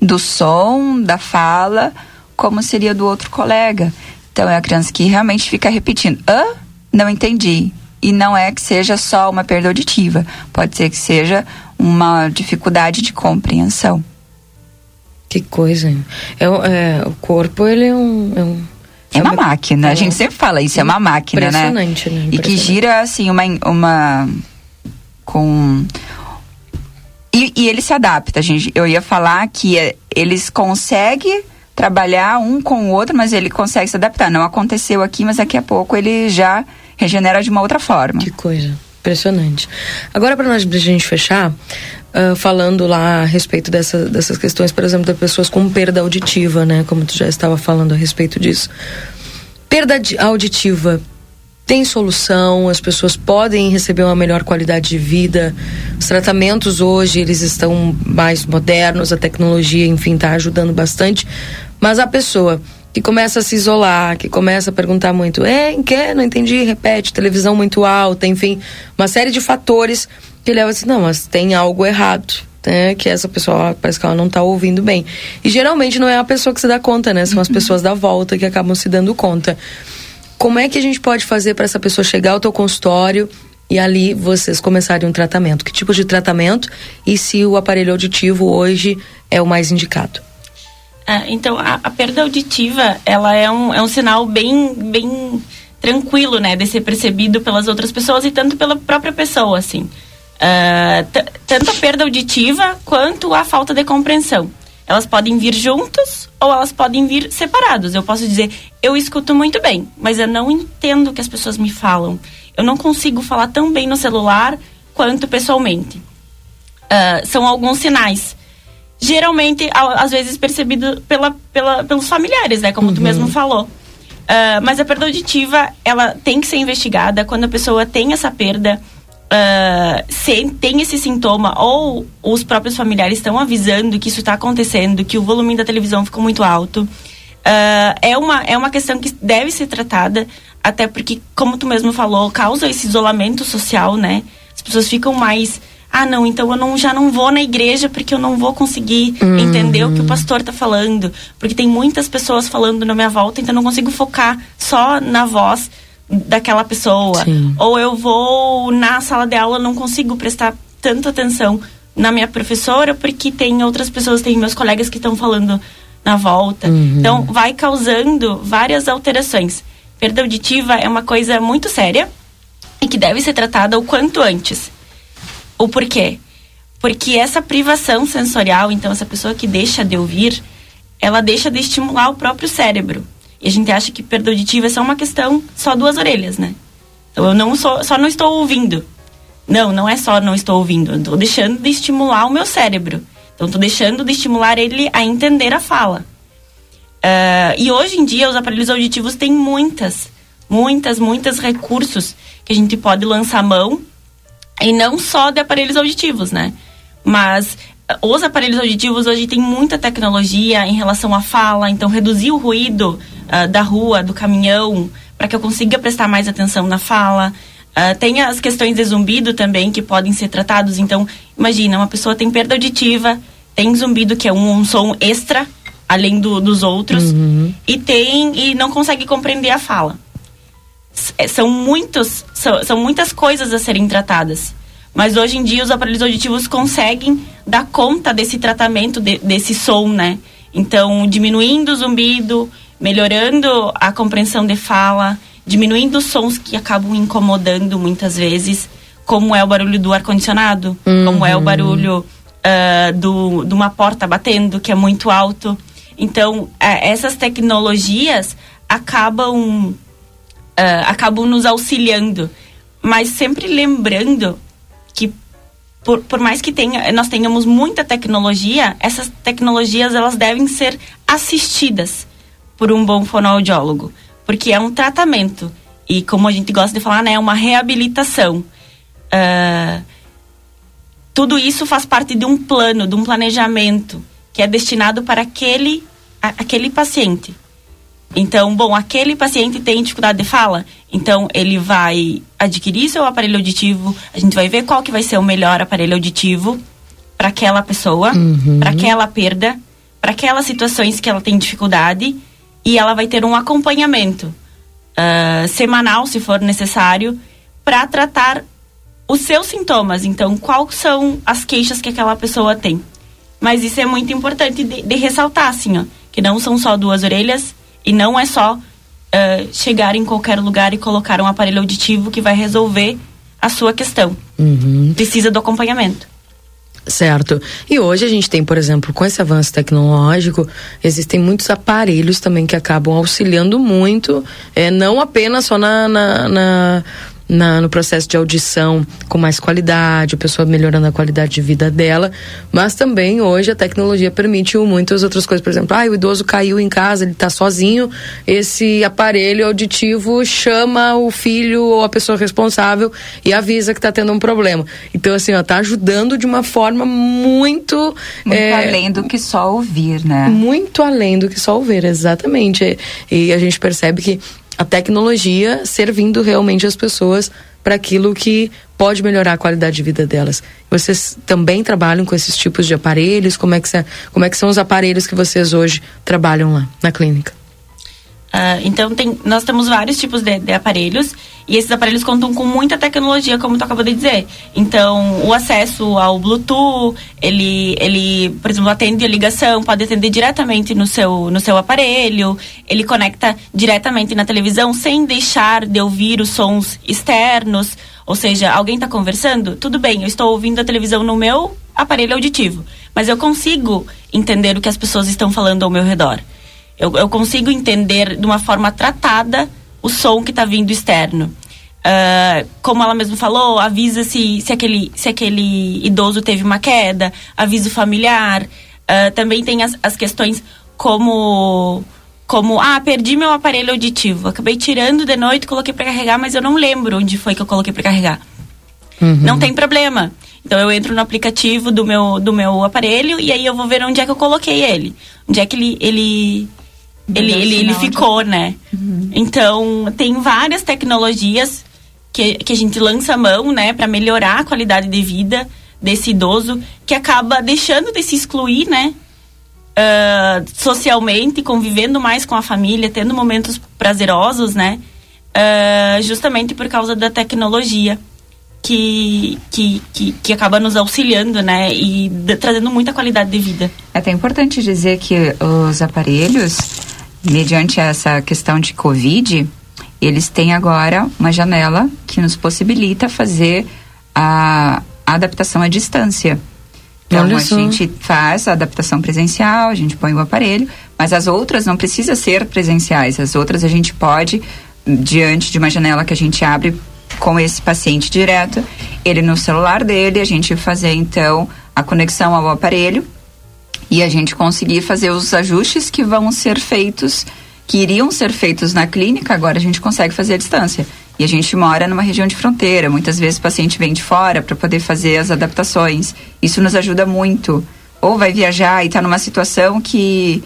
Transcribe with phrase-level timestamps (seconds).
[0.01, 1.93] do som, da fala,
[2.37, 3.93] como seria do outro colega.
[4.41, 6.43] Então é a criança que realmente fica repetindo: hã?
[6.91, 7.71] Não entendi.
[8.01, 11.47] E não é que seja só uma perda auditiva, pode ser que seja
[11.79, 14.03] uma dificuldade de compreensão.
[15.29, 15.91] Que coisa.
[16.39, 18.33] É, é o corpo, ele é um.
[18.35, 18.65] É, um,
[19.13, 21.69] é uma máquina, é, a gente sempre fala isso, é uma máquina, né?
[21.69, 22.29] Impressionante, né?
[22.33, 23.43] E que gira, assim, uma.
[23.67, 24.29] uma
[25.23, 25.85] com.
[27.31, 28.73] E, e ele se adapta, gente.
[28.75, 31.43] Eu ia falar que é, eles conseguem
[31.81, 34.31] trabalhar um com o outro, mas ele consegue se adaptar.
[34.31, 36.63] Não aconteceu aqui, mas daqui a pouco ele já
[36.95, 38.21] regenera de uma outra forma.
[38.21, 38.77] Que coisa.
[39.01, 39.67] Impressionante.
[40.13, 44.85] Agora, para nós, pra gente fechar, uh, falando lá a respeito dessa, dessas questões, por
[44.85, 46.85] exemplo, de pessoas com perda auditiva, né?
[46.87, 48.69] Como tu já estava falando a respeito disso.
[49.67, 51.01] Perda auditiva
[51.65, 55.55] tem solução, as pessoas podem receber uma melhor qualidade de vida.
[55.99, 61.25] Os tratamentos hoje, eles estão mais modernos, a tecnologia, enfim, está ajudando bastante.
[61.81, 62.61] Mas a pessoa
[62.93, 66.15] que começa a se isolar, que começa a perguntar muito, é, em que?
[66.15, 68.61] Não entendi, repete, televisão muito alta, enfim,
[68.99, 70.09] uma série de fatores
[70.45, 72.49] que leva assim, não, mas tem algo errado.
[72.67, 75.07] Né, que essa pessoa parece que ela não está ouvindo bem.
[75.43, 77.25] E geralmente não é a pessoa que se dá conta, né?
[77.25, 77.55] São as uhum.
[77.55, 79.57] pessoas da volta que acabam se dando conta.
[80.37, 83.31] como é que a gente pode fazer para essa pessoa chegar ao teu consultório
[83.71, 85.65] e ali vocês começarem um tratamento?
[85.65, 86.69] Que tipo de tratamento
[87.07, 88.99] e se o aparelho auditivo hoje
[89.31, 90.21] é o mais indicado?
[91.07, 95.43] É, então, a, a, perda auditiva, ela é um, é um sinal bem, bem
[95.81, 96.57] tranquilo, né?
[96.57, 99.83] De ser percebido pelas outras pessoas e tanto pela própria pessoa, assim.
[100.41, 104.51] Uh, tanto a perda auditiva quanto a falta de compreensão.
[104.87, 107.95] Elas podem vir juntos ou elas podem vir separados.
[107.95, 108.51] Eu posso dizer,
[108.83, 112.19] eu escuto muito bem, mas eu não entendo o que as pessoas me falam.
[112.57, 114.59] Eu não consigo falar tão bem no celular
[114.95, 115.99] quanto pessoalmente.
[115.99, 118.37] Uh, são alguns sinais.
[119.01, 122.73] Geralmente, às vezes, percebido pela, pela, pelos familiares, né?
[122.73, 122.95] Como uhum.
[122.95, 123.63] tu mesmo falou.
[123.63, 128.31] Uh, mas a perda auditiva, ela tem que ser investigada quando a pessoa tem essa
[128.31, 128.81] perda
[129.31, 135.05] uh, se tem esse sintoma ou os próprios familiares estão avisando que isso está acontecendo,
[135.05, 136.83] que o volume da televisão ficou muito alto.
[136.83, 140.27] Uh, é, uma, é uma questão que deve ser tratada,
[140.63, 144.23] até porque, como tu mesmo falou, causa esse isolamento social, né?
[144.55, 145.61] As pessoas ficam mais.
[145.93, 149.17] Ah, não, então eu não, já não vou na igreja porque eu não vou conseguir
[149.21, 149.39] uhum.
[149.39, 151.13] entender o que o pastor está falando.
[151.39, 155.27] Porque tem muitas pessoas falando na minha volta, então eu não consigo focar só na
[155.27, 155.71] voz
[156.09, 157.25] daquela pessoa.
[157.25, 157.55] Sim.
[157.59, 161.61] Ou eu vou na sala de aula, não consigo prestar tanta atenção
[161.95, 165.61] na minha professora, porque tem outras pessoas, tem meus colegas que estão falando
[166.05, 166.69] na volta.
[166.69, 166.97] Uhum.
[166.99, 169.63] Então, vai causando várias alterações.
[169.99, 172.09] Perda auditiva é uma coisa muito séria
[172.81, 174.71] e que deve ser tratada o quanto antes.
[175.61, 176.19] O porquê?
[176.81, 180.43] Porque essa privação sensorial, então, essa pessoa que deixa de ouvir,
[180.99, 183.07] ela deixa de estimular o próprio cérebro.
[183.39, 186.55] E a gente acha que perda auditiva é só uma questão, só duas orelhas, né?
[187.13, 188.83] Então eu não sou, só não estou ouvindo.
[189.47, 190.93] Não, não é só não estou ouvindo.
[190.93, 193.03] Eu estou deixando de estimular o meu cérebro.
[193.35, 196.07] Então estou deixando de estimular ele a entender a fala.
[197.05, 200.09] Uh, e hoje em dia os aparelhos auditivos têm muitas,
[200.49, 203.83] muitas, muitas recursos que a gente pode lançar mão.
[204.61, 206.53] E não só de aparelhos auditivos, né?
[207.03, 207.57] Mas
[208.03, 212.99] os aparelhos auditivos hoje têm muita tecnologia em relação à fala, então reduzir o ruído
[213.27, 217.33] uh, da rua, do caminhão, para que eu consiga prestar mais atenção na fala.
[217.71, 220.79] Uh, tem as questões de zumbido também que podem ser tratados.
[220.79, 221.07] Então,
[221.37, 223.19] imagina, uma pessoa tem perda auditiva,
[223.55, 225.47] tem zumbido que é um, um som extra,
[225.89, 227.53] além do, dos outros, uhum.
[227.67, 229.99] e tem e não consegue compreender a fala.
[231.17, 234.55] É, são muitos, são, são muitas coisas a serem tratadas.
[234.95, 239.89] Mas hoje em dia os aparelhos auditivos conseguem dar conta desse tratamento, de, desse som,
[239.89, 240.19] né?
[240.53, 247.79] Então, diminuindo o zumbido, melhorando a compreensão de fala, diminuindo os sons que acabam incomodando
[247.79, 248.69] muitas vezes,
[249.05, 251.05] como é o barulho do ar-condicionado, uhum.
[251.05, 255.57] como é o barulho uh, do, de uma porta batendo, que é muito alto.
[255.99, 258.37] Então, uh, essas tecnologias
[258.69, 259.75] acabam,
[260.59, 262.31] uh, acabam nos auxiliando,
[262.83, 264.39] mas sempre lembrando
[264.95, 265.13] que
[265.85, 272.07] por, por mais que tenha, nós tenhamos muita tecnologia, essas tecnologias elas devem ser assistidas
[272.57, 273.93] por um bom fonoaudiólogo,
[274.27, 275.51] porque é um tratamento
[275.89, 278.45] e como a gente gosta de falar, né, é uma reabilitação.
[279.13, 279.83] Uh,
[281.13, 284.01] tudo isso faz parte de um plano, de um planejamento
[284.33, 285.83] que é destinado para aquele,
[286.23, 287.35] a, aquele paciente.
[288.15, 293.95] Então, bom, aquele paciente tem dificuldade de fala, então ele vai adquirir seu aparelho auditivo,
[294.13, 296.59] a gente vai ver qual que vai ser o melhor aparelho auditivo
[297.17, 298.59] para aquela pessoa, uhum.
[298.59, 299.57] para aquela perda,
[300.01, 302.17] para aquelas situações que ela tem dificuldade
[302.65, 307.19] e ela vai ter um acompanhamento uh, semanal, se for necessário,
[307.65, 308.45] para tratar
[309.07, 310.05] os seus sintomas.
[310.05, 312.83] Então, quais são as queixas que aquela pessoa tem?
[313.41, 317.05] Mas isso é muito importante de, de ressaltar, assim, ó, que não são só duas
[317.05, 317.55] orelhas
[317.85, 322.21] e não é só uh, chegar em qualquer lugar e colocar um aparelho auditivo que
[322.21, 322.99] vai resolver
[323.41, 324.17] a sua questão.
[324.39, 324.93] Uhum.
[324.95, 326.09] Precisa do acompanhamento.
[326.87, 327.41] Certo.
[327.69, 330.49] E hoje a gente tem, por exemplo, com esse avanço tecnológico,
[330.83, 334.25] existem muitos aparelhos também que acabam auxiliando muito,
[334.55, 336.85] é, não apenas só na, na, na
[337.31, 341.71] na, no processo de audição com mais qualidade, a pessoa melhorando a qualidade de vida
[341.71, 342.11] dela,
[342.51, 346.59] mas também hoje a tecnologia permite muitas outras coisas, por exemplo, ah, o idoso caiu
[346.59, 347.89] em casa, ele está sozinho,
[348.27, 352.93] esse aparelho auditivo chama o filho ou a pessoa responsável
[353.25, 354.67] e avisa que está tendo um problema.
[354.93, 357.95] Então, assim, ó, tá ajudando de uma forma muito...
[358.25, 360.29] Muito é, além do que só ouvir, né?
[360.29, 362.77] Muito além do que só ouvir, exatamente.
[363.11, 364.21] E, e a gente percebe que
[364.59, 367.31] a tecnologia servindo realmente as pessoas
[367.63, 370.43] para aquilo que pode melhorar a qualidade de vida delas.
[370.71, 373.37] Vocês também trabalham com esses tipos de aparelhos?
[373.37, 373.69] Como é que,
[374.13, 377.33] como é que são os aparelhos que vocês hoje trabalham lá na clínica?
[378.33, 381.15] Uh, então, tem, nós temos vários tipos de, de, aparelhos
[381.47, 384.27] e esses aparelhos contam com muita tecnologia, como tu acabou de dizer.
[384.55, 390.75] Então, o acesso ao Bluetooth, ele, ele por exemplo, atende a ligação, pode atender diretamente
[390.75, 392.39] no seu, no seu aparelho,
[392.69, 397.77] ele conecta diretamente na televisão sem deixar de ouvir os sons externos.
[398.07, 402.15] Ou seja, alguém está conversando, tudo bem, eu estou ouvindo a televisão no meu aparelho
[402.15, 402.65] auditivo,
[402.95, 406.21] mas eu consigo entender o que as pessoas estão falando ao meu redor.
[406.79, 409.49] Eu, eu consigo entender de uma forma tratada
[409.83, 411.35] o som que está vindo externo.
[411.81, 417.13] Uh, como ela mesmo falou, avisa se, se, aquele, se aquele idoso teve uma queda,
[417.37, 418.43] aviso familiar.
[418.43, 420.43] Uh, também tem as, as questões
[420.77, 421.85] como
[422.27, 426.41] como ah perdi meu aparelho auditivo acabei tirando de noite coloquei para carregar mas eu
[426.41, 428.21] não lembro onde foi que eu coloquei para carregar
[429.03, 429.17] uhum.
[429.17, 430.11] não tem problema
[430.47, 433.83] então eu entro no aplicativo do meu do meu aparelho e aí eu vou ver
[433.83, 434.95] onde é que eu coloquei ele
[435.29, 436.49] onde é que ele ele
[437.15, 438.55] ele, ele, ele ficou, né?
[438.73, 439.11] Uhum.
[439.13, 441.65] Então, tem várias tecnologias
[442.13, 445.47] que, que a gente lança a mão, né, para melhorar a qualidade de vida
[445.81, 448.93] desse idoso, que acaba deixando de se excluir, né?
[449.71, 454.79] Uh, socialmente, convivendo mais com a família, tendo momentos prazerosos, né?
[455.31, 457.99] Uh, justamente por causa da tecnologia
[458.63, 461.73] que, que, que, que, acaba nos auxiliando, né?
[461.73, 463.71] E de, trazendo muita qualidade de vida.
[463.95, 466.59] É até importante dizer que os aparelhos
[467.23, 469.47] mediante essa questão de Covid,
[470.01, 473.67] eles têm agora uma janela que nos possibilita fazer
[474.15, 476.41] a, adaptação à distância.
[477.07, 477.57] Então Olha a só.
[477.57, 482.15] gente faz a adaptação presencial, a gente põe o aparelho, mas as outras não precisa
[482.15, 483.19] ser presenciais.
[483.19, 484.41] As outras a gente pode,
[484.87, 486.81] diante de uma janela que a gente abre
[487.19, 488.63] com esse paciente direto,
[489.05, 493.05] ele no celular dele, a gente fazer então a conexão ao aparelho
[493.91, 497.27] e a gente conseguir fazer os ajustes que vão ser feitos,
[497.67, 500.87] que iriam ser feitos na clínica, agora a gente consegue fazer à distância.
[501.19, 504.41] E a gente mora numa região de fronteira, muitas vezes o paciente vem de fora
[504.41, 506.15] para poder fazer as adaptações.
[506.41, 507.67] Isso nos ajuda muito.
[508.01, 510.43] Ou vai viajar e está numa situação que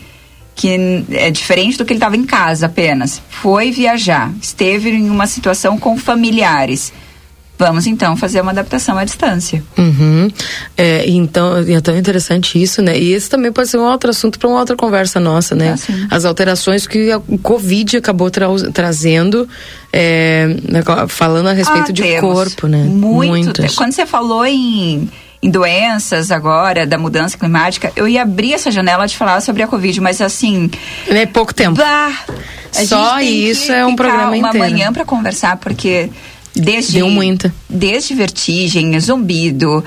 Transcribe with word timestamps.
que 0.56 1.04
é 1.10 1.32
diferente 1.32 1.76
do 1.76 1.84
que 1.84 1.92
ele 1.92 1.98
estava 1.98 2.16
em 2.16 2.24
casa 2.24 2.66
apenas. 2.66 3.20
Foi 3.28 3.72
viajar, 3.72 4.32
esteve 4.40 4.90
em 4.90 5.10
uma 5.10 5.26
situação 5.26 5.76
com 5.76 5.98
familiares 5.98 6.92
Vamos 7.64 7.86
então 7.86 8.14
fazer 8.14 8.42
uma 8.42 8.50
adaptação 8.50 8.98
à 8.98 9.04
distância. 9.04 9.64
Uhum. 9.78 10.30
É, 10.76 11.08
então, 11.08 11.56
é 11.56 11.80
tão 11.80 11.96
interessante 11.96 12.60
isso, 12.62 12.82
né? 12.82 12.98
E 12.98 13.12
esse 13.14 13.30
também 13.30 13.50
pode 13.50 13.70
ser 13.70 13.78
um 13.78 13.84
outro 13.84 14.10
assunto 14.10 14.38
para 14.38 14.50
uma 14.50 14.58
outra 14.60 14.76
conversa 14.76 15.18
nossa, 15.18 15.54
né? 15.54 15.74
Ah, 16.10 16.16
As 16.16 16.26
alterações 16.26 16.86
que 16.86 17.08
o 17.26 17.38
Covid 17.38 17.96
acabou 17.96 18.30
tra 18.30 18.48
trazendo, 18.74 19.48
é, 19.90 20.48
né, 20.68 20.82
falando 21.08 21.48
a 21.48 21.52
respeito 21.54 21.88
ah, 21.88 21.92
de 21.92 22.02
temos. 22.02 22.20
corpo, 22.20 22.66
né? 22.66 22.84
Muito. 22.84 23.30
Muitas. 23.30 23.74
Quando 23.74 23.92
você 23.92 24.04
falou 24.04 24.44
em 24.44 25.08
em 25.42 25.50
doenças 25.50 26.30
agora, 26.30 26.86
da 26.86 26.96
mudança 26.96 27.36
climática, 27.36 27.92
eu 27.94 28.08
ia 28.08 28.22
abrir 28.22 28.54
essa 28.54 28.70
janela 28.70 29.06
de 29.06 29.14
falar 29.14 29.42
sobre 29.42 29.62
a 29.62 29.66
Covid, 29.66 30.00
mas 30.00 30.22
assim. 30.22 30.70
É 31.06 31.26
pouco 31.26 31.52
tempo. 31.54 31.76
Bah, 31.76 32.12
Só 32.72 33.20
isso 33.20 33.70
é 33.70 33.84
um 33.84 33.94
programa 33.94 34.28
uma 34.28 34.36
inteiro. 34.38 34.56
uma 34.56 34.70
manhã 34.70 34.90
para 34.90 35.04
conversar, 35.04 35.58
porque 35.58 36.08
Desde, 36.54 36.94
Deu 36.94 37.10
muita. 37.10 37.52
Desde 37.68 38.14
vertigem, 38.14 38.98
zumbido, 39.00 39.84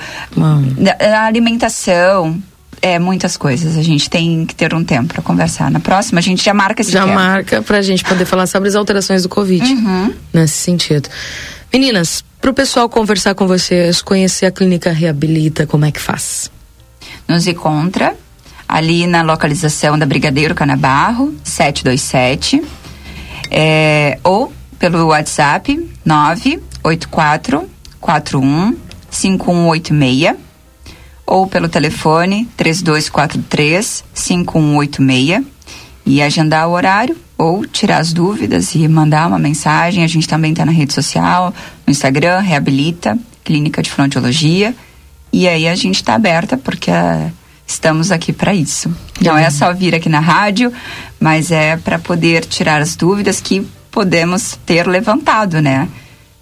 a 1.00 1.24
alimentação, 1.24 2.40
é 2.82 2.98
muitas 2.98 3.36
coisas. 3.36 3.76
A 3.76 3.82
gente 3.82 4.08
tem 4.10 4.44
que 4.44 4.54
ter 4.54 4.74
um 4.74 4.84
tempo 4.84 5.14
para 5.14 5.22
conversar. 5.22 5.70
Na 5.70 5.80
próxima, 5.80 6.20
a 6.20 6.22
gente 6.22 6.44
já 6.44 6.54
marca 6.54 6.82
esse 6.82 6.92
Já 6.92 7.04
tempo. 7.04 7.14
marca 7.14 7.62
para 7.62 7.78
a 7.78 7.82
gente 7.82 8.04
poder 8.04 8.24
falar 8.24 8.46
sobre 8.46 8.68
as 8.68 8.74
alterações 8.74 9.22
do 9.22 9.28
Covid. 9.28 9.64
Uhum. 9.64 10.12
Nesse 10.32 10.54
sentido. 10.54 11.08
Meninas, 11.72 12.24
para 12.40 12.50
o 12.50 12.54
pessoal 12.54 12.88
conversar 12.88 13.34
com 13.34 13.46
vocês, 13.46 14.00
conhecer 14.00 14.46
a 14.46 14.50
Clínica 14.50 14.90
Reabilita, 14.92 15.66
como 15.66 15.84
é 15.84 15.90
que 15.90 16.00
faz? 16.00 16.50
Nos 17.26 17.46
encontra 17.46 18.14
ali 18.68 19.06
na 19.06 19.22
localização 19.22 19.98
da 19.98 20.06
Brigadeiro 20.06 20.54
Canabarro, 20.54 21.34
727. 21.42 22.62
É, 23.50 24.18
ou 24.22 24.52
pelo 24.78 25.06
WhatsApp 25.06 25.90
984 26.04 27.68
41 28.00 28.76
5186 29.10 30.36
ou 31.26 31.46
pelo 31.46 31.68
telefone 31.68 32.48
3243 32.56 34.04
5186 34.14 35.44
e 36.06 36.22
agendar 36.22 36.68
o 36.68 36.72
horário 36.72 37.16
ou 37.36 37.66
tirar 37.66 37.98
as 37.98 38.12
dúvidas 38.12 38.74
e 38.74 38.88
mandar 38.88 39.28
uma 39.28 39.38
mensagem. 39.38 40.02
A 40.02 40.06
gente 40.06 40.26
também 40.26 40.52
está 40.52 40.64
na 40.64 40.72
rede 40.72 40.92
social, 40.94 41.54
no 41.86 41.90
Instagram, 41.90 42.40
Reabilita, 42.40 43.16
Clínica 43.44 43.82
de 43.82 43.90
Frontiologia. 43.90 44.74
E 45.32 45.46
aí 45.46 45.68
a 45.68 45.76
gente 45.76 45.96
está 45.96 46.14
aberta 46.14 46.56
porque 46.56 46.90
uh, 46.90 47.30
estamos 47.66 48.10
aqui 48.10 48.32
para 48.32 48.54
isso. 48.54 48.90
Não 49.20 49.36
é 49.36 49.50
só 49.50 49.72
vir 49.74 49.94
aqui 49.94 50.08
na 50.08 50.20
rádio, 50.20 50.72
mas 51.20 51.52
é 51.52 51.76
para 51.76 51.98
poder 51.98 52.44
tirar 52.46 52.80
as 52.80 52.96
dúvidas 52.96 53.40
que 53.40 53.66
podemos 53.98 54.56
ter 54.64 54.86
levantado, 54.86 55.60
né? 55.60 55.88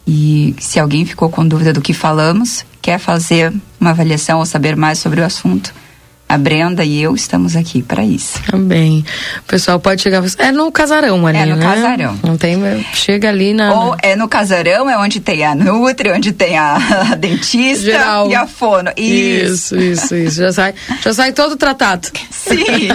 E 0.07 0.55
se 0.59 0.79
alguém 0.79 1.07
ficou 1.07 1.31
com 1.31 1.49
dúvida 1.49 1.73
do 1.73 1.81
que 1.81 1.95
falamos, 1.95 2.67
quer 2.83 2.99
fazer 2.99 3.51
uma 3.81 3.93
avaliação 3.93 4.41
ou 4.41 4.45
saber 4.45 4.77
mais 4.77 4.99
sobre 4.99 5.23
o 5.23 5.25
assunto, 5.25 5.73
a 6.29 6.37
Brenda 6.37 6.85
e 6.85 7.01
eu 7.01 7.15
estamos 7.15 7.55
aqui 7.55 7.83
para 7.83 8.05
isso. 8.05 8.41
Também. 8.51 9.05
O 9.39 9.43
pessoal 9.45 9.79
pode 9.79 10.03
chegar. 10.03 10.23
É 10.39 10.51
no 10.51 10.71
casarão 10.73 11.25
ali, 11.27 11.39
É 11.39 11.47
no 11.47 11.57
né? 11.57 11.65
casarão. 11.65 12.19
Não 12.23 12.37
tem. 12.37 12.57
Chega 12.93 13.29
ali 13.29 13.55
na. 13.55 13.73
Ou 13.73 13.97
é 14.03 14.17
no 14.17 14.29
casarão, 14.29 14.91
é 14.91 14.99
onde 14.99 15.21
tem 15.21 15.45
a 15.45 15.55
Nutri, 15.55 16.11
onde 16.11 16.33
tem 16.33 16.59
a, 16.59 16.77
a 17.13 17.15
dentista 17.15 17.85
Geral. 17.85 18.29
e 18.29 18.35
a 18.35 18.47
fono. 18.47 18.91
Isso, 18.97 19.77
isso, 19.77 20.17
isso. 20.17 20.41
Já 20.41 20.53
sai, 20.53 20.75
já 21.01 21.15
sai 21.15 21.33
todo 21.33 21.57
tratado. 21.57 22.09
Sim. 22.31 22.89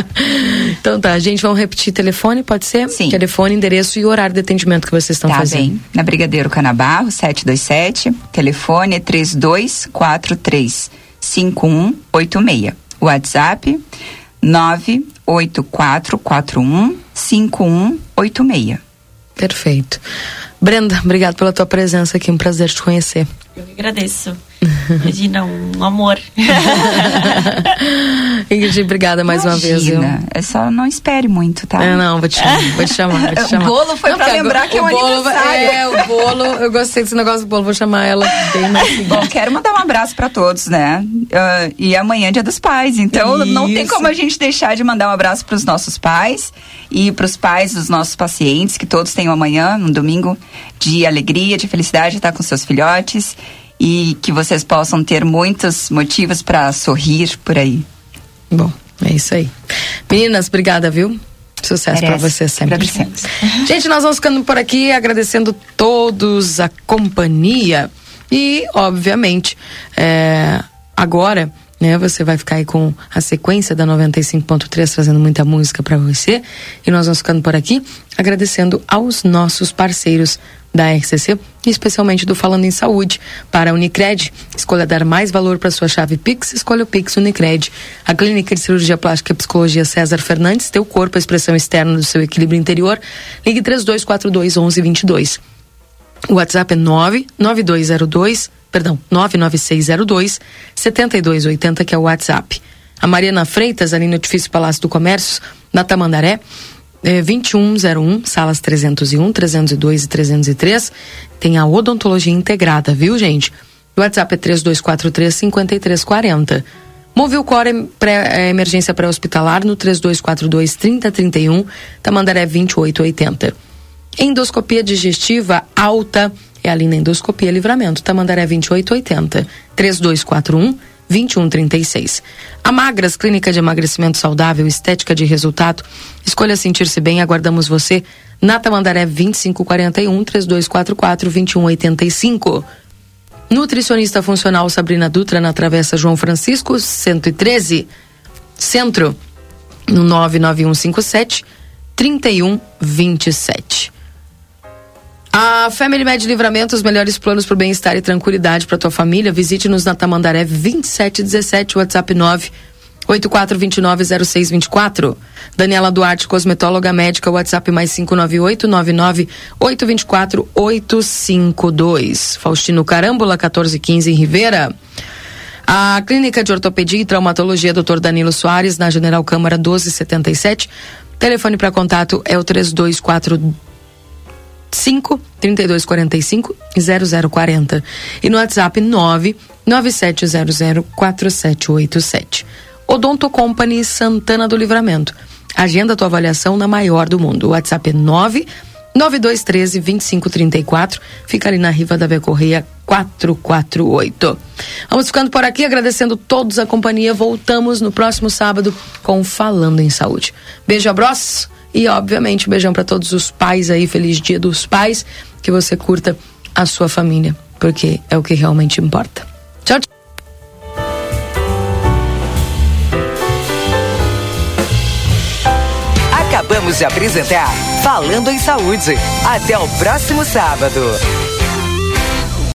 então 0.80 0.98
tá, 0.98 1.18
gente, 1.18 1.42
vamos 1.42 1.58
repetir 1.58 1.92
telefone, 1.92 2.42
pode 2.42 2.64
ser? 2.64 2.88
Sim. 2.88 3.10
Telefone, 3.10 3.54
endereço 3.54 3.98
e 3.98 4.06
horário 4.06 4.32
de 4.32 4.40
atendimento 4.40 4.86
que 4.86 4.92
vocês 4.92 5.16
estão 5.16 5.28
tá 5.28 5.36
fazendo. 5.36 5.60
Bem. 5.60 5.80
Na 5.92 6.02
Brigadeiro 6.02 6.48
Canabarro, 6.48 7.10
727. 7.10 8.10
Telefone 8.32 8.96
é 8.96 9.00
3243 9.00 11.09
5186. 11.30 12.74
WhatsApp 13.00 13.80
98441 14.42 16.98
5186. 17.14 18.78
Perfeito. 19.36 20.00
Brenda, 20.60 21.00
obrigado 21.02 21.36
pela 21.36 21.52
tua 21.52 21.66
presença 21.66 22.16
aqui, 22.16 22.30
um 22.30 22.36
prazer 22.36 22.68
te 22.68 22.82
conhecer. 22.82 23.26
Eu 23.56 23.64
agradeço. 23.72 24.36
Imagina, 25.02 25.44
um 25.44 25.82
amor. 25.82 26.18
Ingrid, 28.50 28.82
obrigada 28.82 29.24
mais 29.24 29.44
uma 29.44 29.56
vez. 29.56 29.84
viu? 29.84 29.94
Imagina, 29.96 30.22
é 30.34 30.42
só 30.42 30.70
não 30.70 30.86
espere 30.86 31.28
muito, 31.28 31.66
tá? 31.66 31.82
É, 31.82 31.96
não, 31.96 32.20
vou 32.20 32.28
te 32.28 32.38
chamar, 32.38 32.60
vou 32.76 32.84
te 32.84 32.94
chamar, 32.94 33.18
vou 33.18 33.34
te 33.44 33.48
chamar. 33.48 33.64
O 33.64 33.68
bolo 33.68 33.96
foi 33.96 34.10
Não, 34.10 34.18
pra 34.18 34.32
lembrar 34.32 34.68
que 34.68 34.76
é 34.76 34.82
um 34.82 34.88
bolo 34.88 35.14
aniversário. 35.14 35.60
É, 35.60 35.88
o 35.88 36.06
bolo, 36.06 36.44
eu 36.44 36.70
gostei 36.70 37.02
desse 37.02 37.14
negócio 37.14 37.40
do 37.40 37.46
bolo, 37.46 37.64
vou 37.64 37.74
chamar 37.74 38.04
ela 38.04 38.26
bem 38.52 38.68
mais 38.70 39.06
Bom, 39.06 39.26
quero 39.28 39.50
mandar 39.50 39.72
um 39.72 39.78
abraço 39.78 40.14
pra 40.14 40.28
todos, 40.28 40.66
né? 40.66 41.04
Ah, 41.32 41.70
e 41.78 41.96
amanhã 41.96 42.28
é 42.28 42.32
dia 42.32 42.42
dos 42.42 42.58
pais, 42.58 42.98
então 42.98 43.38
não 43.38 43.66
tem 43.66 43.84
Isso. 43.84 43.94
como 43.94 44.06
a 44.06 44.12
gente 44.12 44.38
deixar 44.38 44.76
de 44.76 44.84
mandar 44.84 45.08
um 45.08 45.12
abraço 45.12 45.44
pros 45.46 45.64
nossos 45.64 45.96
pais 45.96 46.52
e 46.90 47.10
pros 47.12 47.36
pais 47.36 47.72
dos 47.72 47.88
nossos 47.88 48.14
pacientes, 48.14 48.76
que 48.76 48.86
todos 48.86 49.14
tenham 49.14 49.32
amanhã, 49.32 49.76
um 49.76 49.90
domingo 49.90 50.36
de 50.78 51.06
alegria, 51.06 51.56
de 51.56 51.66
felicidade, 51.66 52.16
estar 52.16 52.32
com 52.32 52.42
seus 52.42 52.64
filhotes 52.64 53.36
e 53.80 54.14
que 54.20 54.30
vocês 54.30 54.62
possam 54.62 55.02
ter 55.02 55.24
muitos 55.24 55.88
motivos 55.88 56.42
pra 56.42 56.70
sorrir 56.70 57.38
por 57.38 57.56
aí. 57.56 57.82
Bom, 58.50 58.70
é 59.02 59.14
isso 59.14 59.34
aí. 59.34 59.50
Meninas, 60.10 60.48
obrigada, 60.48 60.90
viu? 60.90 61.18
Sucesso 61.62 62.00
pra 62.00 62.10
Merece. 62.10 62.30
vocês 62.30 62.52
sempre. 62.52 62.74
Agradecemos. 62.74 63.22
Gente, 63.66 63.88
nós 63.88 64.02
vamos 64.02 64.18
ficando 64.18 64.44
por 64.44 64.58
aqui 64.58 64.92
agradecendo 64.92 65.54
todos 65.76 66.60
a 66.60 66.70
companhia 66.86 67.90
e, 68.30 68.64
obviamente, 68.74 69.56
é, 69.96 70.62
agora, 70.96 71.50
né, 71.80 71.96
você 71.96 72.22
vai 72.22 72.36
ficar 72.36 72.56
aí 72.56 72.64
com 72.64 72.92
a 73.14 73.20
sequência 73.20 73.74
da 73.74 73.86
95.3 73.86 74.94
trazendo 74.94 75.18
muita 75.18 75.44
música 75.44 75.82
pra 75.82 75.96
você 75.96 76.42
e 76.86 76.90
nós 76.90 77.06
vamos 77.06 77.18
ficando 77.18 77.40
por 77.40 77.56
aqui 77.56 77.82
agradecendo 78.16 78.82
aos 78.86 79.24
nossos 79.24 79.72
parceiros 79.72 80.38
da 80.72 80.92
RCC, 80.92 81.38
especialmente 81.66 82.24
do 82.24 82.34
Falando 82.34 82.64
em 82.64 82.70
Saúde. 82.70 83.20
Para 83.50 83.70
a 83.70 83.74
Unicred, 83.74 84.32
escolha 84.56 84.86
dar 84.86 85.04
mais 85.04 85.30
valor 85.30 85.58
para 85.58 85.70
sua 85.70 85.88
chave 85.88 86.16
Pix, 86.16 86.52
escolha 86.52 86.84
o 86.84 86.86
Pix 86.86 87.16
Unicred. 87.16 87.70
A 88.06 88.14
Clínica 88.14 88.54
de 88.54 88.60
Cirurgia 88.60 88.96
Plástica 88.96 89.32
e 89.32 89.36
Psicologia 89.36 89.84
César 89.84 90.18
Fernandes, 90.18 90.70
teu 90.70 90.84
corpo, 90.84 91.18
a 91.18 91.20
expressão 91.20 91.54
externa 91.56 91.94
do 91.94 92.04
seu 92.04 92.22
equilíbrio 92.22 92.58
interior. 92.58 93.00
Ligue 93.44 93.62
3242 93.62 94.56
1122. 94.56 95.40
O 96.28 96.34
WhatsApp 96.34 96.74
é 96.74 96.76
99202, 96.76 98.50
perdão, 98.70 98.98
99602 99.10 100.40
7280, 100.74 101.84
que 101.84 101.94
é 101.94 101.98
o 101.98 102.02
WhatsApp. 102.02 102.60
A 103.00 103.06
Mariana 103.06 103.44
Freitas, 103.46 103.94
ali 103.94 104.06
no 104.06 104.16
edifício 104.16 104.50
Palácio 104.50 104.82
do 104.82 104.88
Comércio, 104.88 105.40
na 105.72 105.82
Tamandaré, 105.82 106.38
é 107.02 107.22
2101, 107.22 108.24
salas 108.24 108.60
301, 108.60 109.32
302 109.32 110.04
e 110.04 110.08
303. 110.08 110.92
Tem 111.38 111.56
a 111.56 111.66
odontologia 111.66 112.32
integrada, 112.32 112.94
viu, 112.94 113.18
gente? 113.18 113.52
O 113.96 114.00
WhatsApp 114.00 114.34
é 114.34 114.36
3243 114.36 115.34
5340. 115.34 116.64
Movil 117.14 117.44
Core 117.44 117.88
pré, 117.98 118.46
é, 118.46 118.50
emergência 118.50 118.94
pré-hospitalar 118.94 119.64
no 119.64 119.74
3242 119.74 120.76
3031, 120.76 121.64
Tamandaré 122.02 122.46
2880. 122.46 123.54
Endoscopia 124.18 124.82
digestiva 124.82 125.64
alta 125.74 126.32
é 126.62 126.70
ali 126.70 126.86
na 126.86 126.96
endoscopia 126.96 127.50
livramento, 127.50 128.02
Tamandaré 128.02 128.46
2880, 128.46 129.46
3241 129.74 130.78
2136. 131.10 132.22
A 132.62 132.70
Magras, 132.70 133.16
Clínica 133.16 133.52
de 133.52 133.58
Emagrecimento 133.58 134.16
Saudável, 134.16 134.66
Estética 134.66 135.14
de 135.14 135.24
Resultado. 135.24 135.82
Escolha 136.24 136.56
sentir-se 136.56 137.00
bem, 137.00 137.20
aguardamos 137.20 137.66
você 137.66 138.04
na 138.40 138.60
Tamandaré 138.60 139.04
2541 139.04 140.24
3244 140.24 141.28
2185. 141.30 142.64
Nutricionista 143.50 144.22
funcional 144.22 144.70
Sabrina 144.70 145.10
Dutra 145.10 145.40
na 145.40 145.52
Travessa 145.52 145.96
João 145.96 146.16
Francisco 146.16 146.78
113, 146.78 147.88
Centro, 148.56 149.16
no 149.88 150.04
99157 150.04 151.44
3127. 151.96 153.92
A 155.32 155.70
Family 155.70 156.04
Med 156.04 156.26
Livramento, 156.26 156.74
os 156.74 156.82
melhores 156.82 157.16
planos 157.16 157.46
para 157.46 157.54
o 157.54 157.56
bem-estar 157.56 157.96
e 157.96 158.02
tranquilidade 158.02 158.66
para 158.66 158.76
tua 158.76 158.90
família. 158.90 159.30
Visite-nos 159.30 159.84
na 159.84 159.94
Tamandaré 159.94 160.44
2717, 160.44 161.78
WhatsApp 161.78 162.14
9 162.14 162.50
84290624. 163.06 165.16
Daniela 165.56 165.90
Duarte, 165.90 166.28
cosmetóloga 166.28 166.92
médica, 166.92 167.30
WhatsApp 167.30 167.70
mais 167.70 167.94
598 167.94 168.66
99 168.66 169.28
824 169.58 170.48
852. 170.54 172.36
Faustino 172.36 172.84
Carâmbula, 172.84 173.34
1415 173.34 174.10
em 174.10 174.14
Rivera. 174.14 174.74
A 175.66 176.02
Clínica 176.04 176.42
de 176.42 176.52
Ortopedia 176.52 177.00
e 177.00 177.04
Traumatologia 177.04 177.72
Dr. 177.72 178.00
Danilo 178.00 178.32
Soares, 178.32 178.78
na 178.78 178.90
General 178.90 179.22
Câmara 179.22 179.56
1277. 179.56 180.68
Telefone 181.18 181.56
para 181.56 181.70
contato 181.70 182.20
é 182.24 182.36
o 182.36 182.42
3245 184.70 185.20
3245 185.40 186.56
0040 187.28 187.84
e 188.22 188.30
no 188.30 188.38
WhatsApp 188.38 188.80
9 188.80 189.36
9700 189.66 190.84
4787. 190.94 192.46
Odonto 192.86 193.28
Company 193.30 193.84
Santana 193.84 194.48
do 194.48 194.56
Livramento. 194.56 195.14
Agenda 195.54 195.96
tua 195.96 196.06
avaliação 196.06 196.56
na 196.56 196.66
maior 196.66 197.08
do 197.08 197.18
mundo. 197.18 197.48
O 197.48 197.50
WhatsApp 197.50 197.90
é 197.90 197.92
9 197.92 198.46
9213 198.94 199.80
2534. 199.80 201.00
Fica 201.26 201.48
ali 201.48 201.58
na 201.58 201.70
Riva 201.70 201.96
da 201.96 202.06
Via 202.06 202.20
Correia 202.20 202.66
448. 202.84 204.38
Vamos 204.88 205.06
ficando 205.06 205.30
por 205.30 205.44
aqui, 205.44 205.64
agradecendo 205.64 206.16
todos 206.16 206.58
a 206.58 206.66
companhia. 206.66 207.14
Voltamos 207.14 207.80
no 207.80 207.92
próximo 207.92 208.28
sábado 208.28 208.74
com 209.02 209.22
Falando 209.22 209.80
em 209.80 209.90
Saúde. 209.90 210.34
Beijo, 210.66 210.88
abraço 210.90 211.48
e, 211.72 211.86
obviamente, 211.88 212.48
um 212.48 212.50
beijão 212.50 212.72
para 212.72 212.84
todos 212.84 213.12
os 213.12 213.30
pais 213.30 213.70
aí. 213.70 213.86
Feliz 213.86 214.20
Dia 214.20 214.38
dos 214.38 214.66
Pais. 214.66 215.04
Que 215.42 215.50
você 215.50 215.76
curta 215.76 216.16
a 216.54 216.66
sua 216.66 216.88
família, 216.88 217.34
porque 217.58 218.00
é 218.10 218.18
o 218.18 218.22
que 218.22 218.34
realmente 218.34 218.80
importa. 218.80 219.26
Tchau, 219.64 219.78
tchau. 219.80 219.90
Acabamos 226.12 226.78
de 226.78 226.84
apresentar 226.84 227.52
Falando 227.82 228.30
em 228.30 228.38
Saúde. 228.38 228.94
Até 229.26 229.58
o 229.58 229.68
próximo 229.78 230.24
sábado. 230.24 230.80